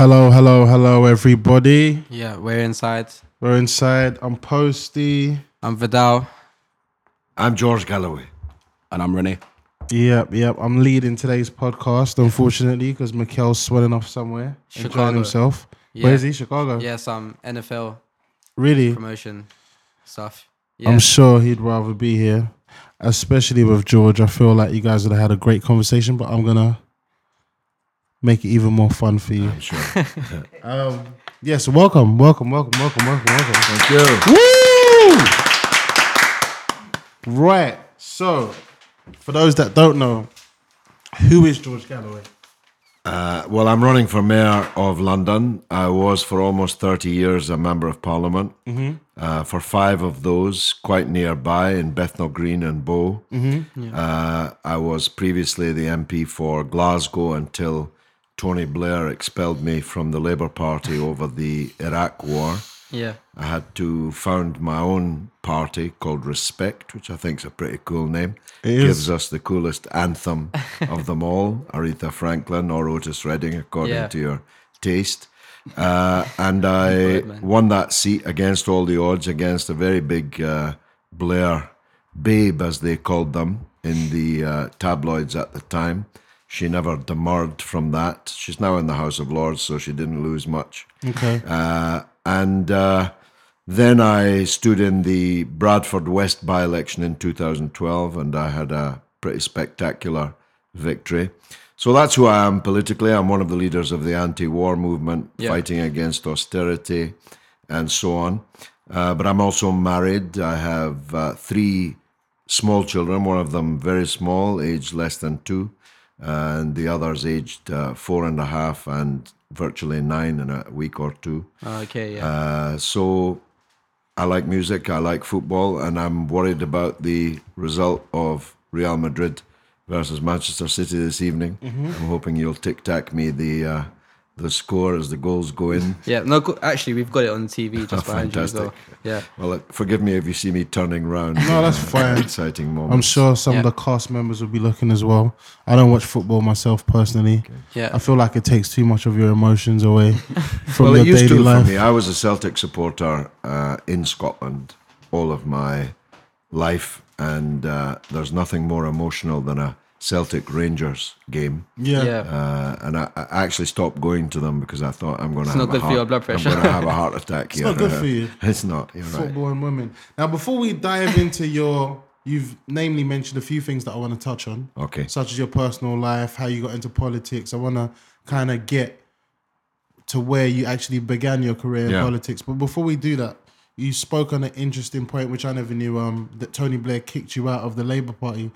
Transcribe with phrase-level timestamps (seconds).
[0.00, 2.02] Hello, hello, hello, everybody.
[2.08, 3.08] Yeah, we're inside.
[3.38, 4.16] We're inside.
[4.22, 5.38] I'm Posty.
[5.62, 6.26] I'm Vidal.
[7.36, 8.24] I'm George Galloway.
[8.90, 9.36] And I'm Renee.
[9.90, 10.56] Yep, yep.
[10.58, 15.12] I'm leading today's podcast, unfortunately, because Mikill's swelling off somewhere, enjoying Chicago.
[15.16, 15.68] himself.
[15.92, 16.04] Yeah.
[16.04, 16.32] Where is he?
[16.32, 16.80] Chicago.
[16.80, 17.98] Yeah, some um, NFL
[18.56, 18.94] Really?
[18.94, 19.48] promotion
[20.06, 20.48] stuff.
[20.78, 20.88] Yeah.
[20.88, 22.50] I'm sure he'd rather be here,
[23.00, 24.18] especially with George.
[24.22, 26.78] I feel like you guys would have had a great conversation, but I'm gonna
[28.22, 29.48] make it even more fun for you.
[29.50, 29.78] I'm sure.
[30.62, 33.54] Um, yes, welcome, welcome, welcome, welcome, welcome, welcome.
[33.54, 34.34] Thank you.
[37.26, 37.40] Woo!
[37.40, 37.78] Right.
[37.96, 38.54] So,
[39.18, 40.28] for those that don't know,
[41.28, 42.22] who is George Galloway?
[43.06, 45.62] Uh, well, I'm running for mayor of London.
[45.70, 48.52] I was for almost 30 years a member of parliament.
[49.16, 53.22] Uh, for five of those, quite nearby in Bethnal Green and Bow.
[53.94, 57.90] Uh, I was previously the MP for Glasgow until
[58.40, 62.56] Tony Blair expelled me from the Labour Party over the Iraq War.
[62.90, 63.12] yeah.
[63.36, 67.78] I had to found my own party called Respect, which I think is a pretty
[67.84, 68.36] cool name.
[68.62, 68.84] It is.
[68.84, 70.52] Gives us the coolest anthem
[70.88, 74.08] of them all, Aretha Franklin or Otis Redding, according Yeah.
[74.08, 74.42] to your
[74.80, 75.28] taste.
[75.76, 80.40] Uh, and I Good, won that seat against all the odds, against a very big
[80.40, 80.76] uh,
[81.12, 81.70] Blair
[82.20, 86.06] babe, as they called them in the uh, tabloids at the time.
[86.52, 88.34] She never demurred from that.
[88.36, 90.84] She's now in the House of Lords, so she didn't lose much.
[91.06, 91.40] Okay.
[91.46, 93.12] Uh, and uh,
[93.68, 99.00] then I stood in the Bradford West by election in 2012, and I had a
[99.20, 100.34] pretty spectacular
[100.74, 101.30] victory.
[101.76, 103.12] So that's who I am politically.
[103.12, 105.50] I'm one of the leaders of the anti war movement, Yeah.
[105.50, 107.14] fighting against austerity
[107.68, 108.40] and so on.
[108.90, 110.36] Uh, but I'm also married.
[110.40, 111.94] I have uh, three
[112.48, 115.70] small children, one of them very small, aged less than two,
[116.20, 121.00] and the others aged uh, four and a half and virtually nine in a week
[121.00, 121.46] or two.
[121.64, 122.26] Okay, yeah.
[122.26, 123.40] Uh, so
[124.16, 129.42] I like music, I like football, and I'm worried about the result of Real Madrid
[129.88, 131.58] versus Manchester City this evening.
[131.62, 133.84] I'm hoping you'll tic tac me the uh,
[134.40, 135.96] the score as the goals go in.
[136.04, 136.20] yeah.
[136.20, 138.52] No, go- actually, we've got it on TV just behind you as.
[138.52, 138.78] Fantastic.
[139.02, 139.22] Yeah.
[139.38, 141.36] Well, uh, forgive me if you see me turning round.
[141.36, 142.18] No, that's fine.
[142.18, 142.92] Exciting moment.
[142.94, 145.34] I'm sure some of the cast members will be looking as well.
[145.66, 147.42] I don't watch football myself personally.
[147.74, 147.90] Yeah.
[147.92, 150.12] I feel like it takes too much of your emotions away
[150.74, 151.64] from well, your it used daily to life.
[151.66, 151.78] for me.
[151.78, 154.74] I was a Celtic supporter uh, in Scotland
[155.12, 155.94] all of my
[156.52, 161.66] life, and uh, there's nothing more emotional than a Celtic Rangers game.
[161.76, 162.02] Yeah.
[162.04, 162.18] Yeah.
[162.20, 165.50] Uh, and I, I actually stopped going to them because I thought I'm going to
[165.50, 166.48] It's have not a good for heart, your blood pressure.
[166.48, 167.66] I'm going to have a heart attack here.
[167.68, 168.28] It's not good for you.
[168.42, 168.90] It's not.
[168.94, 169.12] You're right.
[169.26, 169.94] Football and women.
[170.16, 174.14] Now, before we dive into your, you've namely mentioned a few things that I want
[174.14, 174.70] to touch on.
[174.76, 175.06] Okay.
[175.06, 177.52] such as your personal life, how you got into politics.
[177.52, 177.90] I want to
[178.24, 179.02] kind of get
[180.06, 182.02] to where you actually began your career in Yeah.
[182.02, 182.40] politics.
[182.40, 183.36] But before we do that,
[183.76, 185.98] you spoke on an interesting point, which I never knew.
[185.98, 188.50] Um, that Tony Blair kicked you out of the Labour Party.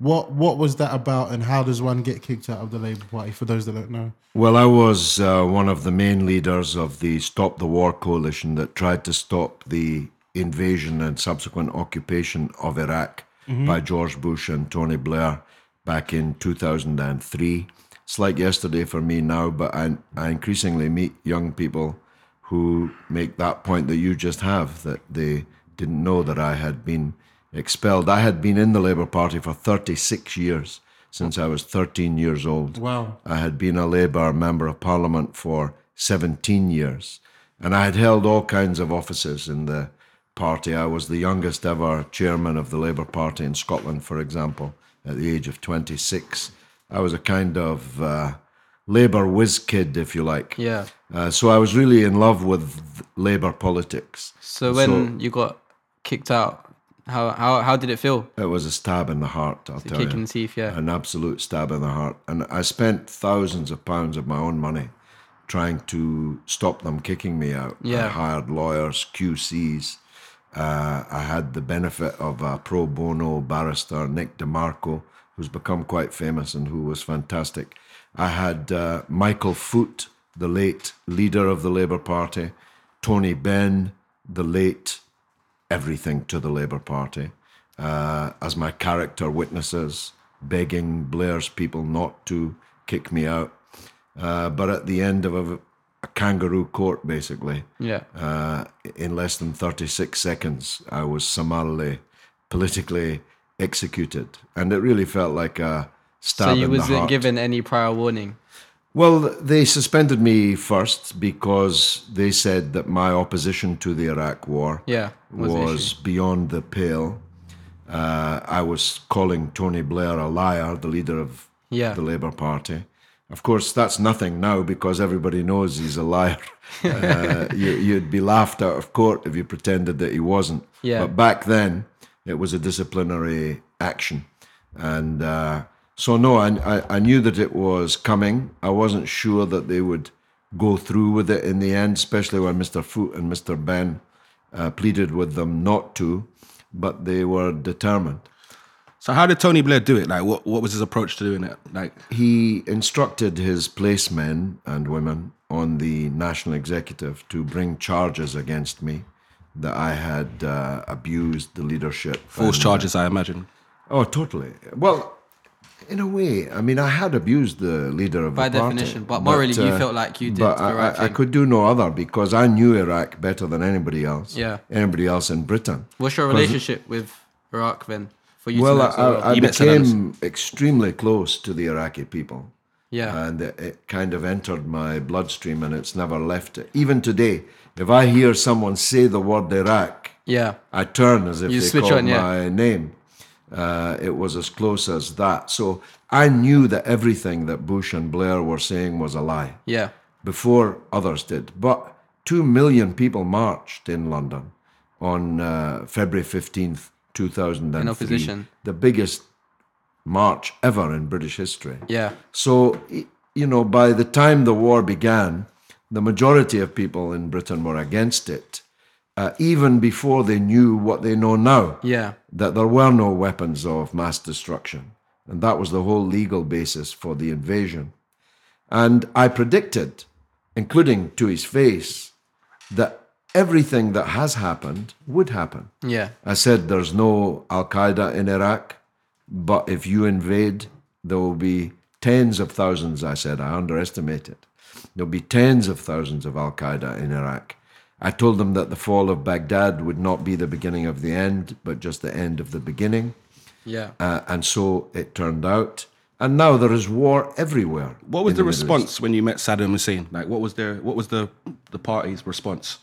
[0.00, 3.04] What what was that about, and how does one get kicked out of the Labour
[3.10, 3.32] Party?
[3.32, 7.00] For those that don't know, Well, I was uh, one of the main leaders of
[7.00, 12.78] the Stop the War coalition that tried to stop the invasion and subsequent occupation of
[12.78, 13.24] Iraq
[13.66, 15.42] by George Bush and Tony Blair
[15.84, 17.66] back in 2003.
[18.04, 21.98] It's like yesterday for me now, but I, I increasingly meet young people
[22.42, 25.46] who make that point that you just have that they
[25.76, 27.14] didn't know that I had been
[27.52, 28.08] expelled.
[28.08, 30.80] I had been in the Labour Party for 36 years
[31.10, 32.78] since I was 13 years old.
[32.78, 33.18] Wow.
[33.26, 37.20] I had been a Labour Member of Parliament for 17 years,
[37.58, 39.90] and I had held all kinds of offices in the
[40.34, 40.74] party.
[40.74, 44.74] I was the youngest ever chairman of the Labour Party in Scotland, for example,
[45.04, 46.52] at the age of 26.
[46.88, 48.34] I was a kind of uh,
[48.86, 50.54] Labour whiz kid, if you like.
[50.56, 50.86] Yeah.
[51.12, 54.32] Uh, so I was really in love with Labour politics.
[54.40, 55.60] So when you got
[56.04, 56.69] kicked out,
[57.10, 58.26] how how how did it feel?
[58.36, 60.14] It was a stab in the heart, I'll The tell kick you.
[60.16, 60.76] in the teeth, yeah.
[60.78, 62.16] An absolute stab in the heart.
[62.28, 64.88] And I spent thousands of pounds of my own money
[65.46, 67.76] trying to stop them kicking me out.
[67.84, 68.08] I Yeah.
[68.08, 69.96] hired lawyers, QCs.
[70.54, 75.02] Uh, I had the benefit of a pro bono barrister, Nick DeMarco,
[75.36, 77.76] who's become quite famous and who was fantastic.
[78.16, 82.50] I had uh, Michael Foot, the late leader of the Labour Party,
[83.02, 83.92] Tony Benn,
[84.28, 85.00] the late
[85.70, 87.30] everything to the Labour Party,
[87.78, 90.12] uh, as my character witnesses,
[90.42, 92.54] begging Blair's people not to
[92.86, 93.52] kick me out.
[94.18, 95.58] Uh, but at the end of a,
[96.02, 98.02] a kangaroo court, basically, Yeah.
[98.16, 98.64] uh,
[98.96, 102.00] in less than 36 seconds, I was summarily,
[102.48, 103.20] politically
[103.58, 104.38] executed.
[104.56, 105.90] And it really felt like a
[106.20, 108.36] stab So you wasn't given any prior warning.
[108.92, 114.82] Well, they suspended me first because they said that my opposition to the Iraq War
[114.86, 117.20] Yeah, was was, beyond the pale.
[117.88, 121.94] Uh, I was calling Tony Blair a liar, the leader of Yeah.
[121.94, 122.84] the Labour Party.
[123.30, 126.38] Of course, that's nothing now because everybody knows he's a liar.
[126.84, 130.64] uh, you, you'd be laughed out of court if you pretended that he wasn't.
[130.82, 131.02] Yeah.
[131.06, 131.84] But back then,
[132.26, 134.24] it was a disciplinary action.
[134.74, 135.62] And uh,
[136.00, 138.50] so, no, I, I, I knew that it was coming.
[138.62, 140.10] I wasn't sure that they would
[140.56, 142.82] go through with it in the end, especially when Mr.
[142.82, 143.62] Foot and Mr.
[143.62, 144.00] Benn
[144.52, 146.26] uh, pleaded with them not to,
[146.72, 148.20] but they were determined.
[148.98, 150.08] So how did Tony Blair do it?
[150.08, 151.56] Like, what what was his approach to doing it?
[151.72, 158.82] Like, He instructed his placemen and women on the national executive to bring charges against
[158.82, 159.04] me
[159.56, 162.16] that I had uh, abused the leadership.
[162.28, 163.46] false and, charges, I imagine.
[163.90, 164.52] Oh, totally.
[164.76, 165.16] Well,
[165.88, 168.76] in a way, I mean, I had abused the leader of By the party.
[168.76, 171.30] definition, but morally you uh, felt like you did but I, right I, I could
[171.30, 174.36] do no other because I knew Iraq better than anybody else.
[174.36, 174.58] Yeah.
[174.70, 175.86] Anybody else in Britain.
[175.98, 177.12] What's your relationship with
[177.52, 178.08] Iraq then?
[178.38, 179.20] For you Well, to I, know so?
[179.20, 182.50] I, I met became extremely close to the Iraqi people.
[182.90, 186.68] yeah, and it, it kind of entered my bloodstream and it's never left it.
[186.74, 187.42] Even today,
[187.76, 191.80] if I hear someone say the word Iraq, yeah, I turn as if You they
[191.80, 192.22] call on, yeah.
[192.22, 192.92] my name.
[193.52, 195.50] Uh, it was as close as that.
[195.50, 199.90] So I knew that everything that Bush and Blair were saying was a lie yeah,
[200.22, 201.52] before others did.
[201.58, 204.52] But two million people marched in London
[205.00, 207.80] on uh, February 15th, 2003.
[207.80, 208.48] In opposition.
[208.64, 209.22] The biggest
[210.04, 211.78] march ever in British history.
[211.88, 212.80] yeah, So,
[213.34, 215.46] you know, by the time the war began,
[215.90, 218.62] the majority of people in Britain were against it,
[219.20, 223.66] uh, even before they knew what they know now yeah, that there were no weapons
[223.66, 224.82] of mass destruction.
[225.28, 227.92] And that was the whole legal basis for the invasion.
[228.70, 229.92] And I predicted,
[230.56, 232.12] including to his face,
[232.70, 232.92] that
[233.34, 235.64] everything that has happened would happen.
[235.96, 238.76] yeah, I said there's no Al Qaeda in Iraq,
[239.28, 240.66] but if you invade,
[241.04, 243.04] there will be tens of thousands.
[243.04, 244.38] I said, I underestimated.
[244.94, 247.56] There'll be tens of thousands of Al Qaeda in Iraq.
[248.00, 251.12] I told them that the fall of Baghdad would not be the beginning of the
[251.12, 253.14] end, but just the end of the beginning.
[253.64, 253.90] yeah.
[254.00, 255.86] Uh, and so it turned out.
[256.18, 257.96] And now there is war everywhere.
[258.06, 260.06] What was in the response when you met Saddam Hussein?
[260.10, 261.30] Like, what was their what was the
[261.70, 262.78] the party's response?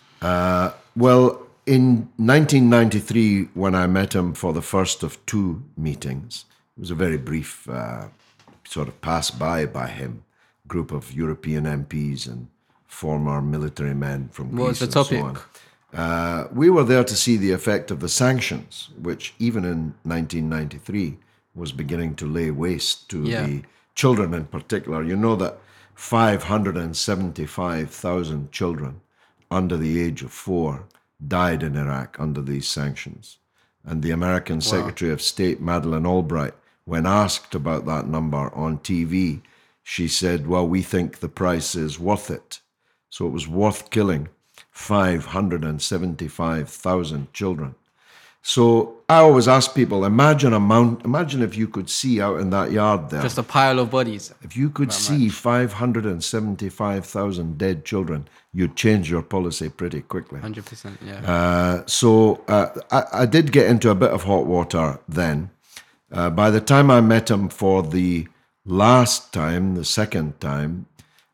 [0.95, 1.27] Well,
[1.67, 6.95] in 1993, when I met him for the first of two meetings, it was a
[6.95, 8.07] very brief uh,
[8.63, 10.23] sort of pass by by him,
[10.67, 12.47] group of European MPs and
[12.87, 15.23] former military men from What was Greece the and so topic?
[15.23, 15.37] on.
[15.99, 21.17] Uh, we were there to see the effect of the sanctions, which even in 1993
[21.55, 23.45] was beginning to lay waste to Yeah.
[23.45, 23.61] the
[23.95, 25.01] children in particular.
[25.03, 25.59] You know that
[25.95, 29.01] 575,000 children
[29.49, 30.85] under the age of four
[31.25, 33.37] died in Iraq under these sanctions.
[33.83, 36.53] And the American Secretary of State, Madeleine Albright,
[36.85, 39.41] when asked about that number on TV,
[39.81, 42.59] she said, Well, we think the price is worth it.
[43.17, 44.29] So it was worth killing
[44.69, 47.73] 575,000 children.
[48.43, 52.51] So I always ask people, imagine a mount, imagine if you could see out in
[52.51, 53.23] that yard there.
[53.23, 54.31] Just a pile of bodies.
[54.43, 60.39] If you could see 575,000 dead children, you'd change your policy pretty quickly.
[60.39, 60.99] Hundred percent.
[61.03, 61.25] Yeah.
[61.25, 65.49] Uh, so uh, I, I did get into a bit of hot water then.
[66.11, 68.27] Uh, by the time I met him for the
[68.63, 70.85] last time, the second time,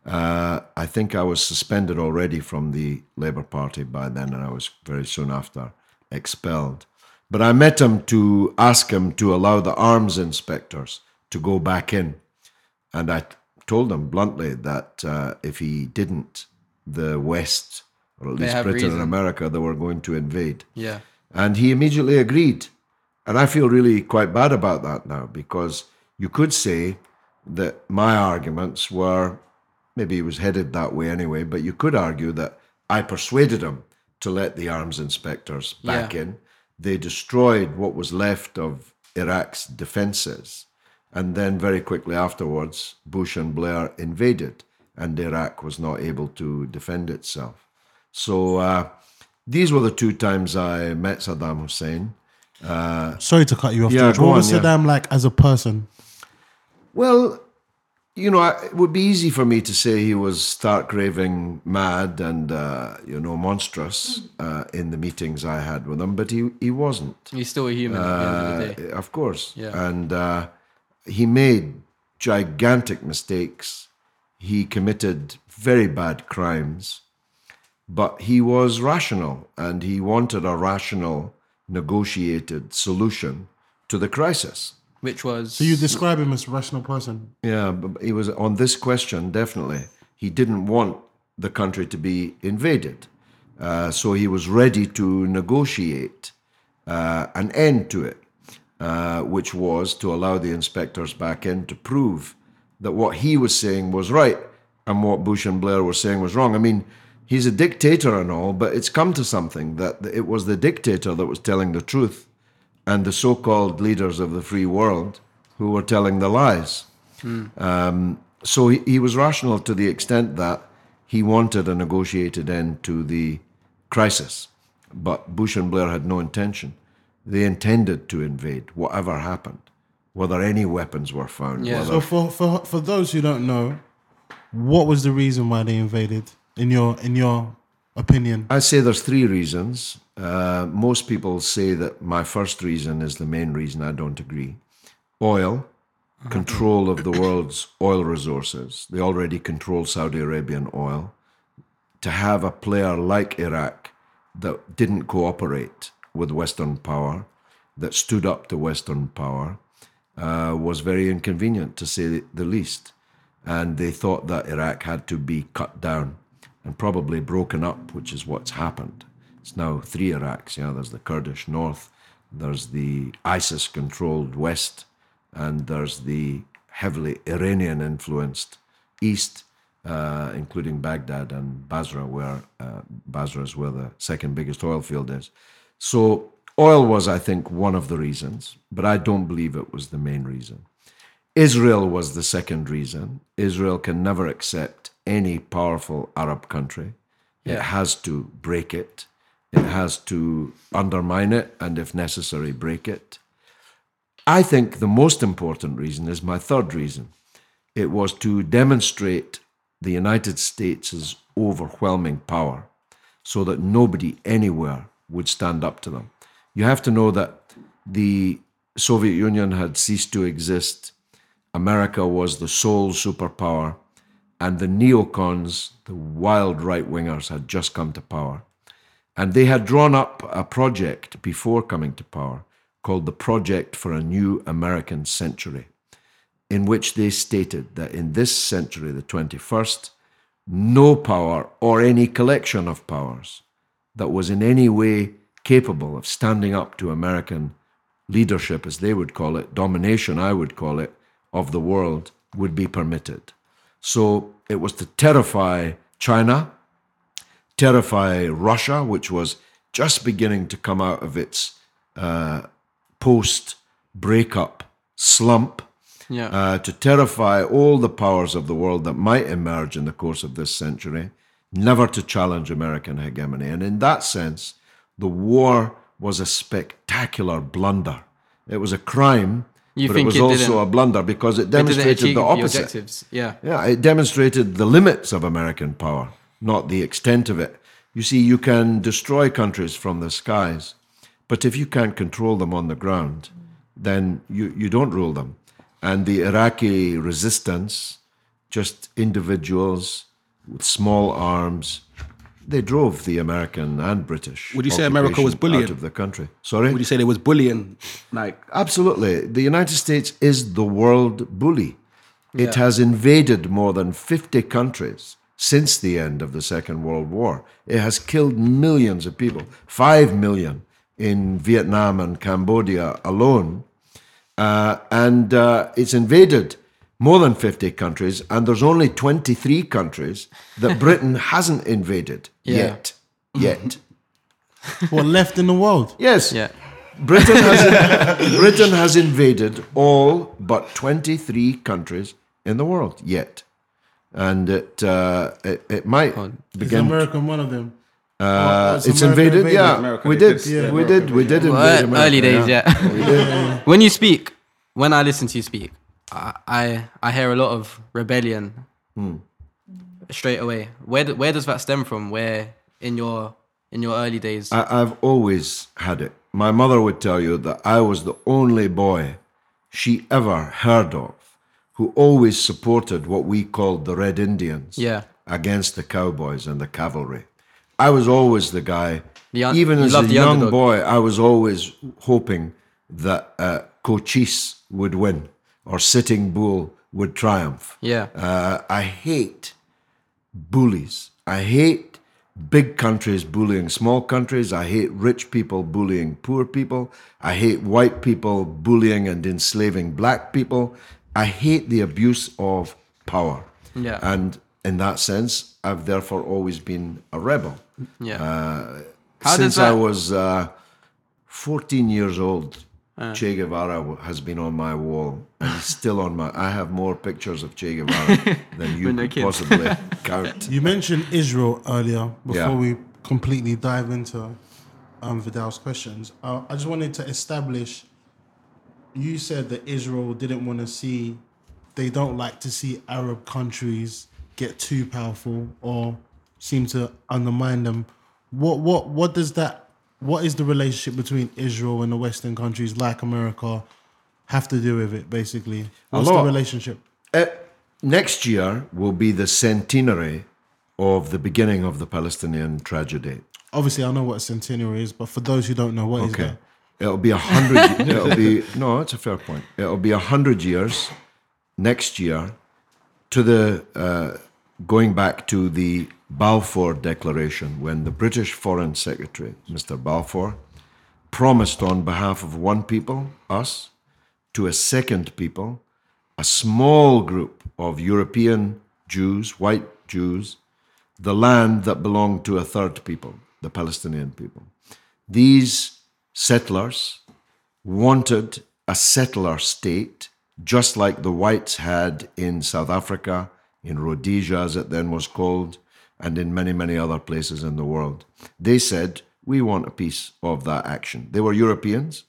[0.05, 4.50] uh, I think I was suspended already from the Labour Party by then, and I
[4.51, 5.72] was very soon after
[6.12, 6.86] expelled.
[7.31, 11.93] But I met him to ask him to allow the arms inspectors to go back
[11.93, 12.15] in.
[12.93, 13.24] And I
[13.65, 16.45] told him bluntly that uh, if he didn't,
[16.86, 17.83] the West,
[18.19, 18.91] or at They least Britain reason.
[18.91, 20.65] and America, they were going to invade.
[20.75, 21.00] yeah.
[21.36, 22.67] And he immediately agreed.
[23.25, 25.86] And I feel really quite bad about that now because
[26.19, 26.98] you could say
[27.48, 29.39] that my arguments were
[29.96, 32.58] maybe he was headed that way anyway, but you could argue that
[32.90, 33.84] I persuaded him
[34.22, 36.22] to let the arms inspectors back Yeah.
[36.22, 36.38] in.
[36.80, 40.66] They destroyed what was left of Iraq's defenses.
[41.14, 44.64] And then very quickly afterwards, Bush and Blair invaded,
[44.98, 47.68] and Iraq was not able to defend itself.
[48.12, 48.88] So uh,
[49.46, 52.16] these were the two times I met Saddam Hussein.
[53.20, 54.18] Sorry to cut you off, Yeah, George.
[54.18, 54.64] go What was on, yeah.
[54.64, 55.88] Saddam like as a person?
[56.94, 57.40] Well,
[58.15, 62.22] you know, it would be easy for me to say he was stark raving mad
[62.22, 66.50] and, uh, you know, monstrous uh, in the meetings I had with him, but he,
[66.60, 67.17] he wasn't.
[67.32, 68.91] He's still a human at the end of the day.
[68.91, 69.53] Uh, of course.
[69.55, 69.88] Yeah.
[69.88, 70.48] And uh,
[71.05, 71.82] he made
[72.20, 73.88] gigantic mistakes.
[74.43, 77.01] he committed very bad crimes,
[77.88, 81.34] but he was rational and he wanted a rational,
[81.70, 83.48] negotiated solution
[83.88, 84.74] to the crisis.
[85.03, 87.36] Which was So you describe him as a rational person.
[87.43, 89.81] Yeah, but he was on this question definitely.
[90.15, 90.95] He didn't want
[91.38, 93.07] the country to be invaded,
[93.60, 96.31] uh, so he was ready to negotiate
[96.88, 98.17] uh, an end to it,
[98.79, 102.33] uh, which was to allow the inspectors back in to prove
[102.79, 104.38] that what he was saying was right
[104.88, 106.55] and what Bush and Blair were saying was wrong.
[106.55, 106.86] I mean,
[107.25, 111.13] he's a dictator and all, but it's come to something that it was the dictator
[111.13, 112.25] that was telling the truth
[112.86, 115.20] and the so-called leaders of the free world
[115.58, 116.86] who were telling the lies.
[117.58, 120.62] Um, so he, he was rational to the extent that
[121.08, 123.40] he wanted a negotiated end to the
[123.90, 124.50] crisis,
[124.94, 126.74] but Bush and Blair had no intention.
[127.25, 129.62] They intended to invade, whatever happened,
[130.12, 131.66] whether any weapons were found.
[131.66, 131.80] Yeah.
[131.80, 133.80] whether- So for, for for those who don't know,
[134.52, 136.32] what was the reason why they invaded?
[136.58, 137.56] In your in your
[137.96, 139.98] opinion, I say there's three reasons.
[140.15, 143.82] Uh, most people say that my first reason is the main reason.
[143.82, 144.58] I don't agree.
[145.22, 145.65] Oil,
[146.29, 148.88] control of the world's oil resources.
[148.89, 151.13] They already control Saudi Arabian oil.
[152.01, 153.91] To have a player like Iraq
[154.38, 157.25] that didn't cooperate with Western power,
[157.77, 159.58] that stood up to Western power,
[160.17, 162.93] uh, was very inconvenient to say the least.
[163.46, 166.17] And they thought that Iraq had to be cut down
[166.63, 169.05] and probably broken up, which is what's happened.
[169.44, 170.56] It's now three Iraqs.
[170.56, 171.92] Yeah, there's the Kurdish north,
[172.32, 174.86] there's the ISIS controlled west,
[175.34, 178.58] and there's the heavily Iranian influenced
[179.02, 179.44] east,
[179.84, 185.12] uh, including Baghdad and Basra, where uh, Basra is where the second biggest oil field
[185.12, 185.30] is.
[185.78, 189.90] So oil was, I think, one of the reasons, but I don't believe it was
[189.90, 190.68] the main reason.
[191.36, 193.20] Israel was the second reason.
[193.36, 196.94] Israel can never accept any powerful Arab country.
[197.44, 199.06] It has to break it.
[199.53, 203.19] It has to undermine it and, if necessary, break it.
[204.25, 207.10] I think the most important reason is my third reason.
[207.75, 209.39] It was to demonstrate
[209.81, 212.65] the United States' overwhelming power
[213.24, 216.10] so that nobody anywhere would stand up to them.
[216.55, 217.53] You have to know that
[217.86, 218.39] the
[218.77, 220.93] Soviet Union had ceased to exist.
[221.53, 223.75] America was the sole superpower,
[224.39, 228.43] and the neocons, the wild right wingers, had just come to power.
[229.15, 232.43] And they had drawn up a project before coming to power
[232.84, 235.67] called the Project for a New American Century,
[236.50, 239.91] in which they stated that in this century, the 21st,
[240.46, 243.43] no power or any collection of powers
[243.96, 245.12] that was in any way
[245.43, 247.55] capable of standing up to American
[248.10, 250.93] leadership, as they would call it, domination, I would call it,
[251.32, 253.34] of the world would be permitted.
[253.79, 256.51] So it was to terrify China,
[257.57, 259.38] terrify Russia, which was
[259.72, 261.60] just beginning to come out of its
[261.95, 262.43] uh,
[263.00, 263.55] post
[263.95, 264.63] breakup
[264.95, 265.62] slump,
[266.10, 266.27] yeah.
[266.27, 270.24] uh, to terrify all the powers of the world that might emerge in the course
[270.24, 271.12] of this century,
[271.51, 273.48] never to challenge American hegemony.
[273.50, 274.55] And in that sense,
[274.98, 278.03] the war was a spectacular blunder.
[278.48, 279.45] It was a crime,
[279.75, 282.27] You but it was it also a blunder because it It demonstrated achieve the the
[282.27, 282.60] opposite.
[282.60, 283.05] objectives.
[283.12, 283.36] Yeah.
[283.43, 286.10] Yeah, it demonstrated the limits of American power,
[286.44, 287.56] not the extent of it.
[287.94, 290.76] You see, you can destroy countries from the skies,
[291.28, 293.30] but if you can't control them on the ground,
[293.78, 295.36] then you, you don't rule them.
[295.82, 298.00] And the Iraqi resistance,
[298.50, 300.06] just individuals
[300.48, 301.82] with small arms,
[302.46, 304.54] they drove the American and British.
[304.54, 305.64] Would you say America was bullying?
[305.64, 306.28] out of the country?
[306.42, 306.72] Sorry.
[306.72, 307.78] Would you say there was bullying?
[308.12, 309.22] Like, Absolutely.
[309.26, 311.78] The United States is the world bully.
[312.34, 312.64] It Yeah.
[312.64, 317.44] has invaded more than 50 countries since the end of the Second World War.
[317.68, 320.62] It has killed millions of people, 5 million
[320.98, 323.63] in Vietnam and Cambodia alone.
[324.38, 326.56] Uh, and uh, it's invaded
[327.00, 332.56] more than 50 countries, and there's only 23 countries that Britain hasn't invaded Yeah.
[332.58, 332.94] yet.
[333.36, 333.78] Yet.
[334.92, 335.96] what left in the world?
[336.00, 336.32] Yes.
[336.32, 336.50] Yeah.
[337.00, 342.13] Britain has Britain has invaded all but 23 countries
[342.46, 343.42] in the world yet,
[344.13, 346.79] and it uh, it, it might Is begin.
[346.88, 347.74] America one of them?
[348.20, 349.34] uh, Oh, it's invaded.
[349.39, 349.53] invaded?
[349.53, 350.38] Yeah, America, we did.
[350.38, 351.10] did, yeah, we did.
[351.12, 352.08] We did invade ear- America.
[352.08, 353.60] early days, yeah.
[353.65, 354.34] when you speak,
[354.74, 355.72] when I listen to you speak,
[356.12, 358.53] I I, I hear a lot of rebellion
[358.96, 359.17] Hmm.
[360.12, 360.70] straight away.
[360.86, 362.12] Where where does that stem from?
[362.12, 363.36] Where in your
[363.72, 364.51] in your early days?
[364.51, 366.12] I, I've always had it.
[366.32, 369.15] My mother would tell you that I was the only boy
[369.70, 371.13] she ever heard of
[371.74, 375.03] who always supported what we called the Red Indians Yeah.
[375.25, 377.25] against the cowboys and the cavalry.
[377.80, 379.01] I was always the guy,
[379.32, 380.51] The un- even as a young underdog.
[380.51, 382.53] boy, I was always hoping
[382.89, 385.30] that uh, Cochise would win
[385.65, 387.77] or Sitting Bull would triumph.
[387.82, 388.08] Yeah.
[388.15, 389.53] Uh, I hate
[390.34, 391.12] bullies.
[391.25, 392.00] I hate
[392.50, 394.51] big countries bullying small countries.
[394.53, 396.92] I hate rich people bullying poor people.
[397.22, 400.75] I hate white people bullying and enslaving black people.
[401.15, 403.43] I hate the abuse of power.
[403.75, 404.00] Yeah.
[404.01, 407.55] And in that sense, I've therefore always been a rebel.
[408.00, 408.24] Yeah.
[408.24, 408.82] Uh,
[409.36, 409.70] Since that?
[409.70, 410.48] I was uh,
[411.25, 412.65] 14 years old,
[413.13, 416.29] Che Guevara has been on my wall and he's still on my.
[416.36, 419.67] I have more pictures of Che Guevara than you could possibly
[420.03, 420.48] count.
[420.50, 422.55] You mentioned Israel earlier before Yeah.
[422.55, 424.36] we completely dive into
[425.01, 426.12] um, Vidal's questions.
[426.24, 427.86] Uh, I just wanted to establish.
[428.96, 431.18] You said that Israel didn't want to see,
[431.76, 435.98] they don't like to see Arab countries get too powerful or
[436.40, 437.86] seem to undermine them.
[438.32, 439.70] What what what does that?
[440.00, 443.64] What is the relationship between Israel and the Western countries like America
[444.26, 445.10] have to do with it?
[445.10, 446.78] Basically, what's the relationship?
[447.14, 447.28] Uh,
[447.82, 450.26] next year will be the centenary
[450.78, 453.22] of the beginning of the Palestinian tragedy.
[453.54, 456.14] Obviously, I know what a centenary is, but for those who don't know, what is
[456.14, 456.24] Okay.
[456.24, 456.38] that?
[456.80, 457.88] It'll be a hundred.
[457.88, 458.80] it'll be no.
[458.80, 459.44] It's a fair point.
[459.58, 460.89] It'll be a hundred years
[461.58, 462.32] next year
[463.10, 464.18] to the uh,
[464.65, 469.82] going back to the Balfour Declaration when the British Foreign Secretary, Mr.
[469.82, 470.36] Balfour,
[471.12, 473.70] promised on behalf of one people, us,
[474.34, 475.62] to a second people,
[476.18, 480.38] a small group of European Jews, white Jews,
[481.00, 484.44] the land that belonged to a third people, the Palestinian people.
[485.08, 485.80] These
[486.13, 487.00] settlers
[487.63, 490.10] wanted a settler state,
[490.43, 493.29] just like the whites had in South Africa,
[493.63, 495.58] in Rhodesia, as it then was called,
[496.00, 498.05] and in many, many other places in the world.
[498.39, 501.09] They said, We want a piece of that action.
[501.11, 502.03] They were Europeans,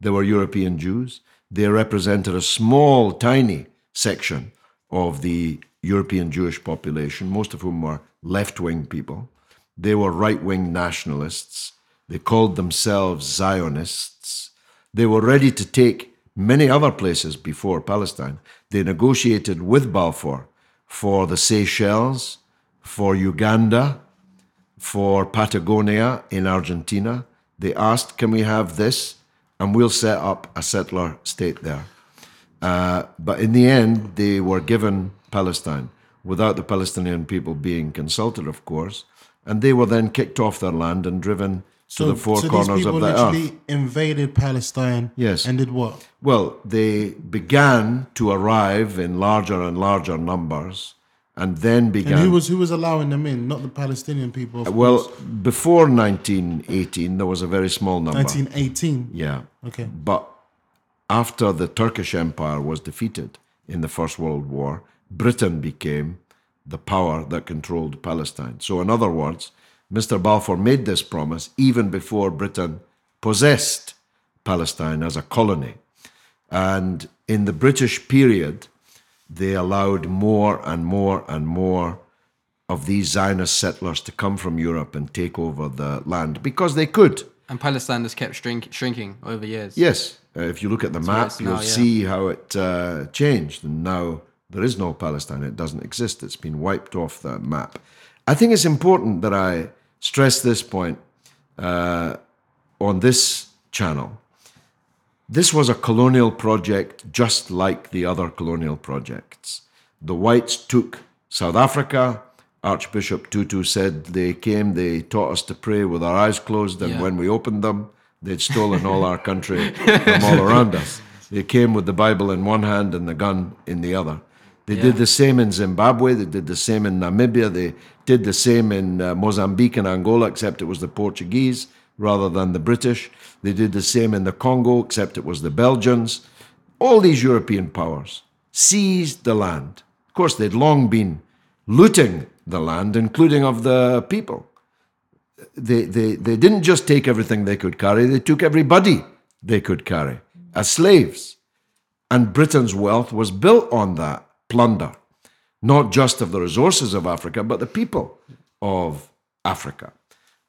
[0.00, 1.20] they were European Jews.
[1.50, 4.52] They represented a small, tiny section
[4.90, 9.30] of the European Jewish population, most of whom were left wing people.
[9.76, 11.72] They were right wing nationalists.
[12.08, 14.50] They called themselves Zionists.
[14.94, 18.38] They were ready to take many other places before Palestine.
[18.70, 20.48] They negotiated with Balfour
[20.86, 22.38] for the Seychelles,
[22.80, 24.00] for Uganda,
[24.78, 27.26] for Patagonia in Argentina.
[27.58, 29.16] They asked, Can we have this?
[29.58, 31.86] And we'll set up a settler state there.
[32.60, 35.88] Uh, but in the end, they were given Palestine
[36.24, 39.04] without the Palestinian people being consulted, of course.
[39.44, 42.84] And they were then kicked off their land and driven to the four so corners
[42.84, 43.52] of the earth.
[43.68, 45.12] invaded Palestine.
[45.16, 45.46] Yes.
[45.46, 46.08] And did what?
[46.20, 50.94] Well, they began to arrive in larger and larger numbers
[51.36, 52.14] and then began.
[52.14, 53.46] And who was who was allowing them in?
[53.46, 54.62] Not the Palestinian people.
[54.62, 55.20] Of well, course.
[55.20, 58.18] before 1918, there was a very small number.
[58.18, 59.10] 1918.
[59.12, 59.42] Yeah.
[59.66, 59.84] Okay.
[59.84, 60.28] But
[61.08, 66.18] after the Turkish Empire was defeated in the First World War, Britain became
[66.64, 68.58] the power that controlled Palestine.
[68.60, 69.52] So, in other words,
[69.92, 70.20] Mr.
[70.20, 72.80] Balfour made this promise even before Britain
[73.20, 73.94] possessed
[74.44, 75.74] Palestine as a colony.
[76.50, 78.68] And in the British period,
[79.28, 81.98] they allowed more and more and more
[82.68, 86.86] of these Zionist settlers to come from Europe and take over the land because they
[86.86, 87.22] could.
[87.48, 89.78] And Palestine has kept shrink, shrinking over years.
[89.78, 91.66] Yes, uh, if you look at the where map, you'll now, yeah.
[91.66, 93.62] see how it uh, changed.
[93.62, 97.78] And now there is no Palestine, it doesn't exist, it's been wiped off the map.
[98.26, 99.68] I think it's important that I
[100.00, 100.98] stress this point
[101.58, 102.16] uh,
[102.80, 104.18] on this channel.
[105.28, 109.62] This was a colonial project just like the other colonial projects.
[110.00, 112.22] The whites took South Africa.
[112.62, 116.92] Archbishop Tutu said they came, they taught us to pray with our eyes closed, and
[116.94, 117.02] Yeah.
[117.02, 117.90] when we opened them,
[118.22, 121.00] they'd stolen all our country from all around us.
[121.30, 124.20] They came with the Bible in one hand and the gun in the other.
[124.66, 127.74] They did the same in Zimbabwe, they did the same in Namibia, they
[128.06, 131.66] did the same in uh, Mozambique and Angola, except it was the Portuguese
[131.98, 133.10] rather than the British.
[133.42, 136.26] They did the same in the Congo, except it was the Belgians.
[136.78, 139.82] All these European powers seized the land.
[140.08, 141.22] Of course, they'd long been
[141.66, 144.46] looting the land, including of the people.
[145.56, 149.04] They, they, they didn't just take everything they could carry, they took everybody
[149.42, 150.20] they could carry
[150.54, 151.36] as slaves.
[152.10, 154.92] And Britain's wealth was built on that plunder,
[155.66, 158.18] not just of the resources of Africa, but the people
[158.62, 159.08] of
[159.44, 159.92] Africa.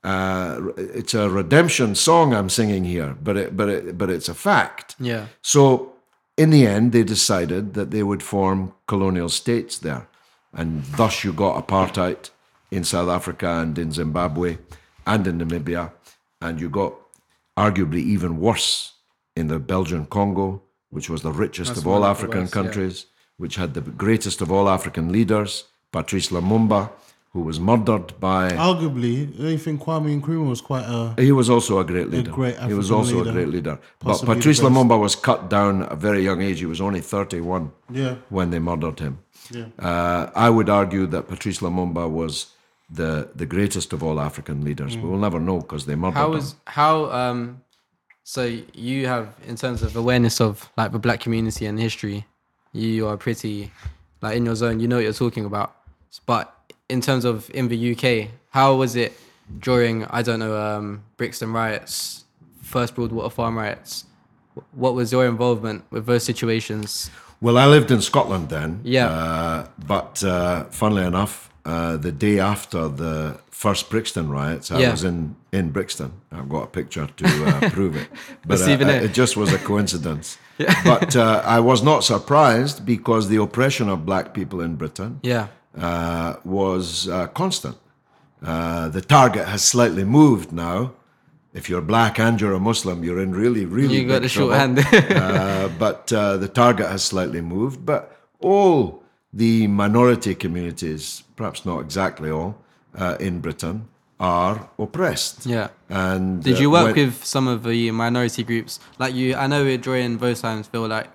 [0.03, 4.35] Uh, it's a redemption song I'm singing here, but it, but it, but it's a
[4.35, 4.95] fact.
[4.99, 5.25] Yeah.
[5.41, 5.93] So
[6.37, 10.07] in the end, they decided that they would form colonial states there.
[10.53, 12.29] And thus you got apartheid
[12.69, 14.57] in South Africa and in Zimbabwe
[15.05, 15.91] and in Namibia.
[16.41, 16.93] And you got
[17.57, 18.93] arguably even worse
[19.35, 22.41] in the Belgian Congo, which was the richest That's of all one of the African
[22.41, 23.16] worst, yeah.
[23.37, 26.89] Countries, which had the greatest of all African leaders, Patrice Lumumba,
[27.33, 28.49] who was murdered by.
[28.51, 31.13] Arguably, I think Kwame Nkrumah was quite a.
[31.21, 32.31] He was also a great leader.
[32.31, 33.29] great he was also leader.
[33.29, 33.79] a great leader.
[33.99, 34.71] But Patrice best.
[34.71, 36.59] Lumumba was cut down at a very young age.
[36.59, 38.15] He was only 31 Yeah.
[38.29, 39.17] when they murdered him.
[39.51, 39.65] Yeah.
[39.79, 42.47] Uh, I would argue that Patrice Lumumba was
[42.89, 44.95] the, the greatest of all African leaders.
[44.95, 45.01] Mm.
[45.01, 46.43] But we'll never know because they murdered How him.
[46.65, 47.61] how um
[48.23, 52.25] so you have in terms of awareness of like the black community and history,
[52.77, 53.71] you are pretty
[54.21, 55.75] like in your zone, you know what you're talking about.
[56.25, 56.53] But
[56.89, 59.13] in terms of in the UK, how was it
[59.59, 62.25] during I don't know, um Brixton riots,
[62.61, 64.05] first Broadwater Farm riots?
[64.71, 67.11] What was your involvement with those situations?
[67.39, 68.79] Well, I lived in Scotland then.
[68.83, 69.07] Yeah.
[69.09, 74.91] Uh, but uh, funnily enough, uh, the day after the first Brixton riots, I Yeah.
[74.91, 76.11] was in, in Brixton.
[76.31, 78.07] I've got a picture to uh, prove it.
[78.45, 79.03] But uh, it.
[79.07, 80.37] it just was a coincidence.
[80.85, 85.47] But uh, I was not surprised because the oppression of black people in Britain Yeah.
[85.87, 87.75] uh, was uh, constant.
[88.41, 90.93] Uh, the target has slightly moved now.
[91.53, 94.53] If you're black and you're a Muslim, you're in really, really You got the short
[94.55, 94.75] hand.
[95.79, 97.79] but uh, the target has slightly moved.
[97.85, 98.01] But
[98.39, 102.57] all the minority communities, perhaps not exactly all,
[102.95, 103.87] uh, in Britain
[104.19, 105.45] are oppressed.
[105.45, 105.67] Yeah.
[105.89, 108.79] And Did uh, you work when- with some of the minority groups?
[108.97, 111.07] Like you, I know during those times feel like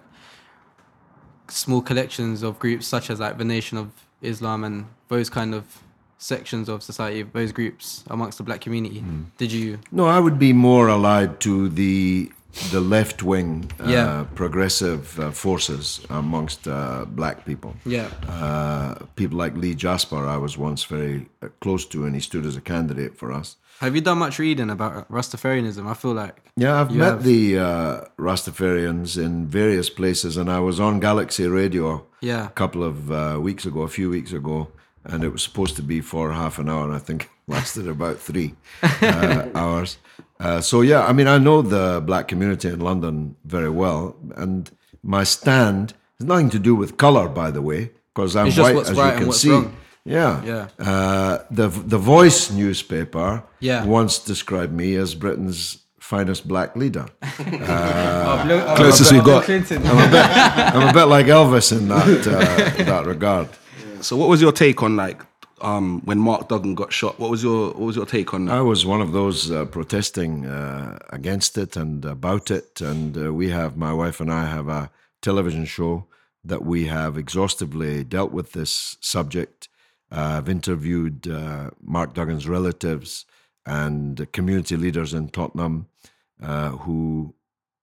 [1.48, 3.88] small collections of groups such as like the Nation of
[4.22, 5.64] Islam and those kind of
[6.18, 9.00] sections of society, those groups amongst the black community.
[9.00, 9.22] Hmm.
[9.36, 9.80] Did you?
[9.90, 12.30] No, I would be more allied to the
[12.70, 14.24] the left wing uh, Yeah.
[14.34, 17.74] progressive uh, forces amongst uh, black people.
[17.84, 18.08] Yeah.
[18.28, 22.46] Uh, people like Lee Jasper, I was once very uh, close to, and he stood
[22.46, 23.56] as a candidate for us.
[23.80, 25.86] Have you done much reading about Rastafarianism?
[25.90, 27.24] I feel like Yeah, I've met have.
[27.24, 32.46] the uh, Rastafarians in various places, and I was on Galaxy Radio Yeah.
[32.46, 34.68] a couple of uh, weeks ago, a few weeks ago,
[35.04, 37.88] and it was supposed to be for half an hour, and I think it lasted
[37.88, 39.98] about three uh, hours.
[40.42, 44.70] Uh, so yeah, I mean, I know the black community in London very well, and
[45.02, 48.66] my stand has nothing to do with color, by the way, because I'm It's just
[48.66, 49.50] white, what's as right you can see.
[49.50, 49.76] wrong.
[50.04, 50.66] Yeah, Yeah.
[50.92, 53.84] Uh, the the Voice newspaper Yeah.
[53.86, 57.06] once described me as Britain's finest black leader.
[58.76, 59.48] Closest we've got.
[59.48, 63.48] I'm a bit like Elvis in that uh, that regard.
[64.00, 65.22] So, what was your take on like
[65.62, 67.18] um, when Mark Duggan got shot?
[67.18, 68.54] What was your what was your take on that?
[68.54, 73.32] I was one of those uh, protesting uh, against it and about it, and uh,
[73.32, 76.06] we have my wife and I have a television show
[76.44, 79.68] that we have exhaustively dealt with this subject.
[80.10, 83.24] Uh, I've interviewed uh, Mark Duggan's relatives
[83.64, 85.86] and community leaders in Tottenham
[86.42, 87.34] uh, who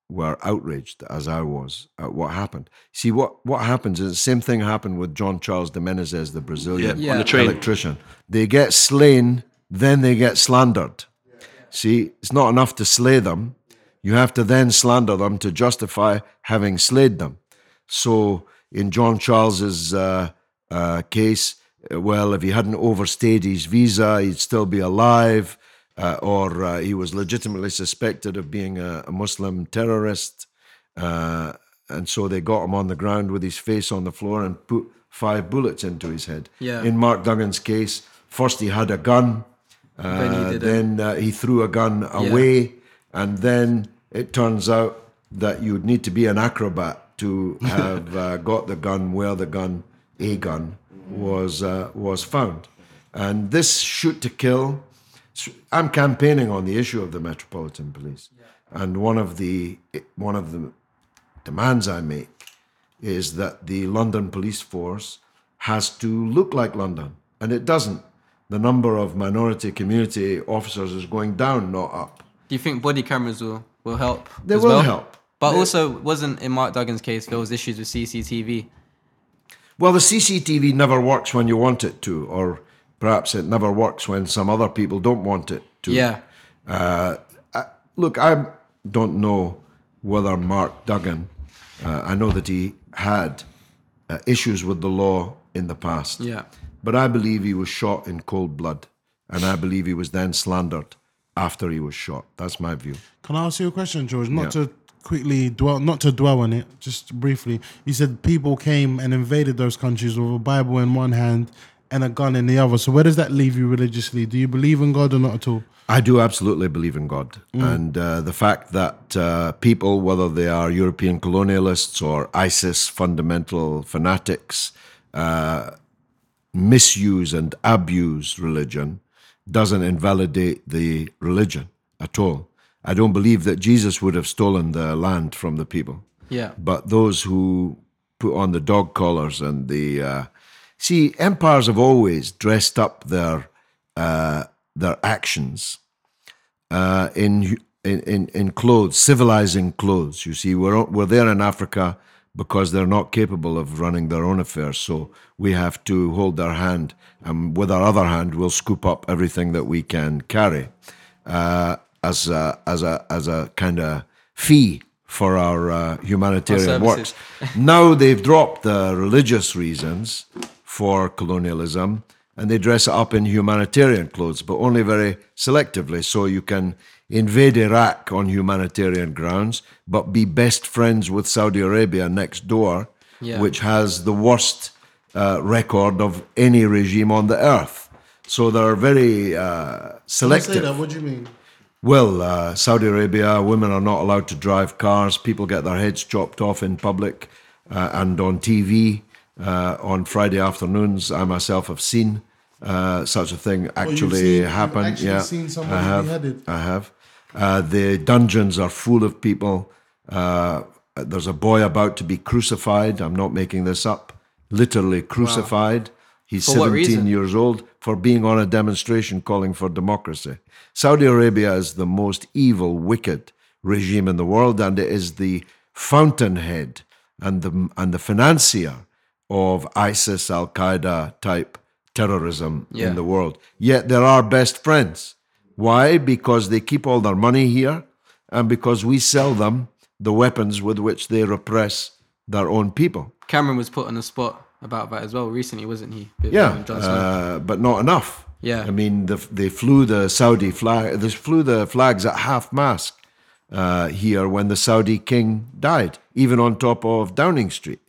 [0.10, 2.70] were outraged, as I was, at what happened.
[2.94, 6.42] See, what, what happens is the same thing happened with John Charles de Menezes, the
[6.42, 7.46] Brazilian Yeah, on the train.
[7.46, 7.98] electrician.
[8.28, 11.06] They get slain, then they get slandered.
[11.70, 13.56] See, it's not enough to slay them.
[14.02, 17.38] You have to then slander them to justify having slayed them.
[17.88, 20.32] So, in John Charles's uh,
[20.72, 21.56] uh, case,
[21.94, 25.58] uh, well, if he hadn't overstayed his visa, he'd still be alive,
[26.00, 30.48] uh, or uh, he was legitimately suspected of being a, a Muslim terrorist.
[30.96, 31.54] Uh,
[31.90, 34.66] and so they got him on the ground with his face on the floor and
[34.68, 36.50] put five bullets into his head.
[36.60, 36.84] Yeah.
[36.84, 39.44] In Mark Duggan's case, first he had a gun,
[39.98, 42.76] Then he uh, then uh, he threw a gun away,
[43.12, 48.38] and then it turns out that you'd need to be an acrobat to have uh,
[48.38, 49.84] got the gun where the gun,
[50.20, 50.78] a gun,
[51.10, 52.68] was uh, was found.
[53.14, 54.84] And this shoot to kill,
[55.72, 58.30] I'm campaigning on the issue of the Metropolitan Police,
[58.72, 59.78] and one of the
[60.16, 60.72] one of the
[61.44, 62.30] demands I make
[63.02, 65.20] is that the London police force
[65.70, 68.02] has to look like London, and it doesn't.
[68.50, 72.24] The number of minority community officers is going down, not up.
[72.48, 74.28] Do you think body cameras will will help?
[74.46, 74.82] They will well?
[74.82, 75.18] help.
[75.40, 78.68] But They- also, wasn't in Mark Duggan's case there was issues with CCTV?
[79.78, 82.60] Well, the CCTV never works when you want it to, or
[83.00, 85.92] perhaps it never works when some other people don't want it to.
[85.92, 86.20] Yeah.
[86.68, 87.18] Uh,
[87.54, 88.46] I, look, I
[88.90, 89.62] don't know
[90.02, 91.30] whether Mark Duggan,
[91.84, 93.44] uh, I know that he had
[94.10, 96.20] uh, issues with the law in the past.
[96.20, 96.44] Yeah.
[96.84, 98.88] But I believe he was shot in cold blood,
[99.30, 100.96] and I believe he was then slandered
[101.36, 102.26] after he was shot.
[102.38, 102.96] That's my view.
[103.24, 104.30] Can I ask you a question, George?
[104.30, 104.66] Not Yeah.
[104.66, 104.70] to
[105.04, 107.60] quickly dwell, not to dwell on it, just briefly.
[107.86, 111.52] You said people came and invaded those countries with a Bible in one hand
[111.92, 112.78] and a gun in the other.
[112.78, 114.26] So where does that leave you religiously?
[114.26, 115.64] Do you believe in God or not at all?
[115.88, 117.38] I do absolutely believe in God.
[117.54, 123.82] And uh, the fact that uh, people, whether they are European colonialists or ISIS fundamental
[123.82, 124.72] fanatics,
[125.16, 125.72] uh,
[126.54, 129.00] misuse and abuse religion
[129.50, 132.50] doesn't invalidate the religion at all.
[132.86, 136.04] I don't believe that Jesus would have stolen the land from the people.
[136.30, 136.52] Yeah.
[136.58, 137.78] But those who
[138.20, 140.24] put on the dog collars and the uh,
[140.80, 143.50] see empires have always dressed up their
[143.96, 145.78] uh, their actions
[146.72, 150.26] uh, in, in in clothes, civilizing clothes.
[150.26, 151.98] You see, we're we're there in Africa
[152.36, 154.78] because they're not capable of running their own affairs.
[154.78, 159.06] So we have to hold their hand, and with our other hand, we'll scoop up
[159.10, 160.70] everything that we can carry
[161.26, 167.16] uh, as a, as a as a kind of fee for our uh, humanitarian works.
[167.56, 170.28] now they've dropped the religious reasons
[170.80, 172.04] for colonialism
[172.38, 176.02] and they dress it up in humanitarian clothes, but only very selectively.
[176.14, 176.66] So you can
[177.10, 179.62] invade Iraq on humanitarian grounds,
[179.96, 182.76] but be best friends with Saudi Arabia next door,
[183.22, 183.42] Yeah.
[183.44, 184.72] which has the worst
[185.14, 187.78] uh, record of any regime on the earth.
[188.36, 190.54] So they're very uh, When you selective.
[190.56, 191.24] say that, what do you mean?
[191.92, 195.18] Well, uh, Saudi Arabia, women are not allowed to drive cars.
[195.18, 197.18] People get their heads chopped off in public
[197.78, 199.02] uh, and on TV
[199.40, 201.12] uh, on Friday afternoons.
[201.12, 202.22] I myself have seen
[202.62, 204.86] uh, such a thing you've actually seen- you've happen.
[204.86, 206.06] actually yeah, seen someone I have.
[206.06, 206.44] beheaded?
[206.48, 206.92] I have.
[207.34, 209.72] Uh, the dungeons are full of people.
[210.08, 210.64] Uh,
[210.96, 213.00] there's a boy about to be crucified.
[213.02, 214.14] I'm not making this up.
[214.52, 215.92] Literally crucified.
[216.26, 220.38] He's For 17 years old for being on a demonstration calling for democracy.
[220.74, 223.32] Saudi Arabia is the most evil, wicked
[223.64, 226.82] regime in the world, and it is the fountainhead
[227.22, 228.76] and the and the financier
[229.30, 231.58] of ISIS, Al Qaeda type
[231.94, 232.88] terrorism Yeah.
[232.88, 233.38] in the world.
[233.58, 235.16] Yet they're our best friends.
[235.56, 235.98] Why?
[235.98, 237.84] Because they keep all their money here,
[238.32, 239.68] and because we sell them
[240.00, 241.92] the weapons with which they repress
[242.28, 243.14] their own people.
[243.28, 246.10] Cameron was put on the spot about that as well recently, wasn't he?
[246.22, 248.26] Bit Yeah, uh, but not enough.
[248.42, 248.64] Yeah.
[248.64, 251.00] I mean, the, they flew the Saudi flag.
[251.02, 252.94] They flew the flags at half mast
[253.52, 257.80] uh, here when the Saudi king died, even on top of Downing Street.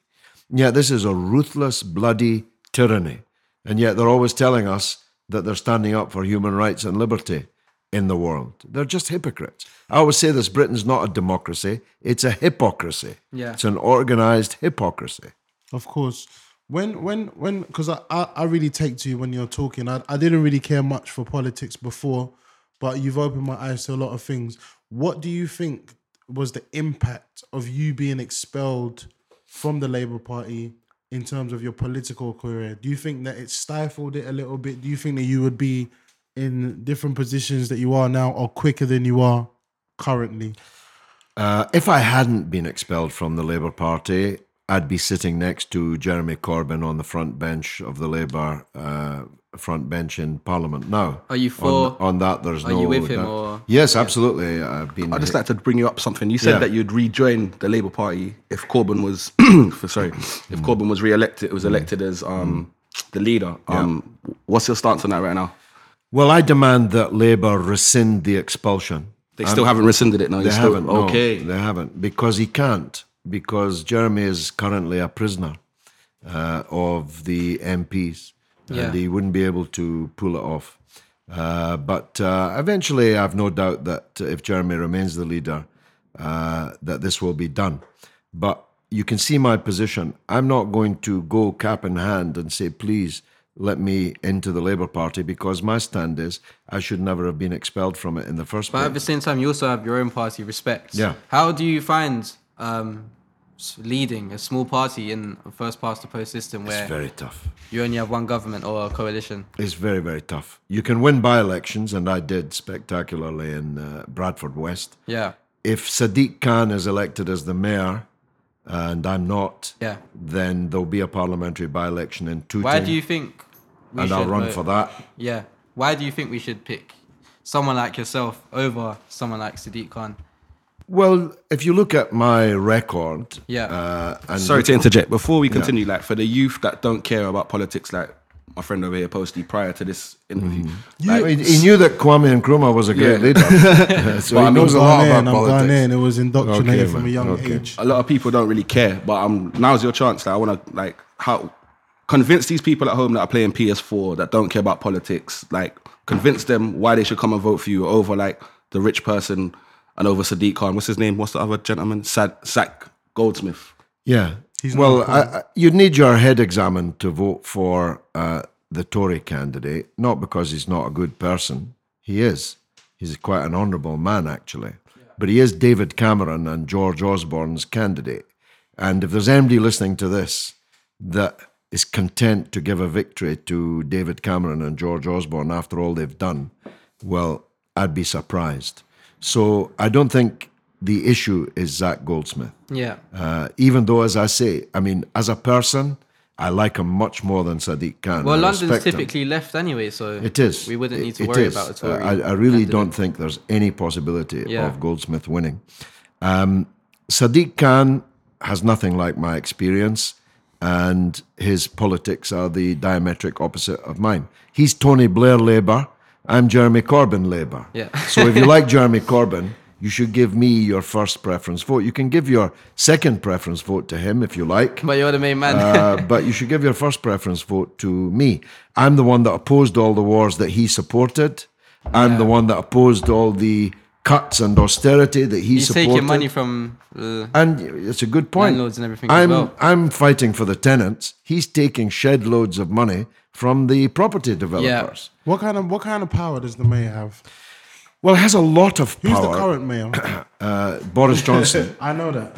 [0.52, 3.22] Yeah, this is a ruthless, bloody tyranny,
[3.64, 7.46] and yet they're always telling us that they're standing up for human rights and liberty
[7.92, 8.54] in the world.
[8.68, 9.66] They're just hypocrites.
[9.88, 13.16] I always say this: Britain's not a democracy; it's a hypocrisy.
[13.32, 13.52] Yeah.
[13.52, 15.30] it's an organized hypocrisy.
[15.72, 16.26] Of course.
[16.68, 19.88] When when when because I, I I really take to you when you're talking.
[19.88, 22.32] I, I didn't really care much for politics before,
[22.80, 24.56] but you've opened my eyes to a lot of things.
[24.88, 25.94] What do you think
[26.28, 29.08] was the impact of you being expelled
[29.50, 30.72] from the Labour Party
[31.10, 32.76] in terms of your political career?
[32.80, 34.80] Do you think that it stifled it a little bit?
[34.80, 35.88] Do you think that you would be
[36.36, 39.48] in different positions that you are now or quicker than you are
[39.98, 40.54] currently?
[41.36, 45.98] Uh, if I hadn't been expelled from the Labour Party, I'd be sitting next to
[45.98, 49.24] Jeremy Corbyn on the front bench of the Labour uh,
[49.56, 51.22] front bench in Parliament now.
[51.28, 52.42] Are you on, for- on that?
[52.42, 52.80] There's are no.
[52.82, 53.28] you with him doubt.
[53.28, 54.62] or- Yes, absolutely.
[54.62, 55.12] I've been.
[55.12, 56.30] I'd just like to bring you up something.
[56.30, 56.58] You said Yeah.
[56.60, 59.30] that you'd rejoin the Labour Party if Corbyn was,
[59.76, 60.52] for, sorry, Mm.
[60.52, 62.70] if Corbyn was re-elected, was elected as um,
[63.12, 63.56] the leader.
[63.68, 65.52] Um, What's your stance on that right now?
[66.12, 69.08] well, I demand that Labour rescind the expulsion.
[69.36, 70.30] They still haven't rescinded it.
[70.30, 70.86] No, They still, haven't.
[70.86, 71.38] no, Okay.
[71.38, 73.04] they haven't because he can't.
[73.28, 75.54] Because Jeremy is currently a prisoner
[76.26, 78.32] uh, of the MPs,
[78.70, 78.84] Yeah.
[78.86, 80.78] and he wouldn't be able to pull it off.
[81.30, 85.64] Uh, but uh, eventually, I've no doubt that if Jeremy remains the leader,
[86.18, 87.80] uh, that this will be done.
[88.34, 90.14] But you can see my position.
[90.28, 93.22] I'm not going to go cap in hand and say, please
[93.56, 97.52] let me into the Labour Party because my stand is I should never have been
[97.52, 98.86] expelled from it in the first But place.
[98.86, 100.94] at the same time, you also have your own party, Respect.
[100.94, 101.14] Yeah.
[101.28, 103.10] How do you find um,
[103.78, 107.48] leading a small party in a first past the post system where It's very tough.
[107.70, 109.44] you only have one government or a coalition?
[109.58, 110.60] It's very, very tough.
[110.68, 114.96] You can win by elections, and I did spectacularly in uh, Bradford West.
[115.06, 115.32] Yeah.
[115.64, 118.06] If Sadiq Khan is elected as the mayor,
[118.64, 119.96] and I'm not, Yeah.
[120.14, 122.62] then there'll be a parliamentary by election in two.
[122.62, 123.44] Why do you think
[123.92, 124.90] we and should I'll run vote- for that.
[125.16, 125.42] Yeah.
[125.74, 126.92] Why do you think we should pick
[127.42, 130.14] someone like yourself over someone like Sadiq Khan?
[130.90, 133.66] Well, if you look at my record, Yeah.
[133.66, 135.08] uh, and Sorry to interject.
[135.08, 138.12] Before we continue, like for the youth that don't care about politics, like
[138.56, 140.64] my friend over here, Posty, prior to this interview.
[140.64, 141.06] Mm.
[141.06, 143.26] Like, he, he knew that Kwame Nkrumah was a great Yeah.
[143.26, 143.40] leader,
[144.20, 145.72] so But I he mean, knows a I'm lot Ghanaian, about I'm politics.
[145.72, 145.92] Ghanaian.
[145.92, 147.54] It was indoctrinated Okay, from a young Okay.
[147.54, 147.76] age.
[147.78, 150.26] a lot of people don't really care, but um, now's your chance.
[150.26, 151.52] Like, I want to like how
[152.08, 155.46] convince these people at home that are playing PS4 that don't care about politics.
[155.52, 155.76] Like,
[156.06, 159.54] convince them why they should come and vote for you over like the rich person
[160.00, 160.74] and over Sadiq Khan.
[160.74, 161.18] What's his name?
[161.18, 162.04] What's the other gentleman?
[162.04, 163.74] Sad, Zac Goldsmith.
[164.06, 164.36] Yeah.
[164.62, 169.20] He's well, I, I, you'd need your head examined to vote for uh, the Tory
[169.20, 171.74] candidate, not because he's not a good person.
[172.00, 172.56] He is.
[172.96, 174.72] He's quite an honourable man, actually.
[175.18, 178.24] But he is David Cameron and George Osborne's candidate.
[178.78, 180.54] And if there's anybody listening to this
[180.98, 181.38] that
[181.70, 186.16] is content to give a victory to David Cameron and George Osborne after all they've
[186.16, 186.52] done,
[187.04, 187.44] well,
[187.76, 188.82] I'd be surprised.
[189.20, 190.50] So I don't think
[190.82, 192.52] the issue is Zac Goldsmith.
[192.70, 192.96] Yeah.
[193.14, 195.98] Uh, even though, as I say, I mean, as a person,
[196.38, 198.24] I like him much more than Sadiq Khan.
[198.24, 198.92] Well, I London's respect him.
[198.92, 200.66] typically left anyway, so It is.
[200.66, 201.54] We wouldn't need to It- it worry is.
[201.54, 201.84] about it.
[201.84, 204.66] Uh, I, I really don't think there's any possibility Yeah.
[204.66, 205.60] of Goldsmith winning.
[206.22, 206.66] Um,
[207.10, 208.02] Sadiq Khan
[208.40, 210.14] has nothing like my experience,
[210.62, 214.28] and his politics are the diametric opposite of mine.
[214.52, 215.88] He's Tony Blair Labour.
[216.26, 217.66] I'm Jeremy Corbyn Labour.
[217.72, 217.96] Yeah.
[218.06, 221.78] so if you like Jeremy Corbyn, you should give me your first preference vote.
[221.80, 224.82] You can give your second preference vote to him if you like.
[224.82, 225.56] But you're the main man.
[225.56, 228.42] Uh, but you should give your first preference vote to me.
[228.76, 231.46] I'm the one that opposed all the wars that he supported.
[231.94, 233.72] I'm the one that opposed all the
[234.04, 235.88] cuts and austerity that he He's supported.
[235.88, 236.78] taking money from.
[236.94, 238.52] And it's a good point.
[238.52, 239.54] Landlords and everything I'm well.
[239.58, 241.14] I'm fighting for the tenants.
[241.22, 245.10] He's taking shed loads of money from the property developers.
[245.12, 245.30] Yeah.
[245.30, 247.22] What kind of what kind of power does the mayor have?
[248.02, 249.32] Well, it has a lot of Who's power.
[249.32, 249.90] the current mayor?
[250.40, 251.76] uh, Boris Johnson.
[251.80, 252.32] I know that.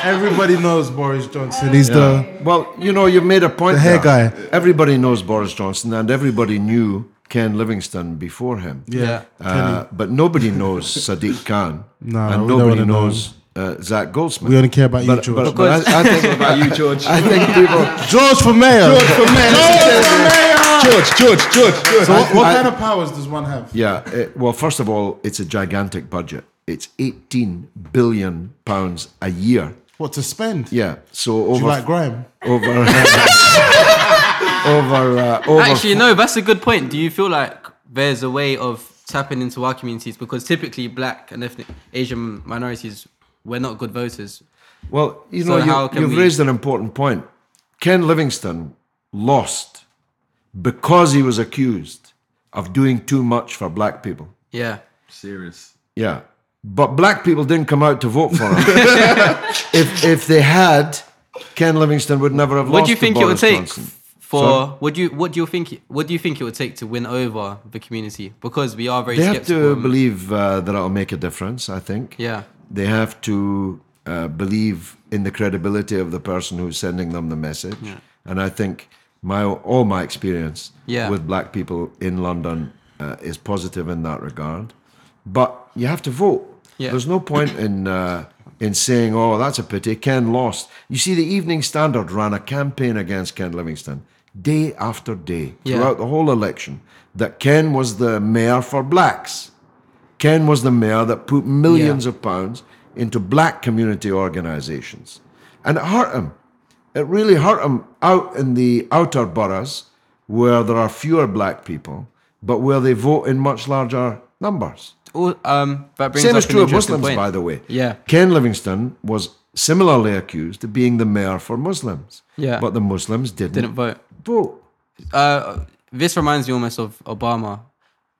[0.04, 1.72] Everybody knows Boris Johnson.
[1.72, 3.74] He's the Well, you know, you've made a point.
[3.76, 4.30] The hair there.
[4.30, 4.48] guy.
[4.52, 8.84] Everybody knows Boris Johnson, and everybody knew Ken Livingstone before him.
[8.86, 9.22] yeah.
[9.40, 14.50] Uh, but nobody knows Sadiq Khan, No, and nobody knows uh, Zac Goldsmith.
[14.50, 15.44] We only care about you, but, George.
[15.44, 17.06] but, but I, I think About you, George.
[17.06, 17.84] I think people.
[18.08, 18.90] George for mayor.
[18.90, 19.26] George for
[20.86, 22.06] George, George, George, George.
[22.06, 23.70] So what, what I- kind of powers does one have?
[23.74, 24.08] Yeah.
[24.10, 26.44] It, well, first of all, it's a gigantic budget.
[26.66, 29.74] It's 18 billion pounds a year.
[29.98, 30.70] What to spend?
[30.72, 30.96] Yeah.
[31.12, 32.26] So Do over you like grime?
[32.42, 32.66] over
[34.66, 35.60] over uh, over.
[35.62, 36.90] Actually, no, that's a good point.
[36.90, 40.16] Do you feel like there's a way of tapping into our communities?
[40.16, 43.06] Because typically, black and ethnic Asian minorities,
[43.46, 44.42] we're not good voters.
[44.90, 47.24] Well, you So know, how you, can you've we- raised an important point.
[47.80, 48.74] Ken Livingstone
[49.12, 49.84] lost
[50.68, 52.12] because he was accused
[52.52, 54.28] of doing too much for black people.
[54.50, 54.78] Yeah.
[55.08, 55.74] Serious.
[55.94, 56.20] Yeah.
[56.64, 58.56] But black people didn't come out to vote for him.
[59.82, 60.98] if if they had,
[61.54, 63.84] Ken Livingstone would never have What lost do you think it would take Johnson.
[64.20, 64.40] for?
[64.42, 64.66] Sorry?
[64.80, 65.80] What do you what do you think?
[65.88, 68.32] What do you think it would take to win over the community?
[68.40, 71.78] Because we are very They have to believe uh, that it'll make a difference, I
[71.80, 72.16] think.
[72.18, 72.42] Yeah.
[72.70, 77.36] They have to uh, believe in the credibility of the person who's sending them the
[77.36, 77.76] message.
[78.24, 78.88] And I think
[79.22, 81.10] my all my experience Yeah.
[81.10, 84.72] with black people in London uh, is positive in that regard.
[85.24, 86.42] But you have to vote.
[86.78, 86.90] Yeah.
[86.90, 88.24] There's no point in uh,
[88.60, 90.68] in saying, "Oh, that's a pity." Ken lost.
[90.88, 94.02] You see, the Evening Standard ran a campaign against Ken Livingstone
[94.42, 95.76] day after day Yeah.
[95.76, 96.80] throughout the whole election.
[97.14, 99.50] That Ken was the mayor for blacks.
[100.18, 102.10] Ken was the mayor that put millions Yeah.
[102.10, 102.62] of pounds
[102.94, 105.20] into black community organizations.
[105.64, 106.32] And it hurt him.
[106.94, 109.84] It really hurt him out in the outer boroughs
[110.26, 112.06] where there are fewer black people,
[112.42, 114.94] but where they vote in much larger numbers.
[115.12, 117.16] All- um, that brings Same is true of Muslims, point.
[117.16, 117.60] by the way.
[117.68, 117.94] Yeah.
[118.06, 122.22] Ken Livingstone was similarly accused of being the mayor for Muslims.
[122.36, 122.60] Yeah.
[122.60, 123.98] But the Muslims didn't, Didn't vote.
[124.24, 124.62] vote.
[125.12, 125.60] Uh,
[125.92, 127.60] this reminds me almost of Obama.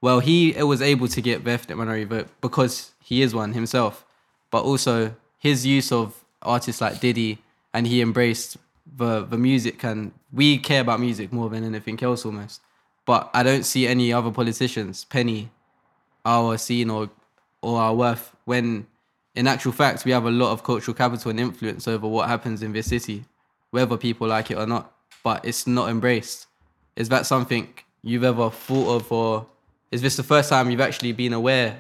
[0.06, 4.04] Well, he was able to get the ethnic minority vote because he is one himself,
[4.52, 7.42] but also his use of artists like Diddy
[7.74, 12.24] and he embraced the the music and we care about music more than anything else
[12.24, 12.60] almost.
[13.04, 15.50] But I don't see any other politicians penny
[16.24, 17.10] our scene or
[17.60, 18.86] or our worth when
[19.34, 22.62] in actual fact we have a lot of cultural capital and influence over what happens
[22.62, 23.24] in this city,
[23.72, 24.84] whether people like it or not.
[25.24, 26.46] But it's not embraced.
[26.94, 29.46] Is that something you've ever thought of, or
[29.90, 31.78] is this the first time you've actually been aware,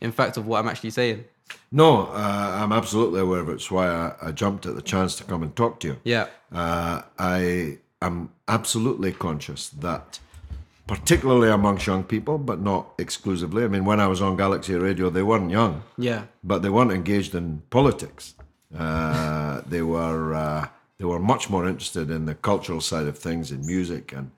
[0.00, 1.24] in fact, of what I'm actually saying?
[1.70, 3.54] No, uh, I'm absolutely aware of it.
[3.54, 5.96] It's why I, I jumped at the chance to come and talk to you.
[6.04, 10.18] Yeah, Uh, I am absolutely conscious that,
[10.86, 13.64] particularly amongst young people, but not exclusively.
[13.64, 16.92] I mean, when I was on Galaxy Radio, they weren't young, yeah, but they weren't
[16.92, 18.34] engaged in politics.
[18.76, 23.50] Uh, they were uh, They were much more interested in the cultural side of things,
[23.50, 24.30] in music and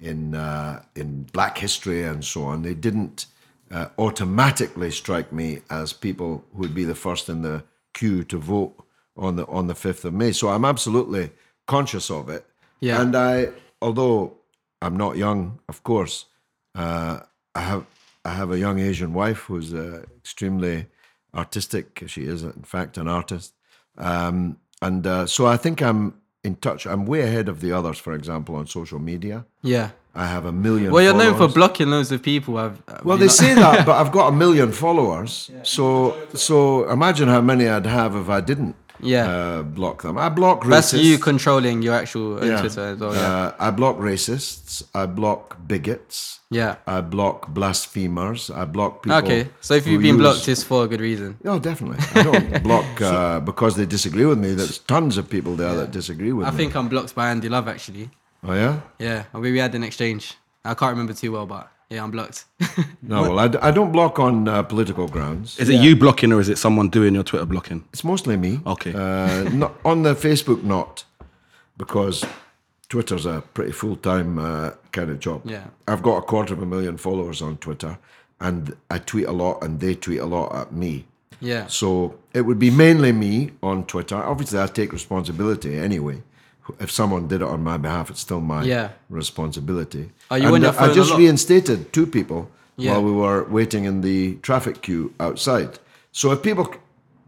[0.00, 2.62] in uh, in Black history and so on.
[2.62, 3.26] They didn't
[3.70, 8.38] uh, automatically strike me as people who would be the first in the queue to
[8.38, 8.74] vote
[9.16, 10.32] on the on the fifth of May.
[10.32, 11.30] So I'm absolutely
[11.66, 12.46] conscious of it.
[12.80, 13.00] Yeah.
[13.00, 13.48] And I,
[13.80, 14.34] although
[14.82, 16.26] I'm not young, of course,
[16.74, 17.20] uh,
[17.54, 17.86] I have
[18.24, 20.86] I have a young Asian wife who's uh, extremely
[21.34, 22.02] artistic.
[22.06, 23.54] She is, in fact, an artist,
[23.96, 26.86] um, and uh, so I think I'm in touch.
[26.86, 27.98] I'm way ahead of the others.
[27.98, 29.90] For example, on social media, Yeah.
[30.14, 30.92] I have a million.
[30.92, 32.56] Well, you're known for blocking loads of people.
[32.56, 35.50] I've, have Well, they not- say that, but I've got a million followers.
[35.62, 39.26] So, so imagine how many I'd have if I didn't Yeah.
[39.30, 40.16] uh, block them.
[40.18, 40.70] I block racists.
[40.70, 42.60] That's you controlling your actual Yeah.
[42.60, 43.14] Twitter as well.
[43.14, 43.20] Yeah.
[43.36, 44.82] Uh, I block racists.
[44.94, 46.40] I block bigots.
[46.50, 46.76] yeah.
[46.86, 48.50] I block blasphemers.
[48.50, 49.18] I block people.
[49.18, 49.48] Okay.
[49.60, 51.36] So if you've been use- blocked, it's for a good reason.
[51.44, 51.98] Oh, definitely.
[52.14, 54.54] I don't block uh, because they disagree with me.
[54.54, 56.54] There's tons of people there that disagree with I me.
[56.54, 58.10] I think I'm blocked by Andy Love actually.
[58.44, 58.80] Oh yeah.
[58.98, 59.24] Yeah.
[59.34, 60.34] We had an exchange.
[60.64, 62.44] I can't remember too well, but yeah, I'm blocked.
[63.02, 65.58] No, well, I, d- I don't block on uh, political grounds.
[65.60, 67.84] Is it you blocking or is it someone doing your Twitter blocking?
[67.92, 68.60] It's mostly me.
[68.66, 68.92] Okay.
[68.92, 71.04] Uh, not on the Facebook, not
[71.76, 72.24] because
[72.88, 75.42] Twitter's a pretty full time uh, kind of job.
[75.44, 75.64] Yeah.
[75.86, 77.96] I've got a quarter of a million followers on Twitter,
[78.40, 81.06] and I tweet a lot, and they tweet a lot at me.
[81.40, 81.66] yeah.
[81.68, 84.16] So it would be mainly me on Twitter.
[84.16, 86.22] Obviously, I take responsibility anyway.
[86.80, 88.88] If someone did it on my behalf, it's still my Yeah.
[89.08, 90.10] responsibility.
[90.30, 92.92] Are you and on your phone I just reinstated two people Yeah.
[92.92, 95.78] while we were waiting in the traffic queue outside.
[96.12, 96.66] So if people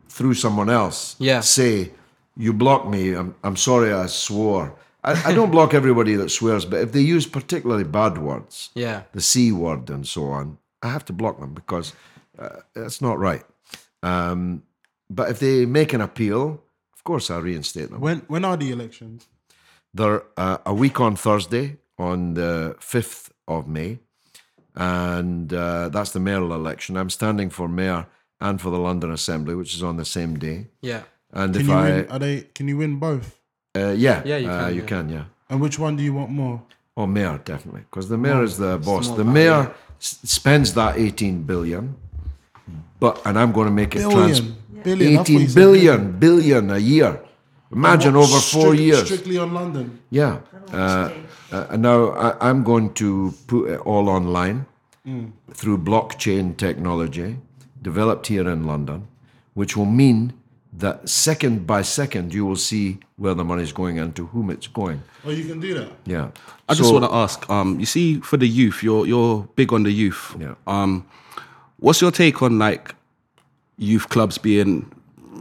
[0.09, 1.41] through someone else Yeah.
[1.41, 1.93] say
[2.37, 4.73] you blocked me, I'm, I'm sorry I swore.
[5.05, 9.03] I, I don't block everybody that swears, but if they use particularly bad words, Yeah.
[9.13, 11.93] the C word and so on, I have to block them because
[12.39, 13.45] uh, that's not right.
[14.03, 14.63] Um,
[15.11, 16.61] but if they make an appeal,
[16.99, 18.01] of course I reinstate them.
[18.01, 19.29] When when are the elections?
[19.95, 23.99] They're uh, a week on Thursday, on the 5th of May,
[24.75, 26.97] and uh, that's the mayoral election.
[26.97, 28.07] I'm standing for mayor
[28.41, 30.67] and for the London Assembly, which is on the same day.
[30.83, 31.03] Yeah.
[31.33, 32.07] And Can if you I, win?
[32.11, 32.41] Are they?
[32.55, 33.39] Can you win both?
[33.77, 34.87] uh, yeah, Yeah, you uh, can, you yeah.
[34.89, 35.25] can, yeah.
[35.51, 36.63] And which one do you want more?
[36.97, 39.09] Oh, mayor definitely, because the mayor is the boss.
[39.11, 41.97] The mayor s- spends that 18 billion,
[43.01, 44.57] but and I'm going to make it trans- Billion.
[44.85, 45.13] Billion.
[45.15, 47.21] I thought you 18 said billion, billion a year.
[47.73, 49.05] Imagine What, over four strict- years.
[49.05, 49.99] Strictly on London.
[50.11, 50.41] Yeah.
[50.73, 51.11] Uh,
[51.53, 54.67] uh, and now I, I'm going to put it all online
[55.55, 57.39] through blockchain technology
[57.83, 59.07] developed here in London,
[59.55, 60.33] which will mean
[60.73, 64.51] that second by second you will see where the money is going and to whom
[64.51, 65.03] it's going.
[65.25, 65.89] Oh, you can do that.
[66.07, 66.31] Yeah.
[66.69, 67.49] I just want to ask.
[67.51, 70.37] Um, you see, for the youth, you're you're big on the youth.
[70.39, 70.55] Yeah.
[70.67, 71.07] Um,
[71.79, 72.95] what's your take on like
[73.77, 74.91] youth clubs being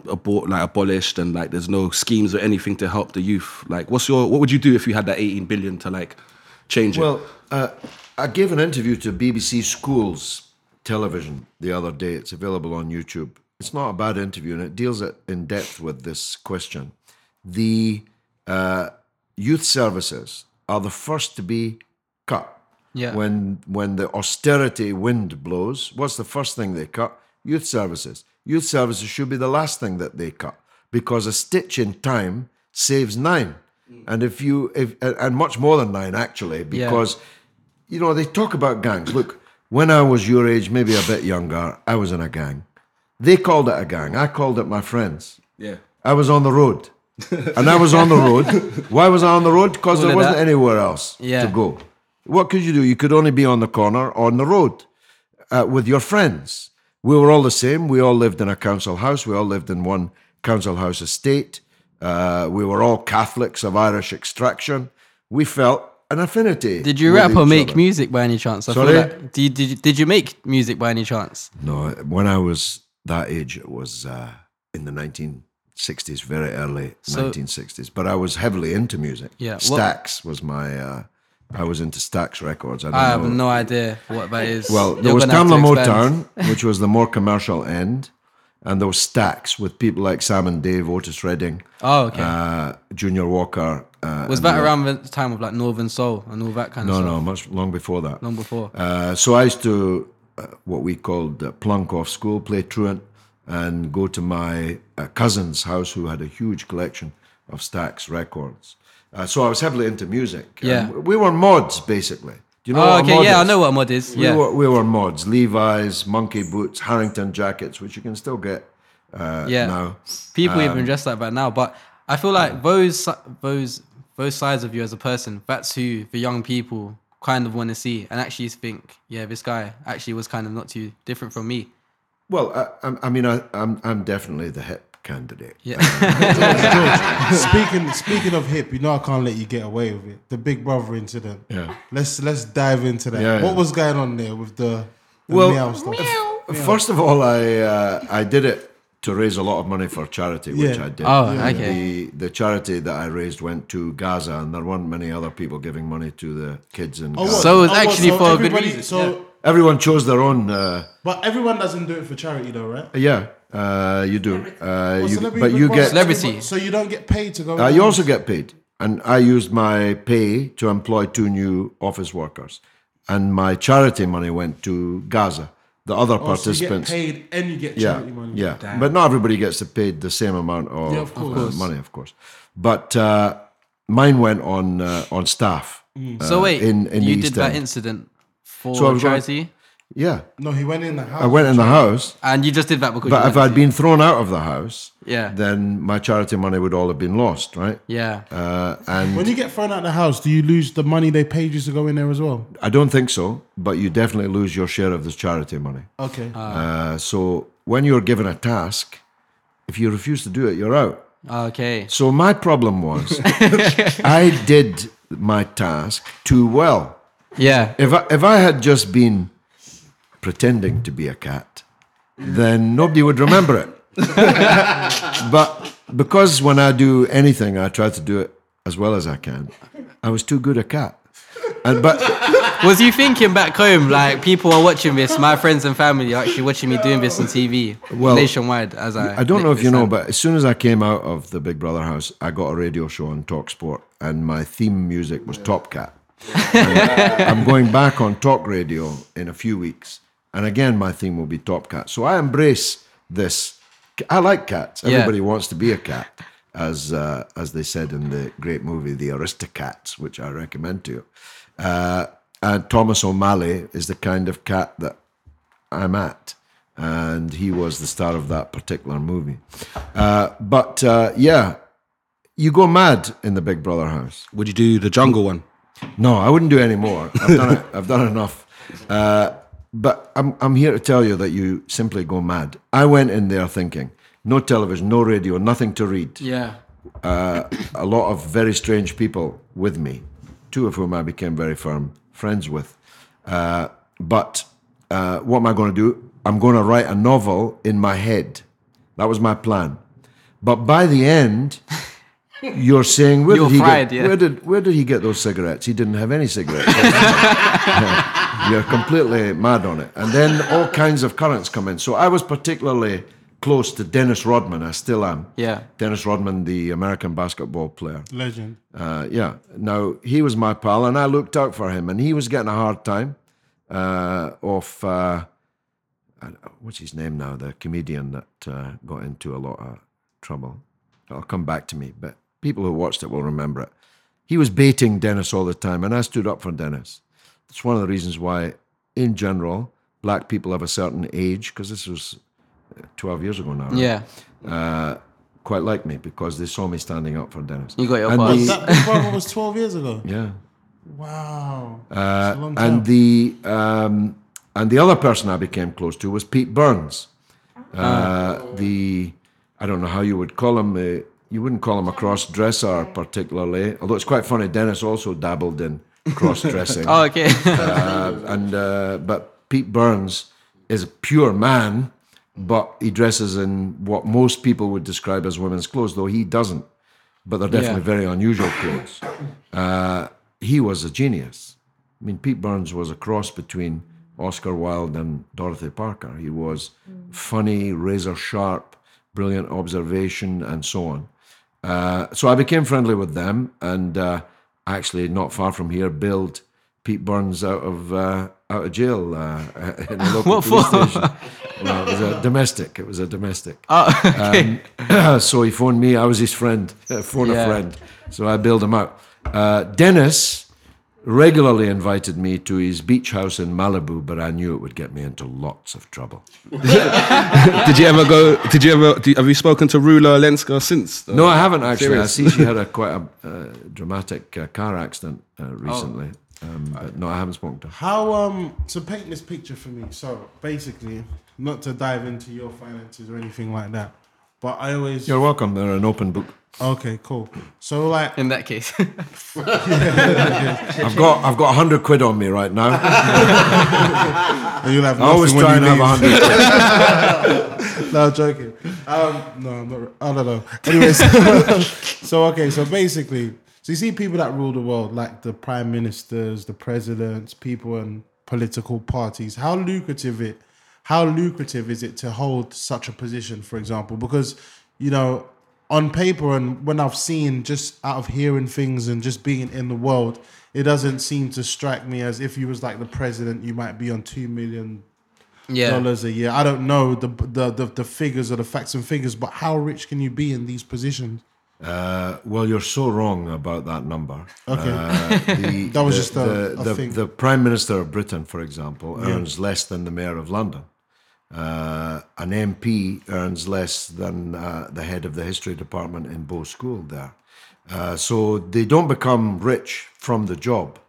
[0.08, 3.64] abort like abolished and like there's no schemes or anything to help the youth?
[3.68, 6.16] Like, what's your what would you do if you had that 18 billion to like
[6.68, 7.02] change it?
[7.02, 7.22] Well,
[7.52, 7.70] uh,
[8.18, 10.50] I gave an interview to BBC Schools
[10.84, 12.14] television the other day.
[12.14, 13.32] It's available on YouTube.
[13.60, 16.92] It's not a bad interview, and it deals in depth with this question.
[17.44, 18.04] The
[18.46, 18.90] uh,
[19.36, 21.80] youth services are the first to be
[22.28, 22.57] cut.
[22.98, 23.14] Yeah.
[23.16, 27.12] When when the austerity wind blows, what's the first thing they cut?
[27.44, 28.26] Youth services.
[28.46, 30.56] Youth services should be the last thing that they cut
[30.92, 33.56] because a stitch in time saves nine,
[33.92, 34.04] mm.
[34.08, 37.18] and if you if and much more than nine actually because
[37.90, 39.14] you know, they talk about gangs.
[39.14, 39.40] Look,
[39.70, 42.66] when I was your age, maybe a bit younger, I was in a gang.
[43.20, 44.16] They called it a gang.
[44.16, 45.42] I called it my friends.
[45.58, 45.78] yeah.
[46.04, 46.90] I was on the road.
[47.58, 48.46] and I was on the road.
[48.90, 49.74] Why was I on the road?
[49.74, 50.42] Because there wasn't that.
[50.42, 51.42] anywhere else Yeah.
[51.42, 51.80] to go.
[52.28, 52.84] What could you do?
[52.84, 54.86] You could only be on the corner or on the road
[55.52, 56.72] uh, with your friends.
[57.04, 57.88] We were all the same.
[57.88, 59.26] We all lived in a council house.
[59.26, 60.12] We all lived in one
[60.44, 61.62] council house estate.
[62.02, 64.90] Uh, we were all Catholics of Irish extraction.
[65.30, 66.82] We felt an affinity.
[66.84, 67.78] Did you rap or make other.
[67.78, 68.70] music by any chance?
[68.70, 68.94] I Sorry?
[68.96, 71.50] like- did, did, you, did you make music by any chance?
[71.62, 74.32] No, when I was that age, it was uh,
[74.74, 77.90] in the 1960s, very early So- 1960s.
[77.94, 79.32] But I was heavily into music.
[79.38, 80.78] Yeah, what- Stax was my.
[80.78, 81.04] Uh,
[81.54, 82.84] I was into Stax Records.
[82.84, 83.30] I, don't I have know.
[83.30, 84.70] no idea what that is.
[84.70, 85.86] Well, there You're was gonna have to Tamla.
[86.36, 88.10] Motown, which was the more commercial end,
[88.64, 92.22] and there was Stax with people like Sam and Dave, Otis Redding, Oh, okay.
[92.22, 93.86] uh, Junior Walker.
[94.04, 96.96] Uh, was that around the time of like Northern Soul and all that kind of
[96.96, 97.06] No, stuff?
[97.06, 98.22] no, no, much long before that.
[98.22, 98.70] Long before.
[98.76, 103.02] Uh, so I used to uh, what we called uh, plunk off school, play truant,
[103.48, 107.14] and go to my uh, cousin's house who had a huge collection
[107.50, 108.76] of Stax records.
[109.14, 110.46] Uh, so I was heavily into music.
[110.62, 110.90] Yeah.
[110.92, 112.36] We were mods basically.
[112.64, 113.24] Do you know oh, what a okay.
[113.24, 114.16] Yeah, I know what a mod is.
[114.16, 114.36] We Yeah.
[114.36, 115.26] were, we were mods.
[115.26, 118.66] Levi's, monkey boots, Harrington jackets, which you can still get
[119.14, 119.68] uh, yeah.
[119.68, 119.96] now.
[120.34, 121.50] People Um, even dress like that now.
[121.50, 121.76] But
[122.10, 123.08] I feel like those
[123.42, 123.82] those
[124.18, 127.70] those sides of you as a person, that's who the young people kind of want
[127.70, 131.34] to see and actually think, yeah, this guy actually was kind of not too different
[131.34, 131.70] from me.
[132.30, 135.56] Well, I, I, I mean, I, I'm I'm definitely the hip candidate.
[135.64, 135.80] Yeah.
[137.48, 140.20] speaking speaking of hip, you know I can't let you get away with it.
[140.30, 141.40] The Big Brother incident.
[141.50, 141.76] Yeah.
[141.92, 143.22] Let's let's dive into that.
[143.22, 143.62] Yeah, what yeah.
[143.64, 144.74] was going on there with the,
[145.30, 145.98] the Well, meow stuff?
[146.72, 147.40] First of all, I
[147.76, 148.60] uh, I did it
[149.06, 150.86] to raise a lot of money for charity, which Yeah.
[150.88, 151.06] I did.
[151.06, 151.74] Oh, And okay.
[151.74, 151.88] The
[152.24, 155.86] the charity that I raised went to Gaza, and there weren't many other people giving
[155.96, 157.42] money to the kids in Oh, Gaza.
[157.46, 160.40] So it was what, actually for a good everybody- reason, So, Everyone chose their own.
[160.50, 162.88] Uh, but everyone doesn't do it for charity, though, right?
[163.08, 164.36] yeah, uh, you do.
[164.62, 165.90] Uh, you, celebrity but you get.
[165.90, 166.42] Celebrity.
[166.42, 167.58] So you don't get paid to go.
[167.58, 172.14] Uh, you also get paid, and I used my pay to employ two new office
[172.14, 172.60] workers,
[173.08, 175.52] and my charity money went to Gaza.
[175.86, 176.90] The other Oh, so you get participants.
[176.90, 178.34] paid and you get yeah, charity money.
[178.36, 181.56] yeah, but not everybody gets paid the same amount of, Yeah, of uh, course.
[181.56, 182.14] money, of course.
[182.58, 183.38] But uh,
[183.88, 185.86] mine went on uh, on staff.
[185.98, 186.22] Mm.
[186.22, 187.60] so wait, in- in the you East did that End.
[187.64, 188.10] incident
[188.44, 189.50] for So I going- charity,
[189.96, 191.24] Yeah, No, he went in the house.
[191.24, 193.10] I went in the house, and you just did that because.
[193.10, 195.32] but you if I'd been thrown out of the house, Yeah.
[195.34, 197.80] then my charity money would all have been lost, right?
[197.88, 200.84] yeah, Uh, and When you get thrown out of the house, do you lose the
[200.84, 202.46] money they paid you to go in there as well?
[202.62, 205.84] I don't think so, but you definitely lose your share of this charity money.
[205.98, 206.32] Okay.
[206.36, 209.00] Uh, so when you're given a task,
[209.70, 211.06] if you refuse to do it, you're out.
[211.30, 213.20] okay, So my problem was
[214.04, 216.98] I did my task too well.
[217.38, 219.30] yeah, If I, if I had just been
[220.22, 221.64] pretending to be a cat,
[222.18, 223.70] then nobody would remember it.
[225.32, 228.34] but because when I do anything, I try to do it
[228.66, 229.50] as well as I can,
[230.04, 231.00] I was too good a cat.
[231.64, 232.00] And but
[232.64, 235.20] Was you thinking back home like people are watching this?
[235.20, 238.74] My friends and family are actually watching me doing this on TV Well, nationwide.
[238.74, 240.82] As I, I don't know if you know, but but as soon as I came
[240.82, 244.26] out of the Big Brother house, I got a radio show on Talk Sport, and
[244.26, 245.94] my theme music was Top Cat.
[246.34, 250.00] I'm going back on talk radio in a few weeks,
[250.38, 251.90] and again, my theme will be Top Cat.
[251.90, 253.60] So I embrace this.
[254.08, 254.84] I like cats.
[254.84, 254.92] Yeah.
[254.92, 256.08] Everybody wants to be a cat,
[256.54, 260.92] as uh, as they said in the great movie The Aristocats, which I recommend to
[260.92, 261.06] you.
[261.58, 262.06] Uh,
[262.44, 264.98] and Thomas O'Malley is the kind of cat that
[265.72, 266.36] I'm at.
[266.76, 269.40] And he was the star of that particular movie.
[269.96, 271.56] Uh, but uh, yeah,
[272.36, 274.28] you go mad in the Big Brother house.
[274.34, 275.42] Would you do the jungle one?
[275.98, 277.10] No, I wouldn't do any more.
[277.22, 277.66] I've done it.
[277.74, 278.46] I've done enough.
[279.78, 282.58] Uh, but I'm I'm here to tell you that you simply go mad.
[282.74, 283.92] I went in there thinking
[284.24, 286.20] no television, no radio, nothing to read.
[286.22, 286.56] yeah,
[287.04, 290.02] A lot of very strange people with me,
[290.52, 292.78] two of whom I became very firm friends with.
[293.26, 293.68] Uh,
[294.00, 294.44] but
[294.92, 296.10] uh, what am I going to do?
[296.26, 298.42] I'm going to write a novel in my head.
[298.98, 299.78] That was my plan.
[300.44, 301.60] But by the end,
[302.42, 304.08] you're saying where You did he fried, get yeah.
[304.08, 305.66] where did where did he get those cigarettes?
[305.68, 306.68] He didn't have any cigarettes.
[308.50, 309.92] you're completely mad on it.
[309.96, 311.80] And then all kinds of currents come in.
[311.80, 313.04] So I was particularly
[313.42, 314.64] close to Dennis Rodman.
[314.64, 315.28] I still am.
[315.36, 315.64] Yeah.
[315.78, 318.04] Dennis Rodman, the American basketball player.
[318.12, 318.58] Legend.
[318.74, 319.36] Uh, yeah.
[319.56, 322.50] Now he was my pal, and I looked out for him, and he was getting
[322.50, 323.16] a hard time.
[323.70, 325.26] Uh, of uh,
[326.62, 327.36] what's his name now?
[327.36, 329.80] The comedian that uh, got into a lot of
[330.22, 330.62] trouble.
[331.10, 333.70] It'll come back to me, but people who watched it will remember it.
[334.26, 337.02] He was baiting Dennis all the time, and I stood up for Dennis.
[337.50, 338.54] It's one of the reasons why,
[338.96, 339.72] in general,
[340.02, 342.18] black people of a certain age, because this was
[342.78, 343.78] uh, 12 years ago now, right?
[343.78, 344.02] yeah.
[344.48, 344.98] uh,
[345.44, 347.74] quite like me because they saw me standing up for Dennis.
[347.78, 348.38] You got your and pass.
[348.38, 350.02] the- That Big was 12 years ago.
[350.06, 350.32] yeah.
[350.98, 351.80] Wow.
[351.90, 352.74] Uh, That's a long time.
[352.74, 354.16] and the um,
[354.56, 357.08] and the other person I became close to was Pete Burns.
[357.74, 359.12] Uh, the
[359.60, 360.76] I don't know how you would call him.
[360.76, 364.48] Uh, you wouldn't call him a cross dresser particularly, although it's quite funny.
[364.48, 365.82] Dennis also dabbled in
[366.16, 366.86] cross dressing.
[366.88, 367.28] Oh, okay.
[367.46, 370.32] uh, and uh, but Pete Burns
[370.70, 371.92] is a pure man,
[372.36, 376.66] but he dresses in what most people would describe as women's clothes, though he doesn't.
[377.26, 377.96] But they're definitely Yeah.
[377.96, 379.02] very unusual clothes.
[379.54, 380.08] Uh,
[380.40, 381.56] he was a genius.
[382.02, 383.82] I mean, Pete Burns was a cross between
[384.20, 386.16] Oscar Wilde and Dorothy Parker.
[386.18, 386.72] He was
[387.12, 388.76] funny, razor sharp,
[389.14, 391.08] brilliant observation, and so on.
[391.64, 394.22] Uh, so I became friendly with them, and uh,
[394.76, 396.42] actually, not far from here, bailed
[396.84, 399.42] Pete Burns out of uh, out of jail uh,
[399.90, 400.88] in a local What police for?
[400.88, 401.10] station.
[401.60, 402.80] It was a domestic.
[402.80, 403.58] It was a domestic.
[403.70, 404.62] oh, okay.
[405.20, 405.96] so he phoned me.
[405.96, 406.72] I was his friend.
[407.04, 407.44] Phone Yeah.
[407.44, 407.78] a friend.
[408.10, 409.00] So I bailed him out.
[409.26, 410.47] Uh, Dennis
[411.08, 414.94] regularly invited me to his beach house in Malibu, but I knew it would get
[414.94, 416.22] me into lots of trouble.
[416.52, 418.36] Did you ever go?
[418.50, 419.00] Did you ever?
[419.00, 421.04] Do, have you spoken to Rula Lenska since?
[421.04, 421.16] though?
[421.16, 421.98] No, I haven't actually.
[421.98, 426.66] I see she had a quite a uh, dramatic uh, car accident uh, recently, um,
[426.74, 427.74] but no, I haven't spoken to her.
[427.74, 429.88] How um to paint this picture for me?
[429.92, 431.06] So basically,
[431.38, 433.96] not to dive into your finances or anything like that,
[434.42, 435.54] but I always You're welcome.
[435.54, 436.26] They're an open book.
[436.62, 437.30] Okay, cool.
[437.60, 438.96] So like, In that case, I've
[440.96, 442.70] got I've got a hundred quid on me right now.
[444.64, 447.58] and you'll have I always nothing when try and you have a hundred.
[447.58, 447.68] quid.
[447.94, 448.54] no, I'm joking.
[448.88, 449.92] Um, no, I'm not.
[450.02, 450.44] I don't know.
[450.66, 450.98] Anyways,
[452.08, 453.30] so okay, so basically,
[453.62, 457.76] so you see people that rule the world, like the prime ministers, the presidents, people
[457.76, 459.36] and political parties.
[459.36, 460.42] How lucrative it?
[460.84, 463.98] How lucrative is it to hold such a position, for example?
[463.98, 464.36] Because
[464.80, 465.28] you know,
[465.70, 469.68] on paper and when I've seen just out of hearing things and just being in
[469.68, 470.20] the world,
[470.54, 473.74] it doesn't seem to strike me as if you was like the president, you might
[473.78, 474.84] be on two million
[475.50, 475.70] yeah.
[475.72, 476.30] dollars a year.
[476.30, 479.58] I don't know the, the the the figures or the facts and figures, but how
[479.58, 481.22] rich can you be in these positions?
[481.62, 484.26] Uh, well, you're so wrong about that number.
[484.48, 484.70] Okay.
[484.72, 486.94] Uh, the, That was the- just a- the, a the, thing.
[486.94, 490.64] the Prime Minister of Britain, for example, earns less than the Mayor of London.
[491.34, 496.44] Uh, an MP earns less than uh, the head of the history department in Bow
[496.44, 497.14] School there.
[497.70, 500.80] Uh, so they don't become rich from the job.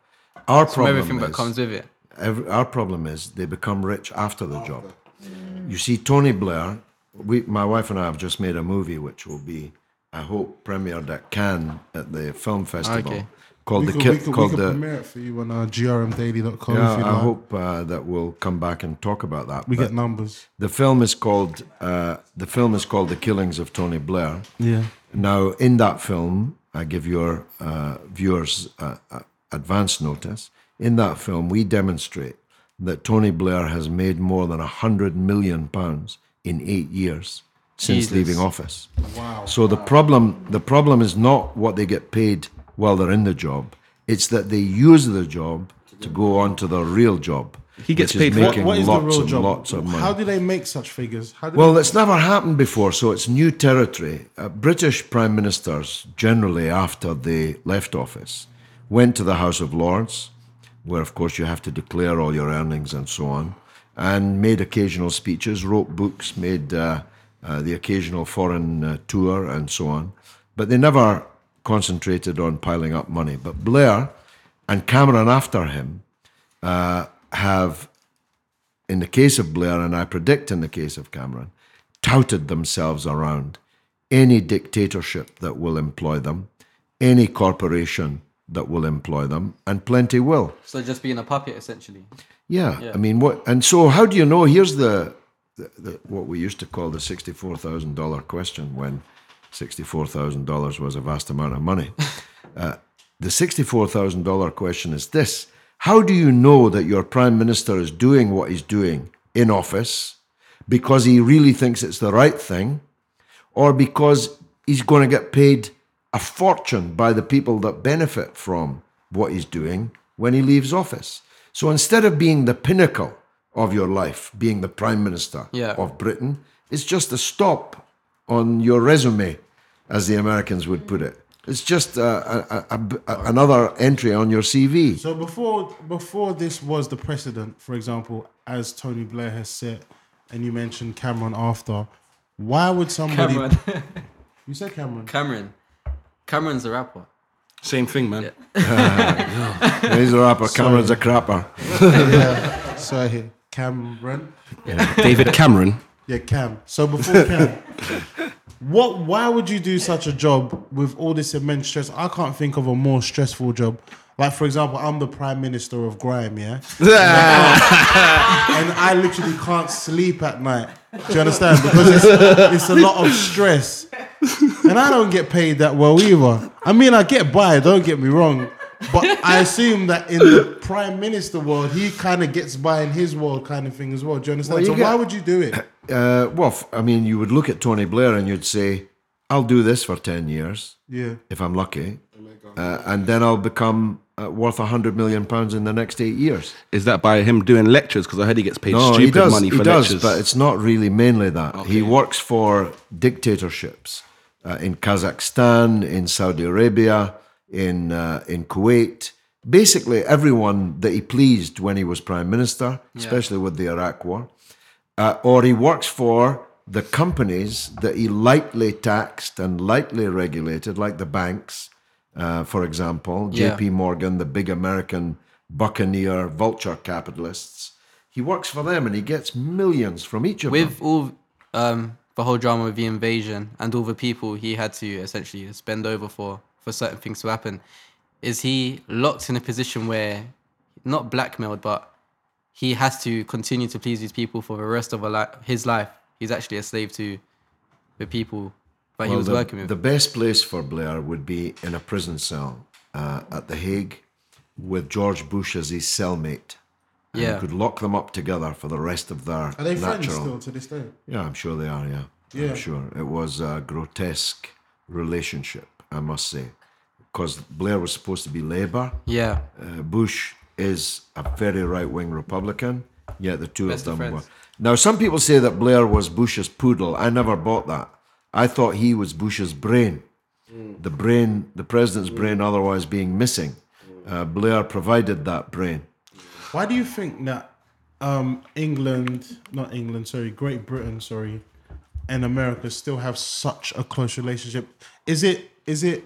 [0.47, 1.87] Our From problem everything is, that comes with it.
[2.17, 4.93] Every, our problem is they become rich after the job.
[5.69, 6.79] You see, Tony Blair,
[7.13, 9.73] we, my wife and I have just made a movie which will be,
[10.13, 13.27] I hope, premiered at Cannes at the film festival Okay.
[13.69, 14.71] Called We the could, Ki- we could, we called could the.
[14.71, 17.23] premiere it for you on uh, grmdaily.com Yeah, if you I like.
[17.29, 19.69] hope uh, that we'll come back and talk about that.
[19.69, 20.47] we But get numbers.
[20.59, 24.33] the film is called uh, the film is called The Killings of Tony Blair.
[24.59, 24.85] Yeah.
[25.13, 29.21] Now, in that film, I give your uh, viewers uh, uh,
[29.53, 30.51] advance notice.
[30.79, 32.37] In that film, we demonstrate
[32.87, 37.43] that Tony Blair has made more than a hundred million pounds in eight years
[37.77, 38.13] since Jesus.
[38.17, 38.89] leaving office.
[39.17, 39.45] Wow.
[39.47, 42.41] So the problem, the problem is not what they get paid
[42.79, 43.65] while they're in the job;
[44.07, 45.59] it's that they use the job
[46.01, 47.47] to go on to their real job.
[47.89, 49.45] He gets paid for- What, making what is the lots real and job?
[49.51, 49.99] lots of money.
[50.07, 51.27] How do they make such figures?
[51.41, 54.19] How do Well, it's never happened before, so it's new territory.
[54.37, 58.47] Uh, British prime ministers, generally after they left office,
[58.89, 60.31] went to the House of Lords,
[60.85, 63.55] where, of course, you have to declare all your earnings and so on,
[63.97, 67.03] and made occasional speeches, wrote books, made uh,
[67.45, 70.13] uh, the occasional foreign uh, tour, and so on.
[70.57, 71.25] But they never
[71.73, 73.37] concentrated on piling up money.
[73.37, 74.09] But Blair
[74.71, 76.03] and Cameron after him
[76.63, 77.89] uh, have
[78.89, 81.51] in the case of Blair, and I predict in the case of Cameron,
[82.01, 83.59] touted themselves around
[84.11, 86.49] any dictatorship that will employ them,
[87.01, 90.55] any corporation that will employ them, and plenty will.
[90.65, 92.03] So just being a puppet, essentially.
[92.49, 93.47] Yeah, I mean, what?
[93.47, 94.45] And so, how do you know?
[94.45, 95.13] Here's the,
[95.59, 99.03] the, the what we used to call the sixty-four thousand dollar question when
[99.51, 101.93] sixty-four thousand dollars was a vast amount of money.
[102.57, 102.77] uh,
[103.21, 105.47] the sixty-four thousand dollar question is this:
[105.79, 110.17] How do you know that your prime minister is doing what he's doing in office
[110.69, 112.81] because he really thinks it's the right thing,
[113.55, 115.71] or because he's going to get paid
[116.13, 121.23] a fortune by the people that benefit from what he's doing when he leaves office.
[121.53, 123.17] So instead of being the pinnacle
[123.55, 125.73] of your life, being the prime minister Yeah.
[125.73, 126.39] of Britain,
[126.71, 127.88] it's just a stop
[128.29, 129.39] on your resume,
[129.89, 131.19] as the Americans would put it.
[131.47, 132.03] It's just uh,
[132.51, 132.81] a, a, a,
[133.15, 134.99] a- another entry on your CV.
[134.99, 139.85] so before before this was the precedent, for example, as Tony Blair has said,
[140.31, 141.89] and you mentioned Cameron after,
[142.37, 143.59] why would somebody Cameron.
[144.47, 145.07] you said Cameron?
[145.07, 145.55] Cameron.
[146.27, 147.07] Cameron's a rapper.
[147.63, 148.31] Same thing, man.
[148.55, 151.47] He's a rapper, Cameron's a crapper.
[151.81, 152.77] yeah.
[152.77, 154.33] Sorry, Cameron.
[154.97, 155.81] David Cameron.
[156.09, 156.61] Yeah, Cam.
[156.65, 157.49] So before Cam,
[158.61, 158.99] what?
[159.01, 161.91] Why would you do such a job with all this immense stress?
[161.95, 163.79] I can't think of a more stressful job.
[164.17, 170.23] Like for example, I'm the prime minister of grime, yeah, and I literally can't sleep
[170.23, 170.71] at night.
[171.07, 171.63] Do you understand?
[171.63, 172.05] Because it's,
[172.55, 173.87] it's a lot of stress,
[174.65, 176.51] and I don't get paid that well either.
[176.65, 177.61] I mean, I get by.
[177.61, 178.51] Don't get me wrong.
[178.93, 182.91] But I assume that in the prime minister world, he kind of gets by in
[182.91, 184.19] his world, kind of thing as well.
[184.19, 184.55] Do you understand?
[184.55, 185.55] Well, you so get- why would you do it?
[185.91, 188.87] Uh, well, I mean, you would look at Tony Blair and you'd say,
[189.31, 190.77] I'll do this for 10 years.
[190.89, 191.15] Yeah.
[191.29, 191.99] if I'm lucky,
[192.57, 196.17] uh, and then I'll become uh, worth a hundred million pounds in the next eight
[196.17, 196.55] years.
[196.73, 198.07] Is that by him doing lectures?
[198.07, 199.33] Because I heard he gets paid No, stupid he does.
[199.33, 200.03] money he for does, lectures.
[200.03, 201.67] but it's not really mainly that.
[201.67, 204.03] He works for dictatorships
[204.45, 207.15] uh, in Kazakhstan, in Saudi Arabia,
[207.51, 209.13] in uh, in Kuwait.
[209.49, 214.29] basically everyone that he pleased when he was prime minister, especially with the Iraq War,
[214.99, 216.21] uh, or he works for
[216.67, 221.71] the companies that he lightly taxed and lightly regulated, like the banks,
[222.17, 223.51] uh, for example, Yeah.
[223.51, 223.71] J.P.
[223.71, 225.17] Morgan, the big American
[225.49, 227.73] buccaneer vulture capitalists.
[228.11, 230.61] He works for them and he gets millions from each of them.
[230.61, 231.13] with all
[231.55, 235.51] um, the whole drama of the invasion and all the people he had to essentially
[235.53, 237.61] spend over for for certain things to happen,
[238.21, 240.25] is he locked in a position where
[240.85, 241.81] not blackmailed, but
[242.63, 245.63] he has to continue to please these people for the rest of a li- his
[245.75, 245.89] life?
[246.21, 247.07] He's actually a slave to
[247.99, 248.43] the people
[248.99, 249.69] that he was the, working with.
[249.69, 252.53] the best place for Blair would be in a prison cell
[253.01, 253.95] uh, at The Hague
[254.73, 256.57] with George Bush as his cellmate.
[257.13, 257.35] And Yeah.
[257.35, 260.03] You could lock them up together for the rest of their Are they natural.
[260.03, 260.85] friends still to this day?
[261.07, 261.87] Yeah, I'm sure they are.
[261.95, 262.05] Yeah,
[262.41, 262.51] Yeah.
[262.51, 264.45] I'm sure it was a grotesque
[264.89, 266.47] relationship, I must say,
[267.13, 268.87] because Blair was supposed to be Labour.
[269.07, 272.85] yeah, Uh, Bush is a very right-wing Republican.
[273.21, 274.23] Yet the two Best of of them were.
[274.59, 276.97] Now, some people say that Blair was Bush's poodle.
[276.97, 277.89] I never bought that.
[278.35, 280.03] I thought he was Bush's brain,
[280.83, 283.57] the brain, the president's brain, otherwise being missing.
[284.07, 285.83] Uh, Blair provided that brain.
[286.53, 287.53] Why do you think that
[288.01, 291.41] um, England, not England, sorry, Great Britain, sorry,
[292.09, 294.67] and America still have such a close relationship?
[295.07, 296.05] Is it is it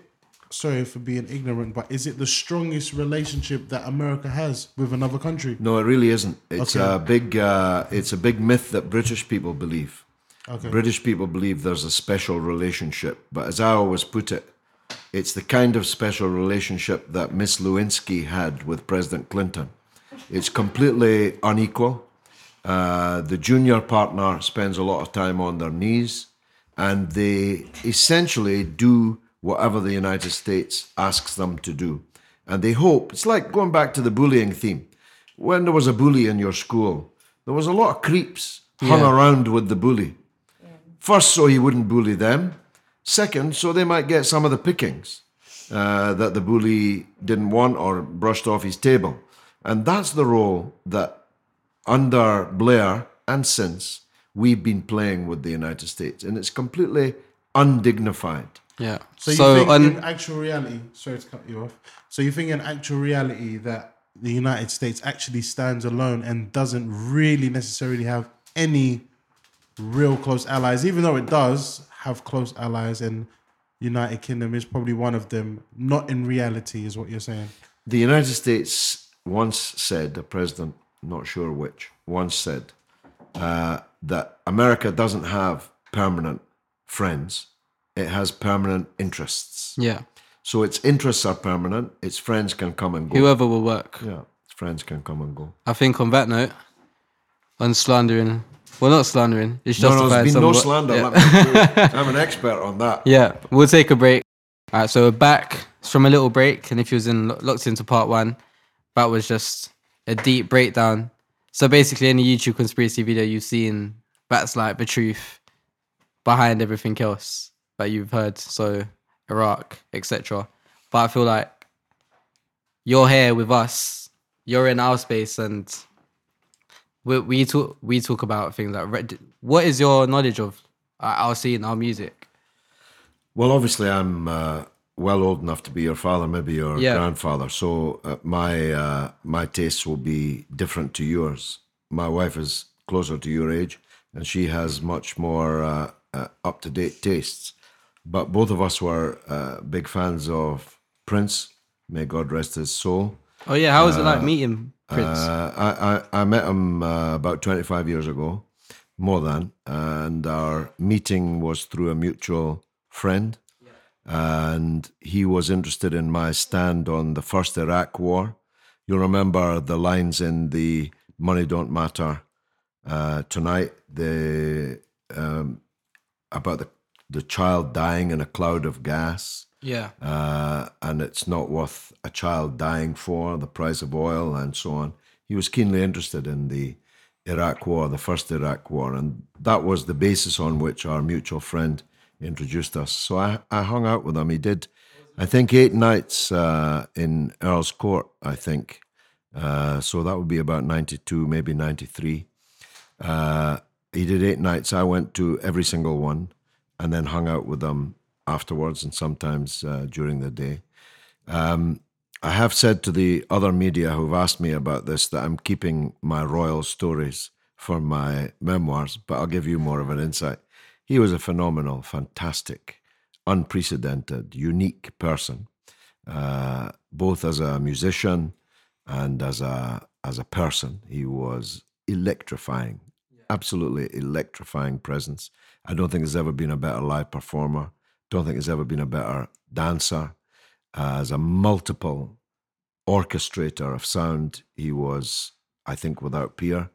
[0.53, 5.19] sorry for being ignorant, but is it the strongest relationship that America has with another
[5.19, 5.57] country?
[5.59, 6.37] No, it really isn't.
[6.51, 6.95] It's Okay.
[6.95, 7.37] a big.
[7.37, 10.05] Uh, it's a big myth that British people believe.
[10.49, 10.69] Okay.
[10.69, 14.45] British people believe there's a special relationship, but as I always put it,
[15.13, 19.69] it's the kind of special relationship that Miss Lewinsky had with President Clinton.
[20.31, 22.05] It's completely unequal.
[22.65, 26.27] Uh, the junior partner spends a lot of time on their knees,
[26.77, 32.03] and they essentially do whatever the United States asks them to do.
[32.47, 34.89] And they hope, it's like going back to the bullying theme.
[35.37, 37.13] When there was a bully in your school,
[37.45, 39.13] there was a lot of creeps hung Yeah.
[39.13, 40.15] around with the bully.
[40.99, 42.55] First, so he wouldn't bully them.
[43.03, 45.23] Second, so they might get some of the pickings
[45.71, 49.17] uh, that the bully didn't want or brushed off his table.
[49.65, 51.25] And that's the role that
[51.87, 54.03] under Blair and since
[54.35, 56.23] we've been playing with the United States.
[56.23, 57.15] And it's completely
[57.55, 58.49] undignified.
[58.83, 58.99] Yeah.
[59.19, 61.79] So So, you think on, in actual reality, sorry to cut you off.
[62.09, 66.87] So you think in actual reality that the United States actually stands alone and doesn't
[67.13, 69.03] really necessarily have any
[69.79, 73.27] real close allies, even though it does have close allies and
[73.81, 77.49] United Kingdom is probably one of them, not in reality, is what you're saying.
[77.87, 82.73] The United States once said, a president, not sure which, once said
[83.35, 86.41] uh, that America doesn't have permanent
[86.87, 87.47] friends,
[87.97, 89.75] it has permanent interests.
[89.79, 90.03] yeah,
[90.43, 93.19] So its interests are permanent, its friends can come and go.
[93.19, 93.99] whoever will work.
[94.05, 95.53] yeah, its friends can come and go.
[95.67, 96.51] I think on that note,
[97.61, 98.43] on slandering,
[98.81, 100.19] well, not slandering, it's No, no, justified.
[100.25, 100.97] there's been no slander.
[100.97, 101.09] Yeah.
[101.09, 101.95] let me do it.
[101.95, 103.03] I'm an expert on that.
[103.07, 104.23] Yeah, we'll take a break.
[104.73, 107.67] All right, so we're back from a little break, and if you was in locked
[107.67, 108.37] into part one,
[108.97, 109.71] that was just
[110.07, 111.11] a deep breakdown.
[111.53, 113.95] So basically, any YouTube conspiracy video you've seen,
[114.31, 115.39] that's like the truth
[116.25, 117.51] behind everything else
[117.83, 118.39] that you've heard.
[118.39, 118.85] So
[119.31, 120.49] Iraq, etc.
[120.91, 121.51] But I feel like
[122.85, 124.09] you're here with us.
[124.45, 125.67] You're in our space, and
[127.05, 130.61] we we talk we talk about things like what is your knowledge of
[131.01, 132.29] our scene, our music?
[133.35, 134.65] Well, obviously, I'm uh,
[134.97, 136.97] well old enough to be your father, maybe your Yeah.
[136.97, 137.49] grandfather.
[137.49, 141.59] So uh, my uh, my tastes will be different to yours.
[141.91, 143.79] My wife is closer to your age,
[144.15, 147.55] and she has much more uh, uh, up to date tastes.
[148.05, 151.49] But both of us were uh, big fans of Prince.
[151.89, 153.17] May God rest his soul.
[153.47, 155.19] Oh yeah, how was it like meeting Prince?
[155.19, 158.45] Uh, I, I, I met him uh, about 25 years ago,
[158.99, 163.39] more than, and our meeting was through a mutual friend.
[164.05, 168.37] And he was interested in my stand on the first Iraq war.
[168.87, 172.23] You'll remember the lines in the Money Don't Matter
[172.85, 174.81] uh, tonight the
[175.17, 175.61] um,
[176.33, 176.69] about the,
[177.13, 182.11] the child dying in a cloud of gas yeah, uh, and it's not worth a
[182.11, 184.93] child dying for, the price of oil, and so on.
[185.29, 186.77] He was keenly interested in the
[187.27, 191.39] Iraq War, the first Iraq War, and that was the basis on which our mutual
[191.39, 191.81] friend
[192.21, 192.91] introduced us.
[192.91, 194.31] So I, I hung out with him.
[194.31, 194.67] He did,
[195.17, 198.81] I think, eight nights uh, in Earl's Court, I think.
[199.33, 202.27] Uh, so that would be about 92, maybe 93.
[203.01, 203.59] Uh,
[203.93, 204.73] he did eight nights.
[204.73, 206.31] I went to every single one
[206.83, 207.95] and then hung out with them
[208.27, 210.63] afterwards and sometimes uh, during the day.
[211.29, 211.81] Um,
[212.25, 215.95] I have said to the other media who've asked me about this that I'm keeping
[216.03, 220.41] my royal stories for my memoirs, but I'll give you more of an insight.
[220.85, 222.81] He was a phenomenal, fantastic,
[223.29, 225.47] unprecedented, unique person,
[226.09, 228.33] uh, both as a musician
[228.89, 230.81] and as a as a person.
[230.89, 232.81] He was electrifying,
[233.31, 235.31] absolutely electrifying presence.
[235.65, 237.71] I don't think there's ever been a better live performer.
[238.11, 240.15] Don't think there's ever been a better dancer.
[240.77, 242.19] Uh, as a multiple
[242.89, 245.33] orchestrator of sound, he was,
[245.67, 246.71] I think, without peer.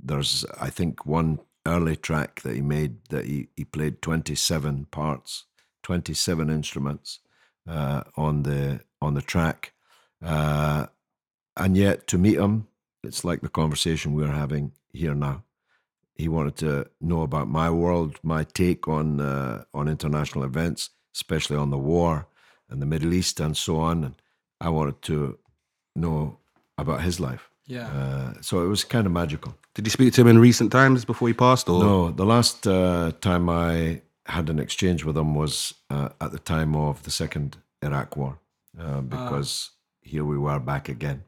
[0.00, 5.44] There's, I think, one early track that he made that he, he played 27 parts,
[5.82, 7.20] 27 instruments
[7.68, 9.72] uh, on the on the track,
[10.24, 10.86] uh,
[11.56, 12.68] and yet to meet him,
[13.02, 15.44] it's like the conversation we're having here now.
[16.14, 21.56] He wanted to know about my world, my take on uh, on international events, especially
[21.56, 22.26] on the war
[22.70, 24.04] and the Middle East and so on.
[24.04, 24.14] And
[24.60, 25.38] I wanted to
[25.94, 26.38] know
[26.78, 27.50] about his life.
[27.66, 27.88] Yeah.
[27.88, 29.56] Uh, so it was kind of magical.
[29.74, 31.68] Did you speak to him in recent times before he passed?
[31.68, 36.32] Or No, the last uh, time I had an exchange with him was uh, at
[36.32, 38.38] the time of the second Iraq War,
[38.78, 41.24] uh, because here we were back again.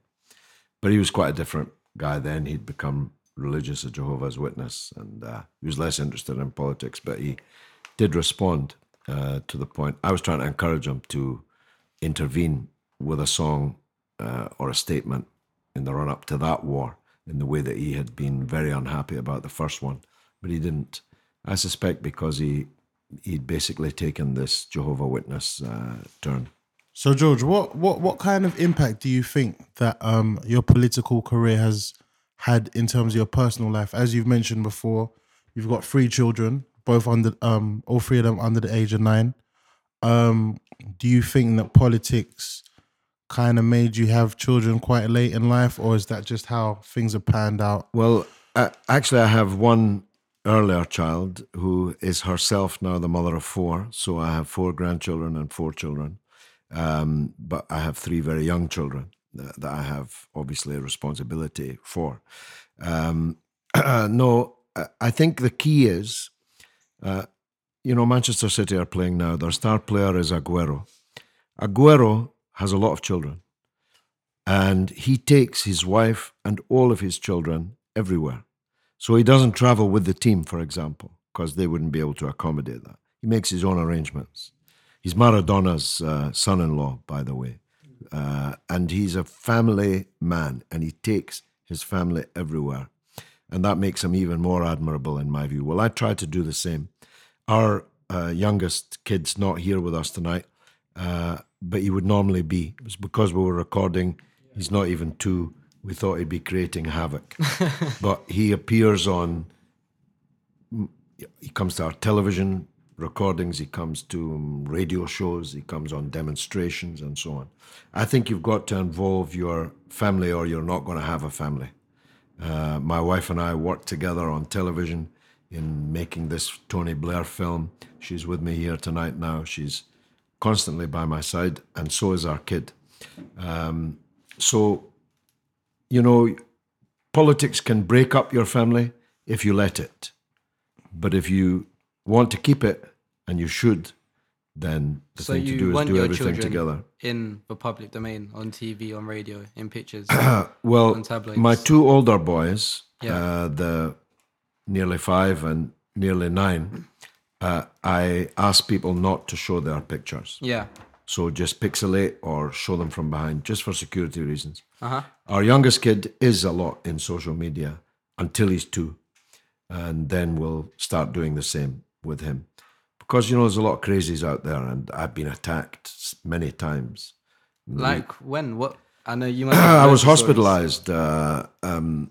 [0.80, 2.47] But he was quite a different guy then.
[2.47, 7.01] He'd become religious, a Jehovah's Witness, and uh, he was less interested in politics.
[7.01, 7.37] But he
[7.97, 8.74] did respond
[9.09, 9.97] uh, to the point.
[10.03, 11.43] I was trying to encourage him to
[12.03, 12.68] intervene
[13.01, 13.76] with a song
[14.18, 15.26] uh, or a statement
[15.74, 18.70] in the run up to that war in the way that he had been very
[18.70, 20.01] unhappy about the first one,
[20.41, 21.03] but he didn't.
[21.45, 22.66] I suspect because he
[23.22, 26.49] he'd basically taken this Jehovah Witness uh, turn.
[26.93, 31.22] So George, what what what kind of impact do you think that um your political
[31.22, 31.95] career has
[32.39, 33.95] had in terms of your personal life?
[33.95, 35.11] As you've mentioned before,
[35.55, 39.01] you've got three children, both under um all three of them under the age of
[39.01, 39.34] nine.
[40.03, 40.59] Um,
[40.99, 42.62] do you think that politics
[43.28, 46.80] kind of made you have children quite late in life, or is that just how
[46.82, 47.89] things have panned out?
[47.93, 50.05] Well, uh, actually, I have one
[50.47, 53.89] earlier child who is herself now the mother of four.
[53.91, 56.20] So I have four grandchildren and four children.
[56.70, 61.78] Um, but I have three very young children that, that I have obviously a responsibility
[61.82, 62.22] for.
[62.80, 63.39] Um,
[63.76, 66.30] no, I- I think the key is,
[67.03, 67.26] uh,
[67.84, 69.37] you know, Manchester City are playing now.
[69.37, 70.87] Their star player is Aguero.
[71.61, 73.43] Aguero has a lot of children
[74.47, 78.45] and he takes his wife and all of his children everywhere.
[78.99, 82.28] So he doesn't travel with the team, for example, because they wouldn't be able to
[82.28, 82.97] accommodate that.
[83.20, 84.53] He makes his own arrangements.
[85.03, 87.61] He's Maradona's uh, son in law, by the way.
[88.13, 92.89] Uh, and he's a family man and he takes his family everywhere.
[93.51, 95.65] And that makes him even more admirable, in my view.
[95.65, 96.89] Well, I try to do the same.
[97.47, 100.47] Our uh, youngest kid's not here with us tonight,
[100.97, 102.75] uh, but he would normally be.
[102.79, 104.21] It was because we were recording.
[104.55, 105.55] He's not even two.
[105.83, 107.37] We thought he'd be creating havoc.
[108.01, 109.47] but he appears on,
[111.41, 116.11] he comes to our television recordings, he comes to um, radio shows, he comes on
[116.11, 117.49] demonstrations and so on.
[117.92, 121.30] I think you've got to involve your family or you're not going to have a
[121.30, 121.70] family.
[122.40, 125.09] Uh, my wife and I worked together on television
[125.51, 127.70] in making this Tony Blair film.
[127.99, 129.44] She's with me here tonight now.
[129.44, 129.84] She's
[130.40, 132.72] constantly by my side, and so is our kid.
[133.38, 133.99] Um,
[134.38, 134.84] so,
[135.88, 136.36] you know,
[137.12, 138.92] politics can break up your family
[139.26, 140.12] if you let it.
[140.92, 141.66] But if you
[142.07, 142.85] want to keep it,
[143.29, 143.93] and you should,
[144.55, 146.85] then the So thing to do is do everything together.
[147.03, 150.07] in the public domain, on TV, on radio, in pictures.
[150.63, 153.17] Well, on my two older boys, Yeah.
[153.17, 153.95] uh, the
[154.67, 156.87] nearly five and nearly nine,
[157.41, 160.39] uh, I ask people not to show their pictures.
[160.41, 160.67] yeah.
[161.09, 164.63] So just pixelate or show them from behind, just for security reasons.
[164.83, 165.03] Uh huh.
[165.29, 167.79] Our youngest kid is a lot in social media
[168.19, 168.97] until he's two,
[169.71, 172.47] and then we'll start doing the same with him,
[172.99, 176.53] because you know there's a lot of crazies out there, and I've been attacked many
[176.53, 177.14] times.
[177.66, 178.59] Like when?
[178.59, 178.76] What?
[179.05, 179.51] I know you.
[179.51, 180.20] I was loads of stories.
[180.20, 182.11] hospitalized uh, um,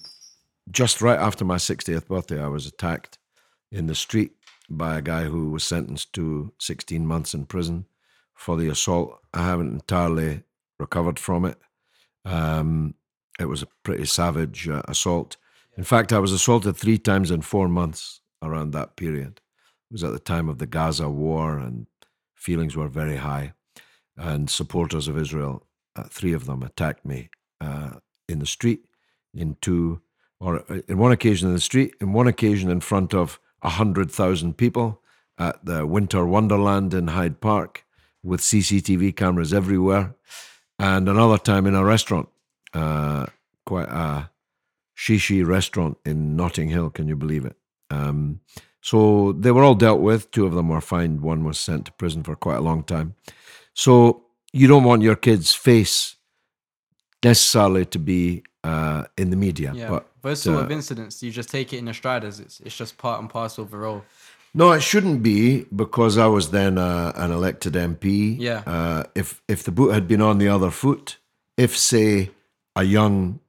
[0.72, 2.42] just right after my 60th birthday.
[2.42, 3.18] I was attacked
[3.72, 4.32] in the street
[4.70, 7.86] by a guy who was sentenced to 16 months in prison
[8.34, 9.20] for the assault.
[9.34, 10.44] I haven't entirely
[10.80, 11.58] recovered from it.
[12.26, 12.96] Um,
[13.40, 15.38] it was a pretty savage uh, assault.
[15.78, 19.42] In fact, I was assaulted three times in four months around that period.
[19.90, 21.88] It was at the time of the Gaza war, and
[22.36, 23.54] feelings were very high.
[24.18, 25.66] And supporters of Israel,
[25.96, 27.30] uh, three of them, attacked me
[27.62, 27.92] uh,
[28.28, 28.86] in the street,
[29.34, 30.02] in two,
[30.40, 33.70] or uh, in one occasion in the street, in one occasion in front of a
[33.70, 35.02] hundred thousand people
[35.38, 37.86] at the Winter Wonderland in Hyde Park,
[38.24, 40.16] with CCTV cameras everywhere.
[40.80, 42.28] and another time in a restaurant,
[42.74, 43.26] uh,
[43.66, 44.30] quite a
[44.98, 46.90] shishi restaurant in Notting Hill.
[46.90, 47.56] Can you believe it?
[47.90, 48.42] Um,
[48.86, 50.30] so they were all dealt with.
[50.30, 51.22] Two of them were fined.
[51.22, 53.16] One was sent to prison for quite a long time.
[53.74, 56.18] So you don't want your kid's face
[57.24, 59.72] necessarily to be uh, in the media.
[59.74, 62.40] Yeah, But those sort uh, of incidents, you just take it in a stride as
[62.40, 64.04] it's it's just part and parcel of the role.
[64.54, 68.40] No, it shouldn't be because I was then uh, an elected MP.
[68.40, 68.62] Yeah.
[68.68, 71.18] Uh, if if the boot had been on the other foot,
[71.58, 72.30] if say
[72.76, 73.40] a young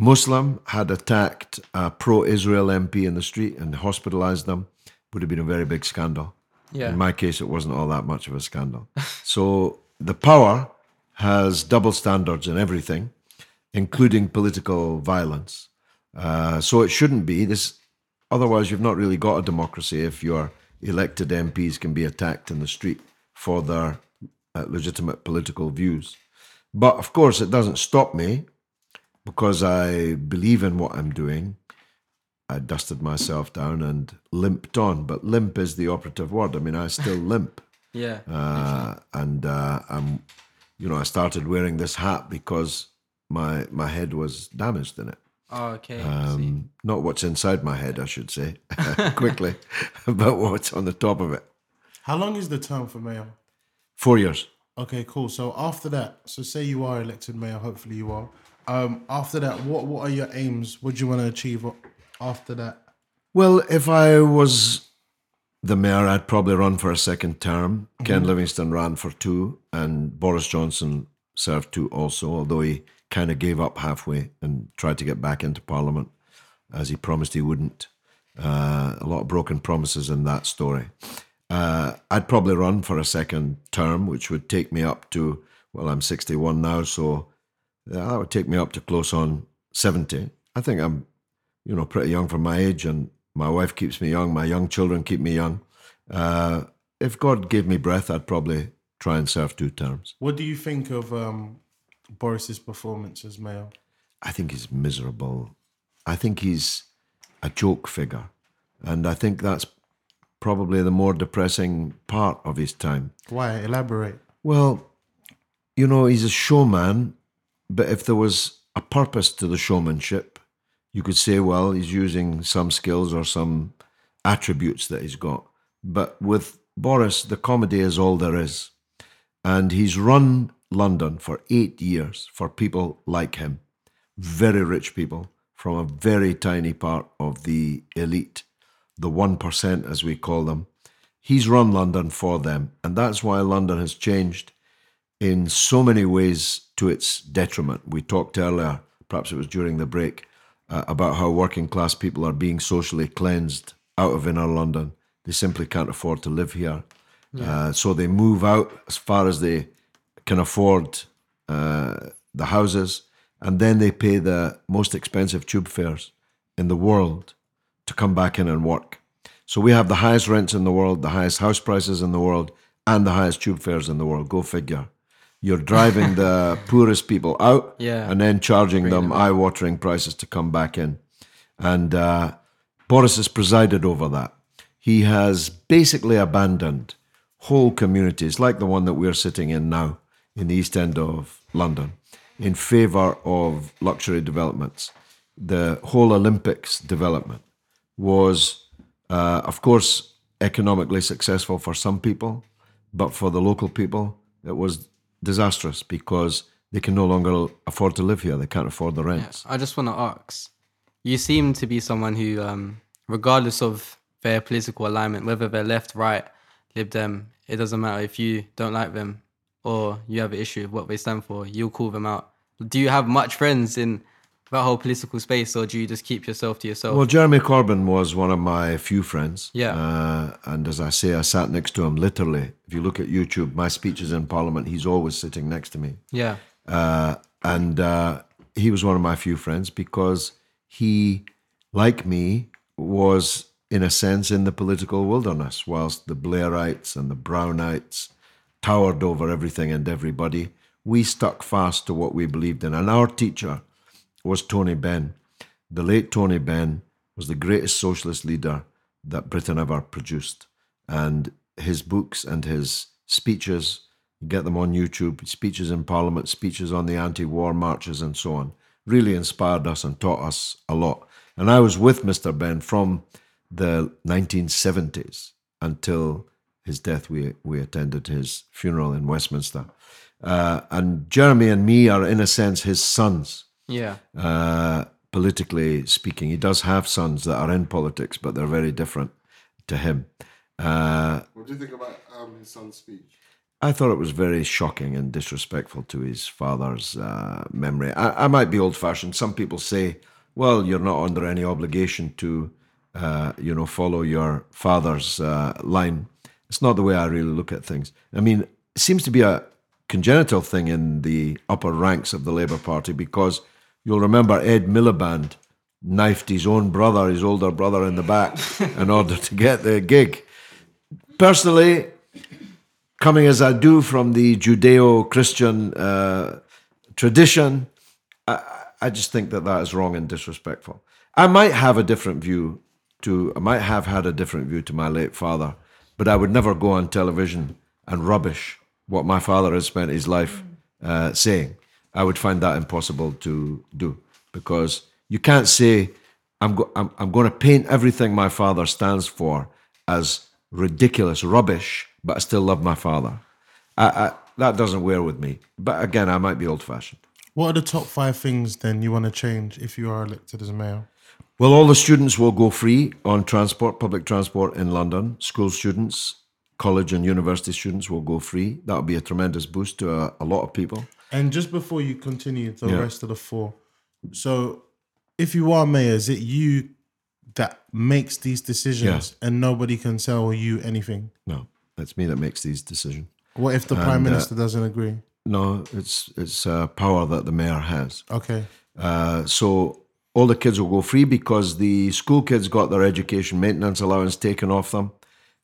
[0.00, 4.66] Muslim had attacked a pro-Israel MP in the street and hospitalized them,
[5.12, 6.32] would have been a very big scandal.
[6.72, 6.88] Yeah.
[6.88, 8.88] In my case, it wasn't all that much of a scandal.
[9.24, 10.70] so the power
[11.14, 13.10] has double standards in everything,
[13.74, 15.68] including political violence.
[16.16, 17.44] Uh, so it shouldn't be.
[17.44, 17.74] This
[18.30, 22.60] otherwise you've not really got a democracy if your elected MPs can be attacked in
[22.60, 23.00] the street
[23.34, 23.98] for their
[24.54, 26.16] uh, legitimate political views.
[26.72, 28.46] But of course, it doesn't stop me
[29.30, 31.56] because I believe in what I'm doing.
[32.48, 36.56] I dusted myself down and limped on, but limp is the operative word.
[36.56, 37.60] I mean, I still limp.
[37.92, 38.20] Yeah.
[38.28, 40.24] Uh, and uh, I'm,
[40.78, 42.88] you know, I started wearing this hat because
[43.28, 45.18] my my head was damaged in it.
[45.50, 46.00] oh, okay.
[46.02, 48.56] Um, not what's inside my head, I should say,
[49.14, 49.54] quickly,
[50.06, 51.44] but what's on the top of it.
[52.02, 53.28] How long is the term for mayor?
[53.94, 54.48] Four years.
[54.76, 55.28] Okay, cool.
[55.28, 58.28] So after that, so say you are elected mayor, hopefully you are.
[58.70, 60.80] Um, after that, what what are your aims?
[60.80, 61.66] What do you want to achieve
[62.20, 62.80] after that?
[63.34, 64.90] Well, if I was
[65.60, 67.88] the mayor, I'd probably run for a second term.
[68.04, 73.40] Ken Livingstone ran for two, and Boris Johnson served two also, although he kind of
[73.40, 76.08] gave up halfway and tried to get back into Parliament
[76.72, 77.88] as he promised he wouldn't.
[78.38, 80.90] Uh, a lot of broken promises in that story.
[81.50, 85.42] Uh, I'd probably run for a second term, which would take me up to,
[85.72, 87.29] well, I'm 61 now, so
[87.86, 90.30] that would take me up to close on 70.
[90.54, 91.06] I think I'm,
[91.64, 94.32] you know, pretty young for my age, and my wife keeps me young.
[94.34, 95.60] My young children keep me young.
[96.10, 96.64] Uh,
[97.00, 100.14] if God gave me breath, I'd probably try and serve two terms.
[100.18, 101.60] What do you think of um,
[102.10, 103.68] Boris's performance as mayor?
[104.22, 105.56] I think he's miserable.
[106.06, 106.84] I think he's
[107.42, 108.28] a joke figure.
[108.82, 109.66] And I think that's
[110.40, 113.12] probably the more depressing part of his time.
[113.28, 113.58] Why?
[113.60, 114.18] Elaborate.
[114.42, 114.86] Well,
[115.76, 117.14] you know, he's a showman,
[117.70, 120.38] but if there was a purpose to the showmanship,
[120.92, 123.74] you could say, well, he's using some skills or some
[124.24, 125.46] attributes that he's got.
[125.82, 128.70] But with Boris, the comedy is all there is.
[129.44, 133.60] And he's run London for eight years for people like him,
[134.18, 138.42] very rich people from a very tiny part of the elite,
[138.98, 140.66] the 1%, as we call them.
[141.20, 142.72] He's run London for them.
[142.82, 144.52] And that's why London has changed
[145.20, 147.82] in so many ways to its detriment.
[147.86, 150.26] We talked earlier, perhaps it was during the break,
[150.68, 154.92] uh, about how working class people are being socially cleansed out of inner London.
[155.24, 156.82] They simply can't afford to live here.
[157.38, 159.68] Uh, so they move out as far as they
[160.26, 161.02] can afford
[161.48, 163.02] uh, the houses,
[163.40, 166.12] and then they pay the most expensive tube fares
[166.58, 167.34] in the world
[167.86, 169.00] to come back in and work.
[169.46, 172.20] So we have the highest rents in the world, the highest house prices in the
[172.20, 172.52] world,
[172.86, 174.28] and the highest tube fares in the world.
[174.28, 174.88] Go figure.
[175.42, 178.10] You're driving the poorest people out Yeah.
[178.10, 180.98] and then charging them eye watering prices to come back in.
[181.58, 182.32] And uh,
[182.88, 184.32] Boris has presided over that.
[184.78, 186.94] He has basically abandoned
[187.44, 189.98] whole communities like the one that we're sitting in now
[190.36, 191.92] in the East End of London
[192.38, 194.92] in favour of luxury developments.
[195.36, 197.42] The whole Olympics development
[197.96, 198.66] was,
[199.10, 202.44] uh, of course, economically successful for some people,
[202.92, 204.88] but for the local people, it was
[205.22, 208.36] disastrous because they can no longer afford to live here.
[208.36, 209.44] They can't afford the rents.
[209.48, 210.50] I just want to ask.
[211.02, 215.94] You seem to be someone who, um, regardless of their political alignment, whether they're left,
[215.94, 216.24] right,
[216.76, 219.22] Lib Dem, it doesn't matter if you don't like them
[219.64, 222.30] or you have an issue with what they stand for, you'll call them out.
[222.66, 224.02] Do you have much friends in
[224.50, 226.96] that whole political space, or do you just keep yourself to yourself?
[226.96, 229.50] Well, Jeremy Corbyn was one of my few friends.
[229.54, 229.74] Yeah.
[229.74, 232.52] Uh, and as I say, I sat next to him literally.
[232.66, 235.96] If you look at YouTube, my speeches in Parliament, he's always sitting next to me.
[236.10, 236.36] yeah,
[236.66, 238.22] Uh, and uh,
[238.54, 240.32] he was one of my few friends because
[240.66, 241.24] he,
[241.72, 247.14] like me, was in a sense in the political wilderness, whilst the Blairites and the
[247.14, 248.08] Brownites
[248.62, 250.50] towered over everything and everybody.
[250.84, 252.74] We stuck fast to what we believed in.
[252.74, 253.62] And our teacher
[254.24, 255.14] was Tony Benn.
[255.70, 256.82] The late Tony Benn
[257.16, 258.64] was the greatest socialist leader
[259.04, 260.46] that Britain ever produced.
[260.88, 263.80] And his books and his speeches
[264.20, 268.16] You get them on YouTube, speeches in Parliament, speeches on the anti war marches, and
[268.16, 268.52] so on.
[268.86, 271.06] Really inspired us and taught us a lot.
[271.36, 272.36] And I was with Mr.
[272.36, 273.04] Benn from
[273.50, 276.26] the 1970s until
[276.64, 277.08] his death.
[277.08, 279.66] We, we attended his funeral in Westminster.
[280.22, 283.96] Uh, and Jeremy and me are, in a sense, his sons Yeah.
[284.16, 286.30] uh, politically speaking.
[286.30, 289.10] He does have sons that are in politics, but they're very different
[289.66, 290.06] to him.
[290.58, 293.10] Uh, What do you think about um, his son's speech?
[293.62, 297.92] I thought it was very shocking and disrespectful to his father's uh, memory.
[297.92, 299.14] I, I might be old fashioned.
[299.16, 299.98] Some people say,
[300.34, 302.50] well, you're not under any obligation to,
[302.94, 306.06] uh, you know, follow your father's uh, line.
[306.48, 307.92] It's not the way I really look at things.
[308.14, 308.42] I mean,
[308.74, 309.44] it seems to be a
[309.88, 313.42] congenital thing in the upper ranks of the Labour Party because
[313.84, 315.36] you'll remember Ed Miliband
[315.82, 318.38] knifed his own brother, his older brother, in the back
[318.78, 320.24] in order to get the gig.
[321.18, 321.86] Personally,
[323.00, 326.40] coming as I do from the Judeo Christian uh,
[326.96, 327.66] tradition,
[328.28, 328.42] I,
[328.80, 330.82] I just think that that is wrong and disrespectful.
[331.14, 332.60] I might have a different view
[333.02, 335.56] to, I might have had a different view to my late father,
[335.96, 337.56] but I would never go on television
[337.86, 340.42] and rubbish what my father has spent his life
[340.82, 341.56] uh, saying.
[341.94, 343.98] I would find that impossible to do
[344.32, 345.90] because you can't say,
[346.40, 349.48] I'm, go- I'm, I'm going to paint everything my father stands for
[349.88, 353.18] as ridiculous rubbish, but I still love my father.
[353.76, 355.40] I, I, that doesn't wear with me.
[355.58, 357.00] But again, I might be old fashioned.
[357.34, 360.42] What are the top five things then you want to change if you are elected
[360.42, 360.88] as mayor?
[361.38, 365.16] Well, all the students will go free on transport, public transport in London.
[365.20, 366.16] School students,
[366.58, 368.60] college and university students will go free.
[368.66, 370.84] That will be a tremendous boost to a, a lot of people.
[371.12, 372.80] And just before you continue the Yeah.
[372.80, 373.54] rest of the four,
[374.12, 374.62] so
[375.18, 376.70] if you are mayor, is it you
[377.34, 381.10] that makes these decisions and nobody can tell you anything?
[381.26, 381.46] No,
[381.76, 383.06] that's me that makes these decisions.
[383.34, 384.96] What if the prime And, uh, minister doesn't agree?
[385.26, 388.04] No, it's it's uh, power that the mayor has.
[388.10, 388.44] Okay.
[388.78, 389.82] Uh, so
[390.14, 394.16] all the kids will go free because the school kids got their education maintenance allowance
[394.16, 394.92] taken off them.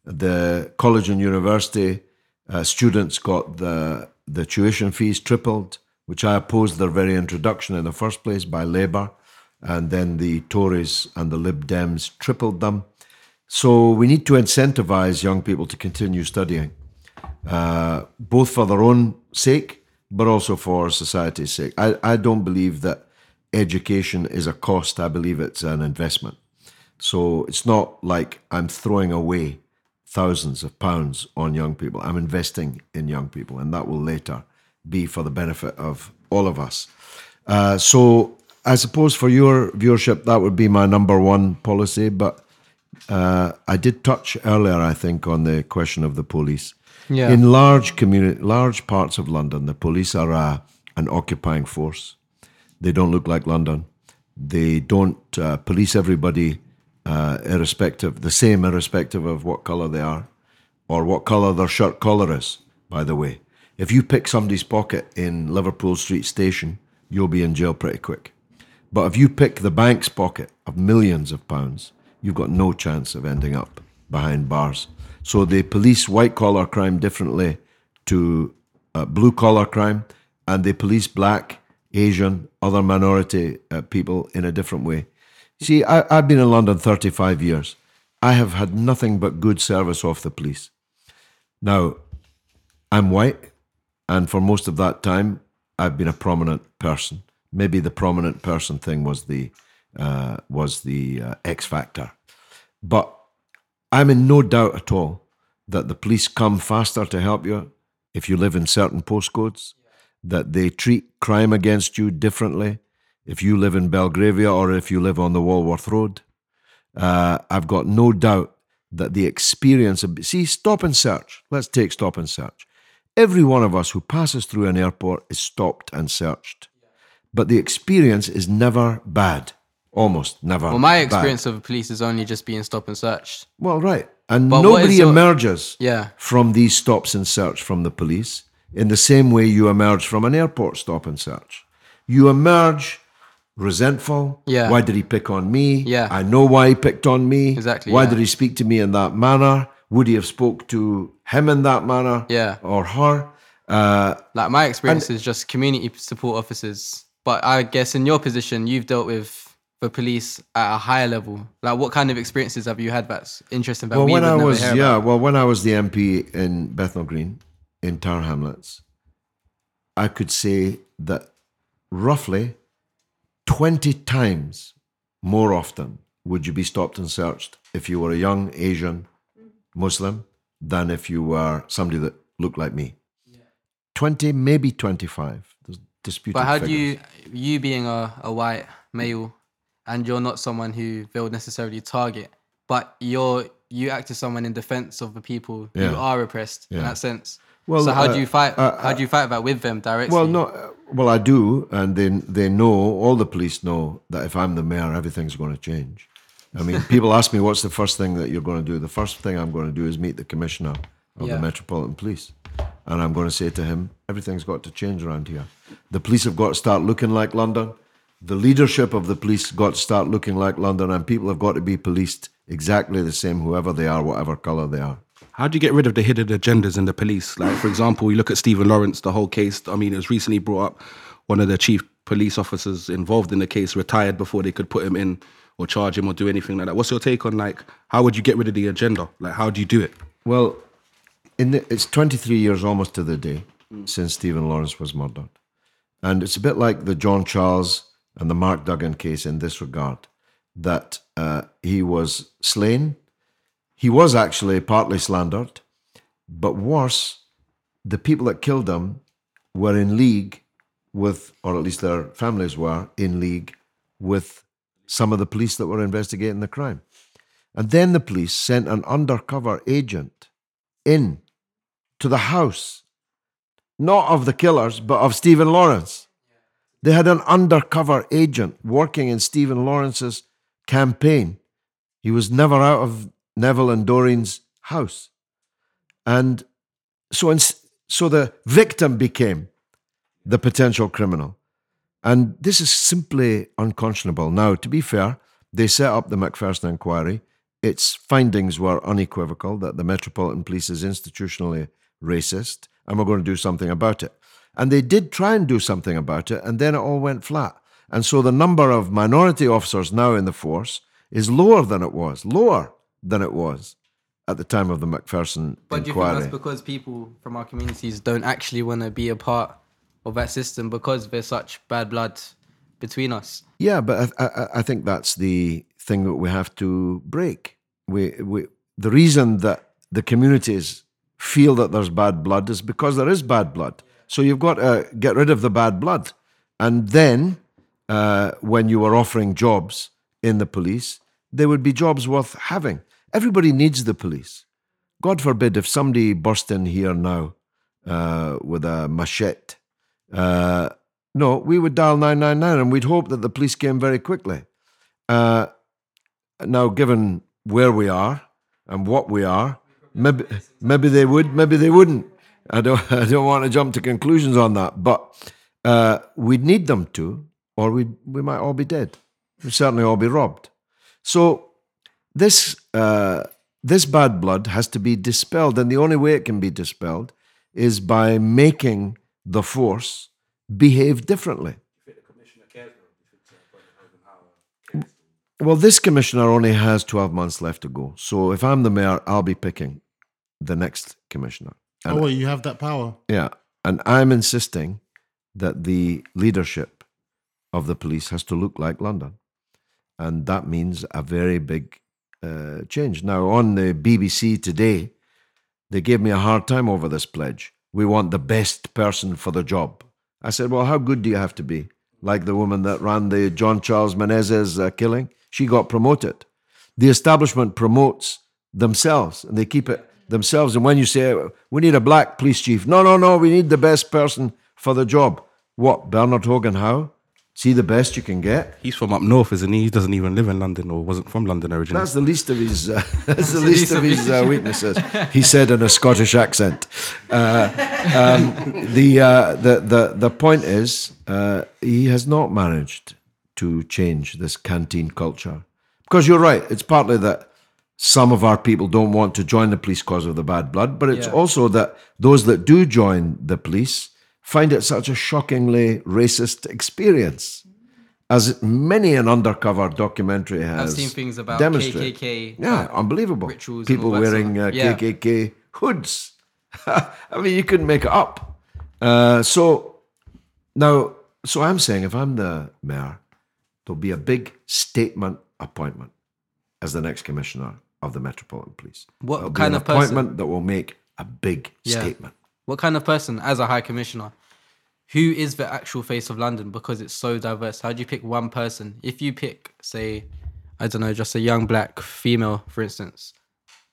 [0.04, 2.00] The college and university
[2.48, 7.84] uh, students got the the tuition fees tripled, which I opposed their very introduction in
[7.84, 9.10] the first place by Labour,
[9.62, 12.84] and then the Tories and the Lib Dems tripled them.
[13.48, 16.72] So we need to incentivise young people to continue studying
[17.46, 21.72] uh, both for their own sake, but also for society's sake.
[21.78, 23.06] I, I don't believe that
[23.52, 24.98] education is a cost.
[25.00, 26.36] I believe it's an investment.
[26.98, 29.60] So it's not like I'm throwing away
[30.16, 32.00] thousands of pounds on young people.
[32.00, 34.38] I'm investing in young people, and that will later
[34.88, 36.88] be for the benefit of all of us.
[37.46, 38.00] Uh, so
[38.64, 42.08] I suppose for your viewership, that would be my number one policy.
[42.08, 42.34] But
[43.10, 46.74] uh, I did touch earlier, I think, on the question of the police.
[47.10, 47.30] Yeah.
[47.34, 50.58] In large community, large parts of London, the police are uh,
[50.96, 52.16] an occupying force.
[52.80, 53.84] They don't look like London.
[54.34, 56.58] They don't uh, police everybody
[57.06, 60.28] uh, irrespective, the same irrespective of what color they are,
[60.88, 62.58] or what color their shirt collar is.
[62.90, 63.40] By the way,
[63.78, 66.78] if you pick somebody's pocket in Liverpool Street Station,
[67.08, 68.32] you'll be in jail pretty quick.
[68.92, 71.92] But if you pick the bank's pocket of millions of pounds,
[72.22, 73.80] you've got no chance of ending up
[74.10, 74.88] behind bars.
[75.22, 77.58] So they police white collar crime differently
[78.06, 78.54] to
[78.94, 80.04] uh, blue collar crime,
[80.48, 81.58] and they police black,
[81.92, 85.06] Asian, other minority uh, people in a different way.
[85.60, 87.76] See, I, I've been in London 35 years.
[88.22, 90.70] I have had nothing but good service off the police.
[91.62, 91.96] Now,
[92.92, 93.52] I'm white,
[94.08, 95.40] and for most of that time,
[95.78, 97.22] I've been a prominent person.
[97.52, 99.50] Maybe the prominent person thing was the
[99.98, 102.12] uh, was the uh, X factor,
[102.82, 103.14] but
[103.90, 105.22] I'm in no doubt at all
[105.66, 107.72] that the police come faster to help you
[108.12, 109.74] if you live in certain postcodes.
[110.22, 112.80] That they treat crime against you differently
[113.26, 116.20] if you live in Belgravia or if you live on the Walworth Road.
[116.96, 118.54] Uh, I've got no doubt
[118.92, 121.42] that the experience of see stop and search.
[121.50, 122.66] Let's take stop and search.
[123.16, 126.68] Every one of us who passes through an airport is stopped and searched,
[127.34, 129.52] but the experience is never bad.
[129.92, 130.66] Almost never.
[130.68, 131.04] Well, my bad.
[131.06, 133.46] experience of the police is only just being stopped and searched.
[133.58, 136.08] Well, right, and But nobody your- emerges Yeah.
[136.18, 138.42] from these stops and search from the police
[138.74, 141.64] in the same way you emerge from an airport stop and search.
[142.06, 143.00] You emerge
[143.56, 144.42] resentful.
[144.46, 144.70] Yeah.
[144.70, 145.76] Why did he pick on me?
[145.76, 146.08] Yeah.
[146.10, 147.52] I know why he picked on me.
[147.52, 148.10] Exactly, Why yeah.
[148.10, 149.68] did he speak to me in that manner?
[149.90, 152.26] Would he have spoke to him in that manner?
[152.28, 152.58] Yeah.
[152.62, 153.28] Or her?
[153.68, 157.04] Uh, Like my experience is just community support officers.
[157.24, 161.46] But I guess in your position, you've dealt with the police at a higher level.
[161.62, 164.34] Like, what kind of experiences have you had that's interesting that well, we when I
[164.36, 165.04] was yeah, about?
[165.04, 167.40] well, when I was the MP in Bethnal Green,
[167.82, 168.82] in Tower Hamlets,
[169.96, 171.30] I could say that
[171.90, 172.54] roughly
[173.46, 174.74] 20 times
[175.22, 179.06] more often would you be stopped and searched if you were a young Asian
[179.74, 180.24] Muslim
[180.60, 182.94] than if you were somebody that looked like me.
[183.94, 185.54] 20, maybe 25.
[185.66, 186.98] There's disputed But how do you,
[187.32, 189.34] you being a, a white male,
[189.86, 192.28] and you're not someone who they'll necessarily target,
[192.68, 195.88] but you're you act as someone in defense of the people Yeah.
[195.88, 197.38] who are oppressed in that sense.
[197.66, 198.56] Well, so how uh, do you fight?
[198.58, 200.14] uh, how do you fight that with them directly?
[200.14, 200.44] Well, no.
[200.46, 202.74] uh, Well, I do, and they they know.
[203.02, 206.08] All the police know that if I'm the mayor, everything's going to change.
[206.54, 208.78] I mean, people ask me what's the first thing that you're going to do.
[208.78, 210.74] The first thing I'm going to do is meet the commissioner
[211.18, 211.34] of Yeah.
[211.34, 212.32] the Metropolitan Police,
[212.86, 215.46] and I'm going to say to him, everything's got to change around here.
[215.90, 217.72] The police have got to start looking like London.
[218.22, 221.54] The leadership of the police got to start looking like London, and people have got
[221.56, 224.98] to be policed exactly the same, whoever they are, whatever color they are.
[225.36, 227.38] How do you get rid of the hidden agendas in the police?
[227.38, 229.60] Like, for example, you look at Stephen Lawrence, the whole case.
[229.68, 230.82] I mean, it was recently brought up.
[231.26, 234.86] One of the chief police officers involved in the case retired before they could put
[234.86, 235.20] him in
[235.58, 236.74] or charge him or do anything like that.
[236.76, 239.10] What's your take on like how would you get rid of the agenda?
[239.20, 239.92] Like, how do you do it?
[240.24, 240.56] Well,
[241.36, 243.44] the, it's 23 years almost to the day
[243.84, 245.28] since Stephen Lawrence was murdered.
[246.02, 247.84] And it's a bit like the John Charles
[248.16, 249.98] and the Mark Duggan case in this regard
[250.54, 252.96] that uh, he was slain.
[253.76, 255.60] He was actually partly slandered,
[256.28, 257.20] but worse,
[257.84, 259.00] the people that killed him
[259.54, 260.42] were in league
[260.94, 263.54] with, or at least their families were in league
[264.00, 264.42] with
[264.86, 266.80] some of the police that were investigating the crime.
[267.54, 270.28] And then the police sent an undercover agent
[270.84, 271.20] in
[272.00, 272.82] to the house,
[273.78, 276.08] not of the killers, but of Stephen Lawrence.
[276.82, 280.22] They had an undercover agent working in Stephen Lawrence's
[280.66, 281.38] campaign.
[282.02, 285.10] He was never out of Neville and Doreen's house.
[286.04, 286.44] And
[287.12, 287.38] so, in,
[287.88, 289.48] so the victim became
[290.24, 291.36] the potential criminal.
[292.02, 294.30] And this is simply unconscionable.
[294.30, 295.18] Now, to be fair,
[295.52, 297.20] they set up the Macpherson inquiry.
[297.62, 301.68] Its findings were unequivocal that the Metropolitan Police is institutionally
[302.02, 304.12] racist, and we're going to do something about it.
[304.56, 307.56] And they did try and do something about it, and then it all went flat.
[307.90, 310.80] And so the number of minority officers now in the force
[311.10, 312.72] is lower than it was, lower
[313.08, 313.76] than it was
[314.28, 317.44] at the time of the Macpherson but do you think that's because people from our
[317.44, 319.56] communities don't actually want to be a part
[320.04, 322.20] of that system because there's such bad blood
[322.80, 323.42] between us?
[323.58, 327.58] Yeah, but I, I, I think that's the thing that we have to break.
[327.88, 328.46] We, we,
[328.78, 330.84] the reason that the communities
[331.18, 333.82] feel that there's bad blood is because there is bad blood.
[334.06, 336.12] So you've got to get rid of the bad blood.
[336.60, 337.38] And then,
[337.88, 339.90] uh, when you are offering jobs
[340.22, 341.00] in the police,
[341.32, 342.80] there would be jobs worth having.
[343.16, 344.44] Everybody needs the police.
[345.00, 347.34] God forbid if somebody burst in here now
[347.86, 349.54] uh, with a machete.
[350.12, 350.68] Uh,
[351.14, 354.42] no, we would dial 999 and we'd hope that the police came very quickly.
[355.08, 355.46] Uh,
[356.44, 358.20] now, given where we are
[358.66, 359.60] and what we are,
[359.94, 360.26] maybe,
[360.60, 362.04] maybe they would, maybe they wouldn't.
[362.50, 365.00] I don't, I don't want to jump to conclusions on that, but
[365.64, 367.24] uh, we'd need them to,
[367.56, 368.98] or we we might all be dead.
[369.42, 370.50] We'd certainly all be robbed.
[371.02, 371.45] So
[372.16, 373.24] this uh,
[373.62, 377.12] this bad blood has to be dispelled, and the only way it can be dispelled
[377.52, 380.08] is by making the force
[380.56, 381.56] behave differently.
[385.38, 387.94] Well, this commissioner only has 12 months left to go.
[387.98, 389.82] So if I'm the mayor, I'll be picking
[390.40, 391.52] the next commissioner.
[391.84, 392.94] Oh, well, you have that power.
[393.08, 393.28] Yeah.
[393.62, 394.80] And I'm insisting
[395.34, 396.84] that the leadership
[397.52, 399.18] of the police has to look like London.
[399.98, 401.80] And that means a very big
[402.22, 403.02] uh, change.
[403.02, 404.92] Now, on the BBC today,
[405.70, 407.52] they gave me a hard time over this pledge.
[407.72, 409.84] We want the best person for the job.
[410.22, 411.68] I said, Well, how good do you have to be?
[412.02, 416.24] Like the woman that ran the John Charles Menezes uh, killing, she got promoted.
[416.76, 418.18] The establishment promotes
[418.52, 420.56] themselves and they keep it themselves.
[420.56, 421.14] And when you say,
[421.50, 424.74] We need a black police chief, no, no, no, we need the best person for
[424.74, 425.22] the job.
[425.56, 426.92] What, Bernard Hogan Howe?
[427.36, 428.56] See the best you can get?
[428.62, 429.64] He's from up north, isn't he?
[429.64, 431.82] He doesn't even live in London or wasn't from London originally.
[431.82, 432.70] That's the least of his.
[432.70, 434.78] Uh, that's the least of his uh, weaknesses.
[435.12, 436.66] He said in a Scottish accent.
[437.10, 437.50] Uh,
[437.94, 442.94] um, the, uh, the the the point is, uh, he has not managed
[443.36, 445.44] to change this canteen culture.
[445.82, 447.28] Because you're right, it's partly that
[447.76, 450.78] some of our people don't want to join the police because of the bad blood,
[450.78, 451.12] but it's Yeah.
[451.12, 453.90] also that those that do join the police
[454.26, 457.46] find it such a shockingly racist experience.
[458.10, 461.94] As many an undercover documentary has I've seen things about demonstrated.
[461.96, 462.36] KKK.
[462.38, 463.28] Yeah, like, unbelievable.
[463.28, 464.74] rituals People wearing uh, yeah.
[464.74, 466.12] KKK hoods
[466.66, 468.38] I mean, you couldn't make it up.
[468.80, 469.76] Uh, so
[470.54, 470.94] now,
[471.24, 472.98] so I'm saying if I'm the mayor,
[473.64, 475.92] there'll be a big statement appointment
[476.62, 478.86] as the next commissioner of the Metropolitan Police.
[479.00, 479.82] What be kind of person?
[479.82, 481.80] appointment that will make a big Yeah.
[481.80, 482.14] statement?
[482.46, 484.12] What kind of person, as a high commissioner,
[484.92, 487.60] who is the actual face of London because it's so diverse?
[487.60, 488.78] How do you pick one person?
[488.82, 490.04] If you pick, say,
[490.60, 493.12] I don't know, just a young black female, for instance,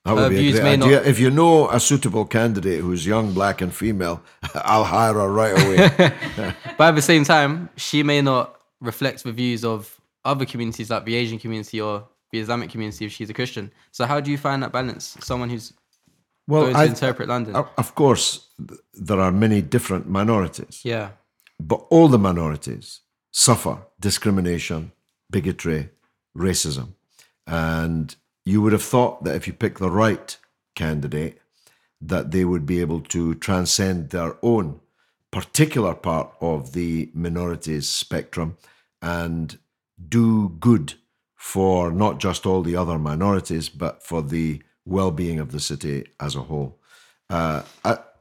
[0.05, 2.81] That Her would be a views great may not- If you know a suitable candidate
[2.81, 4.21] who's young, black, and female,
[4.55, 6.53] I'll hire her right away.
[6.77, 11.05] but at the same time, she may not reflect the views of other communities like
[11.05, 13.71] the Asian community or the Islamic community if she's a Christian.
[13.91, 15.15] So how do you find that balance?
[15.21, 15.73] Someone who's
[16.48, 17.56] well, I- interpret London.
[17.56, 18.48] of- of course,
[18.94, 20.82] there are many different minorities.
[20.84, 21.10] yeah.
[21.60, 23.02] But all the minorities
[23.32, 24.91] suffer discrimination,
[25.32, 25.90] bigotry,
[26.36, 26.94] racism.
[27.48, 28.15] And
[28.45, 30.36] you would have thought that if you pick the right
[30.76, 31.40] candidate,
[32.02, 34.82] that they would be able to transcend their own
[35.32, 38.57] particular part of the minorities spectrum
[39.02, 39.57] and
[40.10, 40.95] do good
[41.36, 46.05] for not just all the other minorities, but for the well being of the city
[46.19, 46.77] as a whole.
[47.30, 47.64] Uh,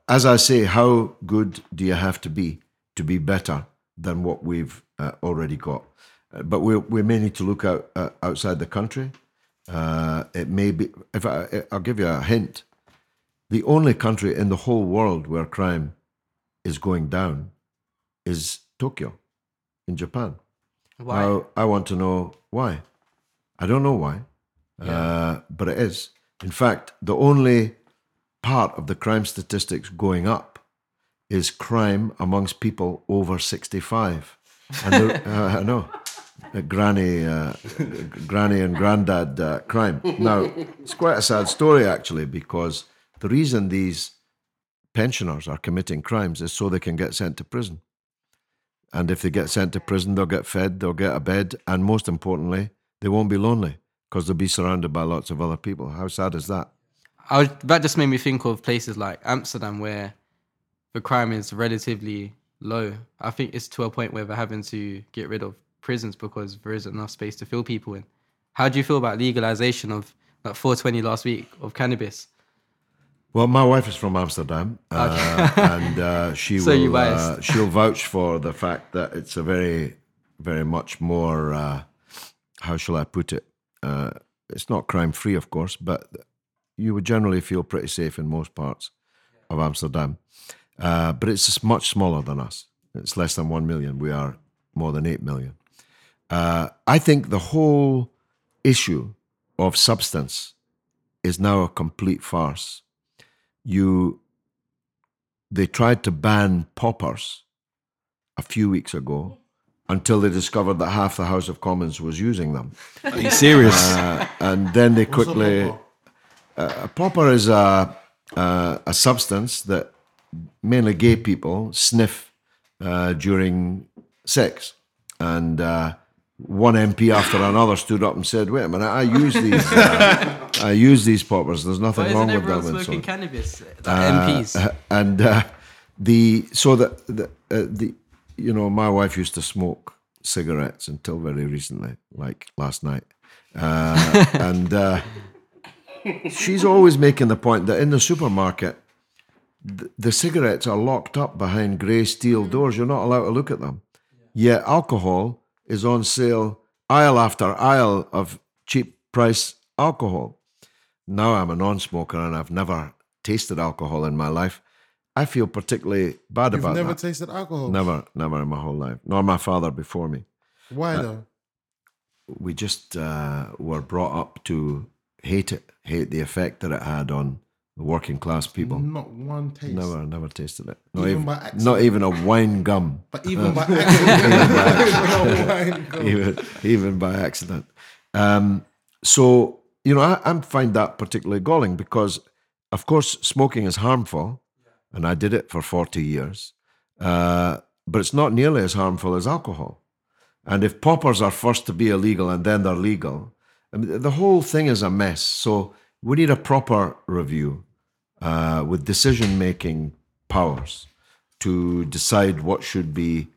[0.08, 2.60] as I say, how good do you have to be
[2.96, 3.66] to be better
[3.96, 5.84] than what we've uh, already got?
[6.32, 9.10] Uh, but we, we may need to look out uh, outside the country.
[9.68, 12.64] Uh, it may be, if I, I'll give you a hint,
[13.50, 15.94] the only country in the whole world where crime
[16.64, 17.50] is going down
[18.24, 19.18] is Tokyo
[19.86, 20.36] in Japan.
[20.98, 21.20] Why?
[21.20, 22.80] Now, I want to know why.
[23.58, 24.20] I don't know why,
[24.80, 26.10] uh, but it is.
[26.42, 27.76] In fact, the only
[28.42, 30.58] part of the crime statistics going up
[31.30, 34.36] is crime amongst people over 65.
[34.84, 35.88] And the, uh, I know.
[36.52, 37.52] Uh, granny, uh,
[38.26, 40.00] granny and granddad uh, crime.
[40.18, 40.50] Now,
[40.80, 42.84] it's quite a sad story actually, because
[43.20, 44.10] the reason these
[44.92, 47.80] pensioners are committing crimes is so they can get sent to prison.
[48.92, 51.84] And if they get sent to prison, they'll get fed, they'll get a bed, and
[51.84, 52.70] most importantly,
[53.00, 53.78] they won't be lonely
[54.12, 55.88] because they'll be surrounded by lots of other people.
[55.88, 56.68] How sad is that?
[57.30, 60.12] I was, that just made me think of places like Amsterdam where
[60.92, 62.92] the crime is relatively low.
[63.22, 66.58] I think it's to a point where they're having to get rid of prisons because
[66.58, 68.04] there isn't enough space to fill people in.
[68.52, 70.14] How do you feel about legalization of
[70.44, 72.28] like 420 last week of cannabis?
[73.32, 78.04] Well, my wife is from Amsterdam, uh, and uh, she so will uh, she'll vouch
[78.04, 79.96] for the fact that it's a very,
[80.38, 81.54] very much more.
[81.54, 81.84] Uh,
[82.60, 83.46] how shall I put it?
[83.82, 84.10] Uh,
[84.48, 86.08] it's not crime free, of course, but
[86.76, 88.90] you would generally feel pretty safe in most parts
[89.50, 90.18] of Amsterdam.
[90.78, 92.66] Uh, but it's much smaller than us.
[92.94, 93.98] It's less than one million.
[93.98, 94.36] We are
[94.74, 95.54] more than eight million.
[96.30, 98.10] Uh, I think the whole
[98.64, 99.14] issue
[99.58, 100.54] of substance
[101.22, 102.82] is now a complete farce
[103.64, 104.20] you
[105.50, 107.44] they tried to ban poppers
[108.36, 109.38] a few weeks ago
[109.92, 112.66] until they discovered that half the House of Commons was using them.
[113.04, 113.80] Are you serious?
[113.96, 115.54] Uh, and then they What's a quickly.
[116.56, 116.84] popper?
[116.84, 117.96] A popper is a,
[118.36, 119.84] a, a substance that
[120.62, 122.14] mainly gay people sniff
[122.80, 123.86] uh, during
[124.26, 124.74] sex.
[125.20, 125.94] And uh,
[126.38, 129.66] one MP after another stood up and said, "Wait a minute, I use these.
[129.72, 131.62] Uh, I use these poppers.
[131.64, 133.60] There's nothing wrong with them." and so cannabis?
[133.60, 134.56] Like Uh, MPs.
[134.56, 135.42] uh, and uh,
[135.98, 137.94] the so that the, uh, the
[138.36, 143.04] you know my wife used to smoke cigarettes until very recently, like last night,
[143.54, 145.00] uh, and uh,
[146.30, 148.76] she's always making the point that in the supermarket.
[149.66, 152.76] th- The cigarettes are locked up behind grey steel doors.
[152.76, 153.82] You're not allowed to look at them.
[154.34, 160.38] Yet alcohol is on sale aisle after aisle of cheap price alcohol.
[161.06, 162.94] Now I'm a non smoker and I've never
[163.24, 164.60] tasted alcohol in my life.
[165.14, 166.98] I feel particularly bad about You've about never that.
[166.98, 167.68] tasted alcohol.
[167.68, 170.24] never, never in my whole life, nor my father before me.
[170.70, 171.24] Why though?
[172.28, 174.86] We just uh, were brought up to
[175.22, 177.40] hate it, hate the effect that it had on
[177.76, 178.78] the working class people.
[178.78, 179.74] Not one taste.
[179.74, 180.78] Never, never tasted it.
[180.94, 183.02] Not Even even, not even a wine gum.
[183.10, 187.66] But even by accident, even, even by accident.
[188.14, 188.64] Um,
[189.04, 192.20] so, you know, I, I find that particularly galling because,
[192.70, 194.41] of course, smoking is harmful,
[194.92, 196.52] and I did it for 40 years,
[197.00, 199.82] uh, but it's not nearly as harmful as alcohol.
[200.44, 203.32] And if poppers are first to be illegal and then they're legal,
[203.72, 205.20] I mean, the whole thing is a mess.
[205.20, 207.64] So we need a proper review
[208.20, 209.92] uh, with decision making
[210.28, 210.86] powers
[211.40, 213.28] to decide what should be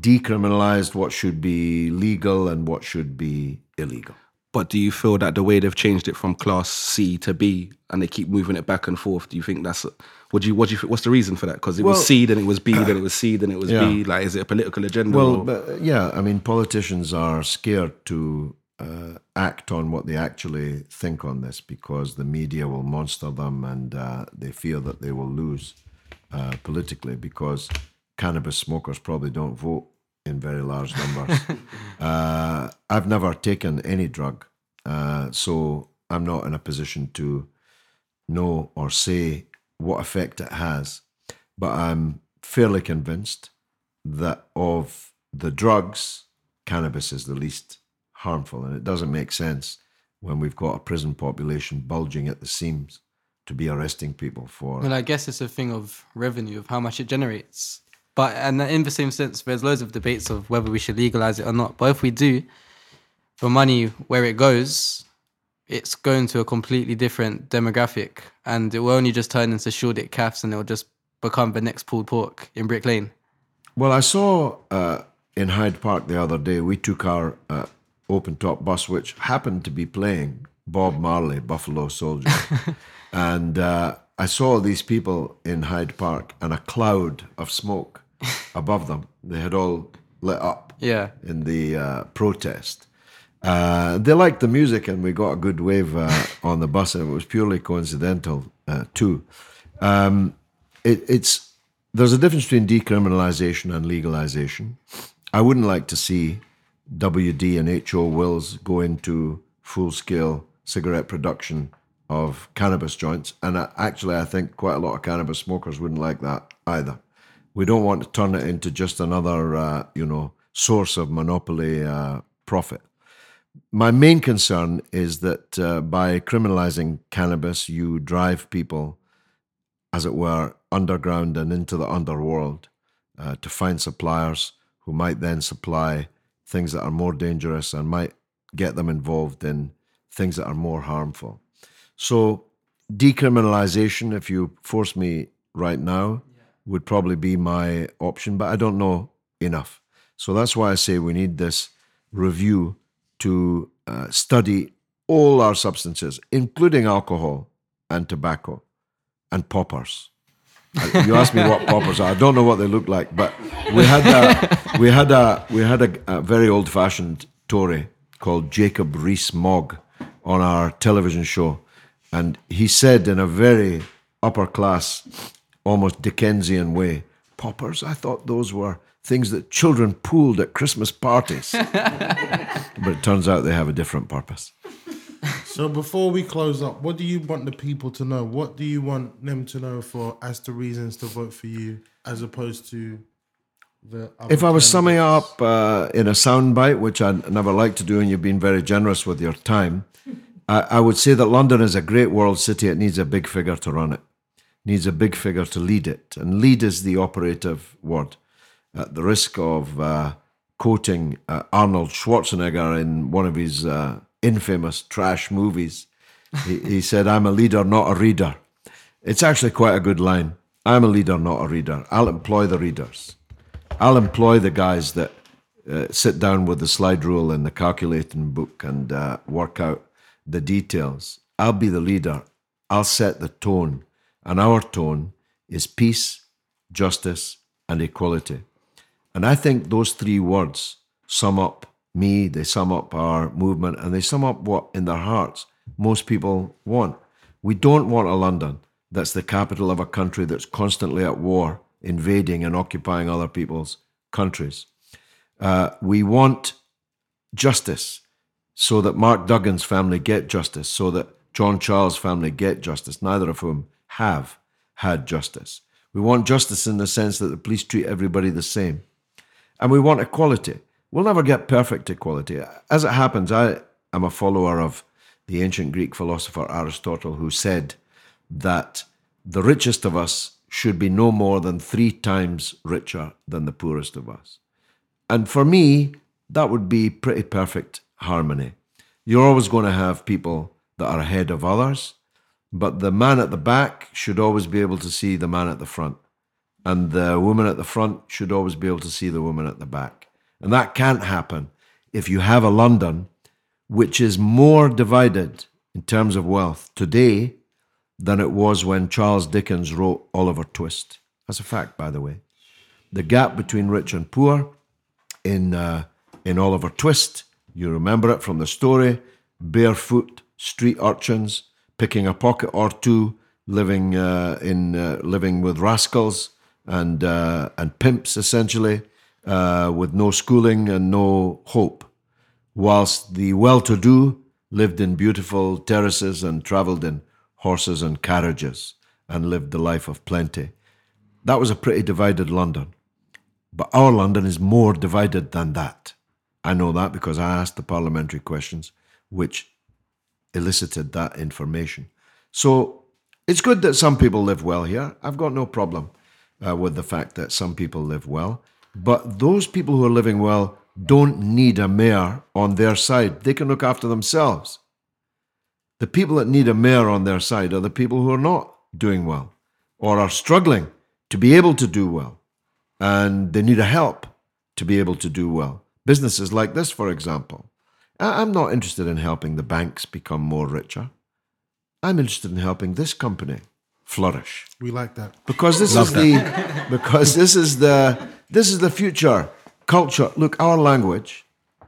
[0.00, 4.14] decriminalized, what should be legal, and what should be illegal.
[4.52, 7.72] But do you feel that the way they've changed it from class C to B
[7.90, 9.84] and they keep moving it back and forth, do you think that's
[10.30, 11.54] what do you what do you what's the reason for that?
[11.54, 13.58] Because it Well- was C, then it was B, then it was C, then it
[13.58, 13.86] was Yeah.
[13.86, 14.04] B.
[14.04, 15.16] Like, is it a political agenda?
[15.16, 20.16] Well, but, uh, yeah, I mean, politicians are scared to uh, act on what they
[20.16, 25.00] actually think on this because the media will monster them and uh, they fear that
[25.02, 25.74] they will lose
[26.32, 27.68] uh, politically because
[28.18, 29.86] cannabis smokers probably don't vote
[30.26, 31.38] in very large numbers.
[32.00, 34.44] uh, I've never taken any drug,
[34.84, 37.48] uh, so I'm not in a position to
[38.28, 39.46] know or say
[39.78, 41.02] what effect it has.
[41.58, 43.50] But I'm fairly convinced
[44.04, 46.24] that of the drugs,
[46.64, 47.78] cannabis is the least
[48.12, 48.64] harmful.
[48.64, 49.78] And it doesn't make sense
[50.20, 53.00] when we've got a prison population bulging at the seams
[53.46, 54.80] to be arresting people for.
[54.80, 57.80] Well, I guess it's a thing of revenue, of how much it generates.
[58.16, 61.38] But and in the same sense, there's loads of debates of whether we should legalize
[61.38, 61.76] it or not.
[61.76, 62.42] But if we do,
[63.40, 65.04] the money where it goes,
[65.68, 70.10] it's going to a completely different demographic, and it will only just turn into Shoreditch
[70.10, 70.86] calves, and it will just
[71.20, 73.10] become the next pulled pork in Brick Lane.
[73.76, 75.02] Well, I saw uh,
[75.36, 77.66] in Hyde Park the other day, we took our uh,
[78.08, 82.30] open top bus, which happened to be playing Bob Marley, Buffalo Soldier.
[83.12, 88.02] and uh, I saw these people in Hyde Park and a cloud of smoke
[88.54, 89.06] above them.
[89.24, 89.90] They had all
[90.20, 91.10] lit up Yeah.
[91.22, 92.86] in the uh, protest.
[93.42, 96.10] Uh, they liked the music, and we got a good wave uh,
[96.42, 99.22] on the bus, and it was purely coincidental uh, too.
[99.80, 100.34] Um,
[100.84, 101.52] it, it's
[101.94, 104.76] there's a difference between decriminalization and legalization.
[105.32, 106.40] I wouldn't like to see
[106.96, 111.70] WD and HO Wills go into full scale cigarette production
[112.08, 116.00] of cannabis joints, and I, actually, I think quite a lot of cannabis smokers wouldn't
[116.00, 116.98] like that either.
[117.56, 121.82] We don't want to turn it into just another, uh, you know, source of monopoly
[121.82, 122.82] uh, profit.
[123.72, 128.98] My main concern is that uh, by criminalizing cannabis, you drive people,
[129.90, 132.68] as it were, underground and into the underworld
[133.18, 136.08] uh, to find suppliers who might then supply
[136.46, 138.12] things that are more dangerous and might
[138.54, 139.72] get them involved in
[140.12, 141.40] things that are more harmful.
[141.96, 142.44] So,
[142.92, 146.22] decriminalization, if you force me right now,
[146.66, 149.10] would probably be my option, but I don't know
[149.40, 149.80] enough.
[150.16, 151.70] So that's why I say we need this
[152.12, 152.76] review
[153.20, 154.72] to uh, study
[155.06, 157.48] all our substances, including alcohol
[157.88, 158.62] and tobacco
[159.30, 160.10] and poppers.
[160.76, 162.10] Uh, You asked me what poppers are.
[162.10, 163.32] I don't know what they look like, but
[163.74, 167.88] we had a we had a we had a, a very old fashioned Tory
[168.18, 169.76] called Jacob Rees Mogg
[170.24, 171.60] on our television show,
[172.12, 173.82] and he said in a very
[174.22, 175.02] upper class,
[175.66, 177.04] almost Dickensian way,
[177.36, 183.28] "Poppers." I thought those were things that children pooled at Christmas parties, but it turns
[183.28, 184.52] out they have a different purpose.
[185.44, 188.24] So before we close up, what do you want the people to know?
[188.24, 191.80] What do you want them to know for as to reasons to vote for you,
[192.04, 192.98] as opposed to
[193.82, 194.12] the?
[194.20, 197.84] Other If I was summing up uh, in a soundbite, which I never like to
[197.84, 199.86] do, and you've been very generous with your time,
[200.46, 202.68] I, I would say that London is a great world city.
[202.68, 204.00] It needs a big figure to run it,
[204.66, 206.16] needs a big figure to lead it.
[206.16, 208.16] And lead is the operative word.
[208.74, 210.16] At the risk of uh,
[210.58, 215.86] quoting uh, Arnold Schwarzenegger in one of his uh, infamous trash movies,
[216.44, 218.34] he, he said, I'm a leader, not a reader.
[219.02, 220.34] It's actually quite a good line.
[220.66, 221.86] I'm a leader, not a reader.
[221.92, 223.14] I'll employ the readers.
[223.78, 225.12] I'll employ the guys that
[225.70, 229.86] uh, sit down with the slide rule and the calculating book and uh, work out
[230.26, 231.20] the details.
[231.38, 232.24] I'll be the leader.
[232.68, 233.84] I'll set the tone.
[234.26, 235.12] And our tone
[235.48, 236.26] is peace,
[236.72, 237.38] justice,
[237.68, 238.42] and equality.
[239.14, 240.76] And I think those three words
[241.06, 244.96] sum up me, they sum up our movement, and they sum up what in their
[244.96, 245.46] hearts
[245.78, 246.96] most people want.
[247.40, 248.58] We don't want a London
[248.90, 253.78] that's the capital of a country that's constantly at war, invading and occupying other people's
[254.10, 254.66] countries.
[255.40, 256.54] Uh, we want
[257.34, 258.00] justice
[258.54, 263.30] so that Mark Duggan's family get justice, so that John Charles' family get justice, neither
[263.30, 264.38] of whom have
[264.74, 265.62] had justice.
[265.92, 268.82] We want justice in the sense that the police treat everybody the same.
[269.58, 270.60] And we want equality.
[270.90, 272.40] We'll never get perfect equality.
[272.70, 273.60] As it happens, I
[273.92, 274.84] am a follower of
[275.26, 277.74] the ancient Greek philosopher Aristotle, who said
[278.30, 278.84] that
[279.24, 283.96] the richest of us should be no more than three times richer than the poorest
[283.96, 284.38] of us.
[285.10, 285.94] And for me,
[286.30, 288.52] that would be pretty perfect harmony.
[289.04, 291.94] You're always going to have people that are ahead of others,
[292.52, 295.58] but the man at the back should always be able to see the man at
[295.58, 295.96] the front.
[296.64, 299.58] And the woman at the front should always be able to see the woman at
[299.58, 300.08] the back.
[300.40, 301.50] And that can't happen
[301.92, 303.08] if you have a London
[303.68, 307.34] which is more divided in terms of wealth today
[307.98, 310.98] than it was when Charles Dickens wrote Oliver Twist.
[311.26, 312.20] That's a fact, by the way.
[312.92, 314.54] The gap between rich and poor
[315.24, 315.84] in uh,
[316.24, 317.24] in Oliver Twist,
[317.54, 319.00] you remember it from the story,
[319.40, 321.44] barefoot street urchins
[321.78, 326.30] picking a pocket or two, living uh, in uh, living with rascals
[326.66, 328.82] and uh, and pimps essentially,
[329.26, 331.84] uh, with no schooling and no hope,
[332.54, 337.02] whilst the well-to-do lived in beautiful terraces and travelled in
[337.36, 338.74] horses and carriages
[339.08, 340.50] and lived the life of plenty.
[341.24, 342.74] That was a pretty divided London.
[343.52, 345.94] But our London is more divided than that.
[346.44, 348.72] I know that because I asked the parliamentary questions,
[349.08, 349.55] which
[350.36, 351.88] elicited that information.
[352.30, 352.84] So
[353.26, 354.96] it's good that some people live well here.
[355.02, 355.90] I've got no problem
[356.46, 358.42] uh, with the fact that some people live well.
[358.74, 363.22] But those people who are living well don't need a mayor on their side.
[363.22, 364.58] They can look after themselves.
[365.80, 368.54] The people that need a mayor on their side are the people who are not
[368.76, 369.32] doing well
[369.78, 370.66] or are struggling
[371.10, 372.20] to be able to do well.
[372.78, 374.06] And they need a help
[374.56, 375.64] to be able to do well.
[375.86, 377.50] Businesses like this, for example.
[378.00, 380.90] I- I'm not interested in helping the banks become more richer.
[381.82, 383.38] I'm interested in helping this company
[383.84, 385.14] flourish We like that.
[385.26, 389.28] because this is the because this is the this is the future
[389.66, 390.10] culture.
[390.16, 391.24] Look, our language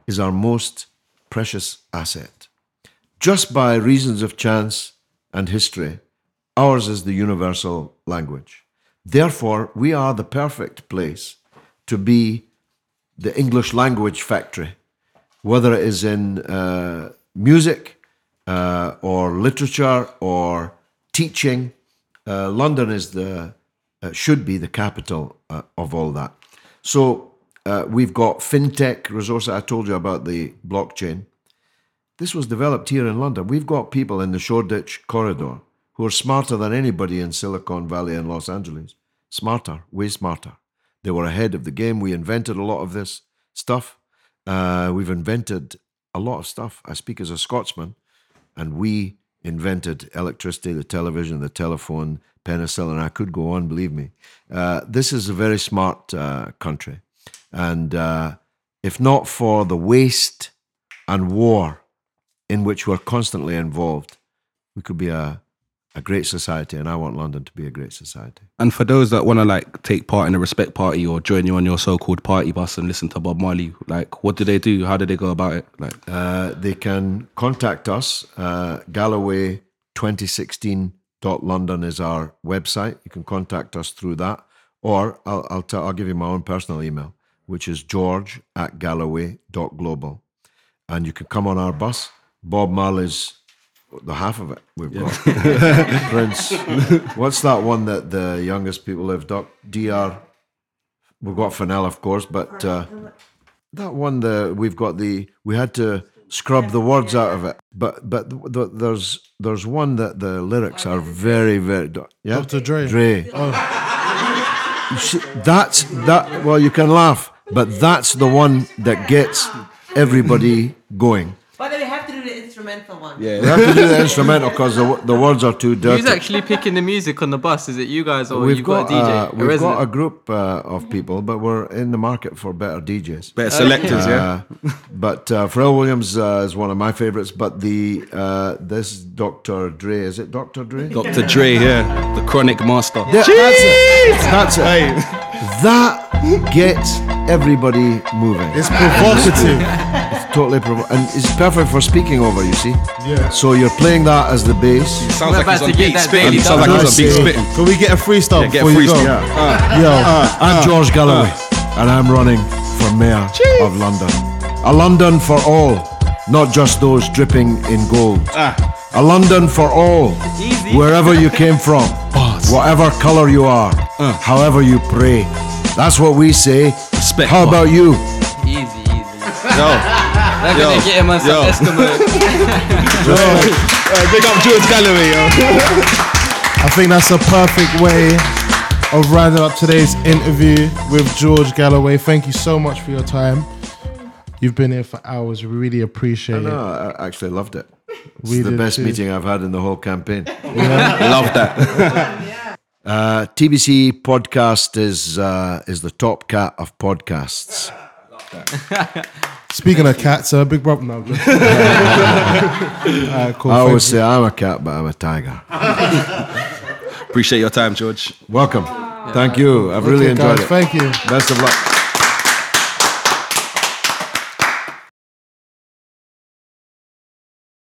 [0.06, 0.86] is our most
[1.30, 2.48] precious asset.
[3.20, 4.92] Just by reasons of chance
[5.32, 6.00] and history,
[6.56, 8.64] ours is the universal language.
[9.05, 11.36] Therefore, we are the perfect place
[11.86, 12.44] to be
[13.16, 14.74] the English language factory,
[15.43, 18.02] whether it is in uh, music
[18.47, 20.74] uh, or literature or
[21.12, 21.73] teaching.
[22.27, 23.55] Uh, London is the
[24.02, 26.32] uh, should be the capital uh, of all that.
[26.82, 27.35] So
[27.66, 29.48] uh, we've got fintech resources.
[29.48, 31.27] I told you about the blockchain.
[32.19, 33.47] This was developed here in London.
[33.47, 35.60] We've got people in the Shoreditch corridor
[35.94, 38.94] who are smarter than anybody in Silicon Valley and Los Angeles.
[39.31, 40.52] Smarter, way smarter.
[41.02, 42.01] They were ahead of the game.
[42.01, 43.97] We invented a lot of this stuff.
[44.48, 45.76] Uh, we've invented
[46.14, 46.80] a lot of stuff.
[46.86, 47.94] I speak as a Scotsman,
[48.56, 52.98] and we invented electricity, the television, the telephone, penicillin.
[52.98, 54.10] I could go on, believe me.
[54.50, 57.00] Uh, this is a very smart uh, country.
[57.52, 58.36] And uh,
[58.82, 60.50] if not for the waste
[61.06, 61.82] and war
[62.48, 64.16] in which we're constantly involved,
[64.74, 65.42] we could be a,
[65.94, 66.77] a great society.
[66.77, 68.43] And I want London to be a great society.
[68.59, 71.47] And for those that want to like take part in the respect party or join
[71.47, 74.59] you on your so-called party bus and listen to Bob Marley, like what do they
[74.59, 74.85] do?
[74.85, 75.66] How do they go about it?
[75.78, 78.27] Like Uh, they can contact us.
[78.36, 82.98] Uh, Galloway2016.london is our website.
[83.05, 84.44] You can contact us through that.
[84.82, 87.15] Or I'll, I'll, tell, I'll give you my own personal email,
[87.47, 90.23] which is george at galloway.global.
[90.89, 92.10] And you can come on our bus.
[92.43, 93.35] Bob Marley's
[94.02, 95.12] the half of it we've got.
[96.10, 96.52] Prince.
[97.16, 99.27] What's that one that the youngest people live?
[99.27, 100.19] Doc, DR.
[101.20, 102.86] We've got Pharrell, of course, but uh,
[103.73, 107.56] that one the we've got the we had to scrub the words out of it
[107.74, 111.90] but but the, the, there's there's one that the lyrics are very very
[112.24, 112.60] yeah Dr.
[112.60, 112.86] Dre.
[112.86, 113.24] Dre
[114.90, 119.48] You see, that's that well you can laugh but that's the one that gets
[119.94, 121.36] everybody going
[122.69, 123.23] instrumental one.
[123.23, 126.11] yeah, we have to do the instrumental because the, the words are too dirty Who's
[126.11, 127.69] actually picking the music on the bus?
[127.69, 129.11] Is it you guys or we've you've got, got, a DJ?
[129.11, 129.77] uh, we've resident?
[129.77, 133.51] got a group uh, of people but we're in the market for better DJs better
[133.51, 134.43] selectors, yeah.
[134.65, 137.31] Uh, but uh, Pharrell Williams uh, is one of my favorites.
[137.31, 139.70] But the uh, this Dr.
[139.70, 140.65] Dre is it Dr.
[140.65, 140.89] Dre?
[140.89, 141.27] Dr.
[141.27, 143.01] Dre, yeah, the chronic master.
[143.07, 144.20] Yeah, that's it.
[144.31, 145.28] That's it.
[145.62, 146.09] That
[146.53, 146.99] gets
[147.31, 148.51] everybody moving.
[148.55, 150.05] It's provocative.
[150.39, 152.44] It's totally provo- and it's perfect for speaking over.
[152.44, 152.70] You see.
[153.05, 153.28] Yeah.
[153.31, 154.86] So you're playing that as the bass.
[155.19, 156.31] Sounds We're like he's about on get beat spitting.
[156.31, 156.97] daily Sounds like dose.
[156.97, 157.55] he's on beat spitting.
[157.56, 158.94] Can we get a freestyle Yeah, get a before you go?
[158.94, 159.23] freestyle.
[159.35, 161.32] Uh, Yo, uh, uh, I'm George Galloway,
[161.74, 162.39] and I'm running
[162.78, 163.27] for mayor
[163.66, 164.09] of London.
[164.62, 165.74] A London for all,
[166.28, 168.20] not just those dripping in gold.
[168.31, 168.55] Ah.
[168.94, 170.70] A London for all, Easy.
[170.77, 171.82] wherever you came from,
[172.55, 173.74] whatever color you are,
[174.23, 175.23] however you pray.
[175.74, 176.66] That's what we say.
[176.94, 177.48] Respect, How man.
[177.48, 177.94] about you?
[178.47, 179.19] Easy, easy.
[179.59, 179.66] Yo,
[180.43, 181.43] They're Yo, gonna get him on some yo.
[181.51, 181.86] Eskimo.
[183.09, 185.28] uh, big up George Galloway, yo.
[186.60, 188.15] I think that's a perfect way
[188.97, 191.97] of rounding up today's interview with George Galloway.
[191.97, 193.44] Thank you so much for your time.
[194.40, 195.44] You've been here for hours.
[195.44, 196.97] We really appreciate No, it.
[196.98, 197.66] I actually loved it.
[198.20, 198.85] It's We the best too.
[198.85, 200.24] meeting I've had in the whole campaign.
[200.44, 202.59] Love that.
[202.85, 207.73] Uh, TBC podcast is uh, is the top cat of podcasts.
[209.52, 210.82] Speaking of cats, uh, Big Brother.
[210.82, 211.18] No, good.
[211.18, 211.28] Alright,
[213.38, 213.50] cool.
[213.50, 213.98] I thank always you.
[213.98, 215.40] say I'm a cat, but I'm a tiger.
[217.08, 218.12] Appreciate your time, George.
[218.28, 218.66] Welcome.
[219.14, 219.72] Thank you.
[219.72, 220.48] I've really Okay, enjoyed guys, it.
[220.48, 220.80] Thank you.
[221.08, 221.77] Best of luck.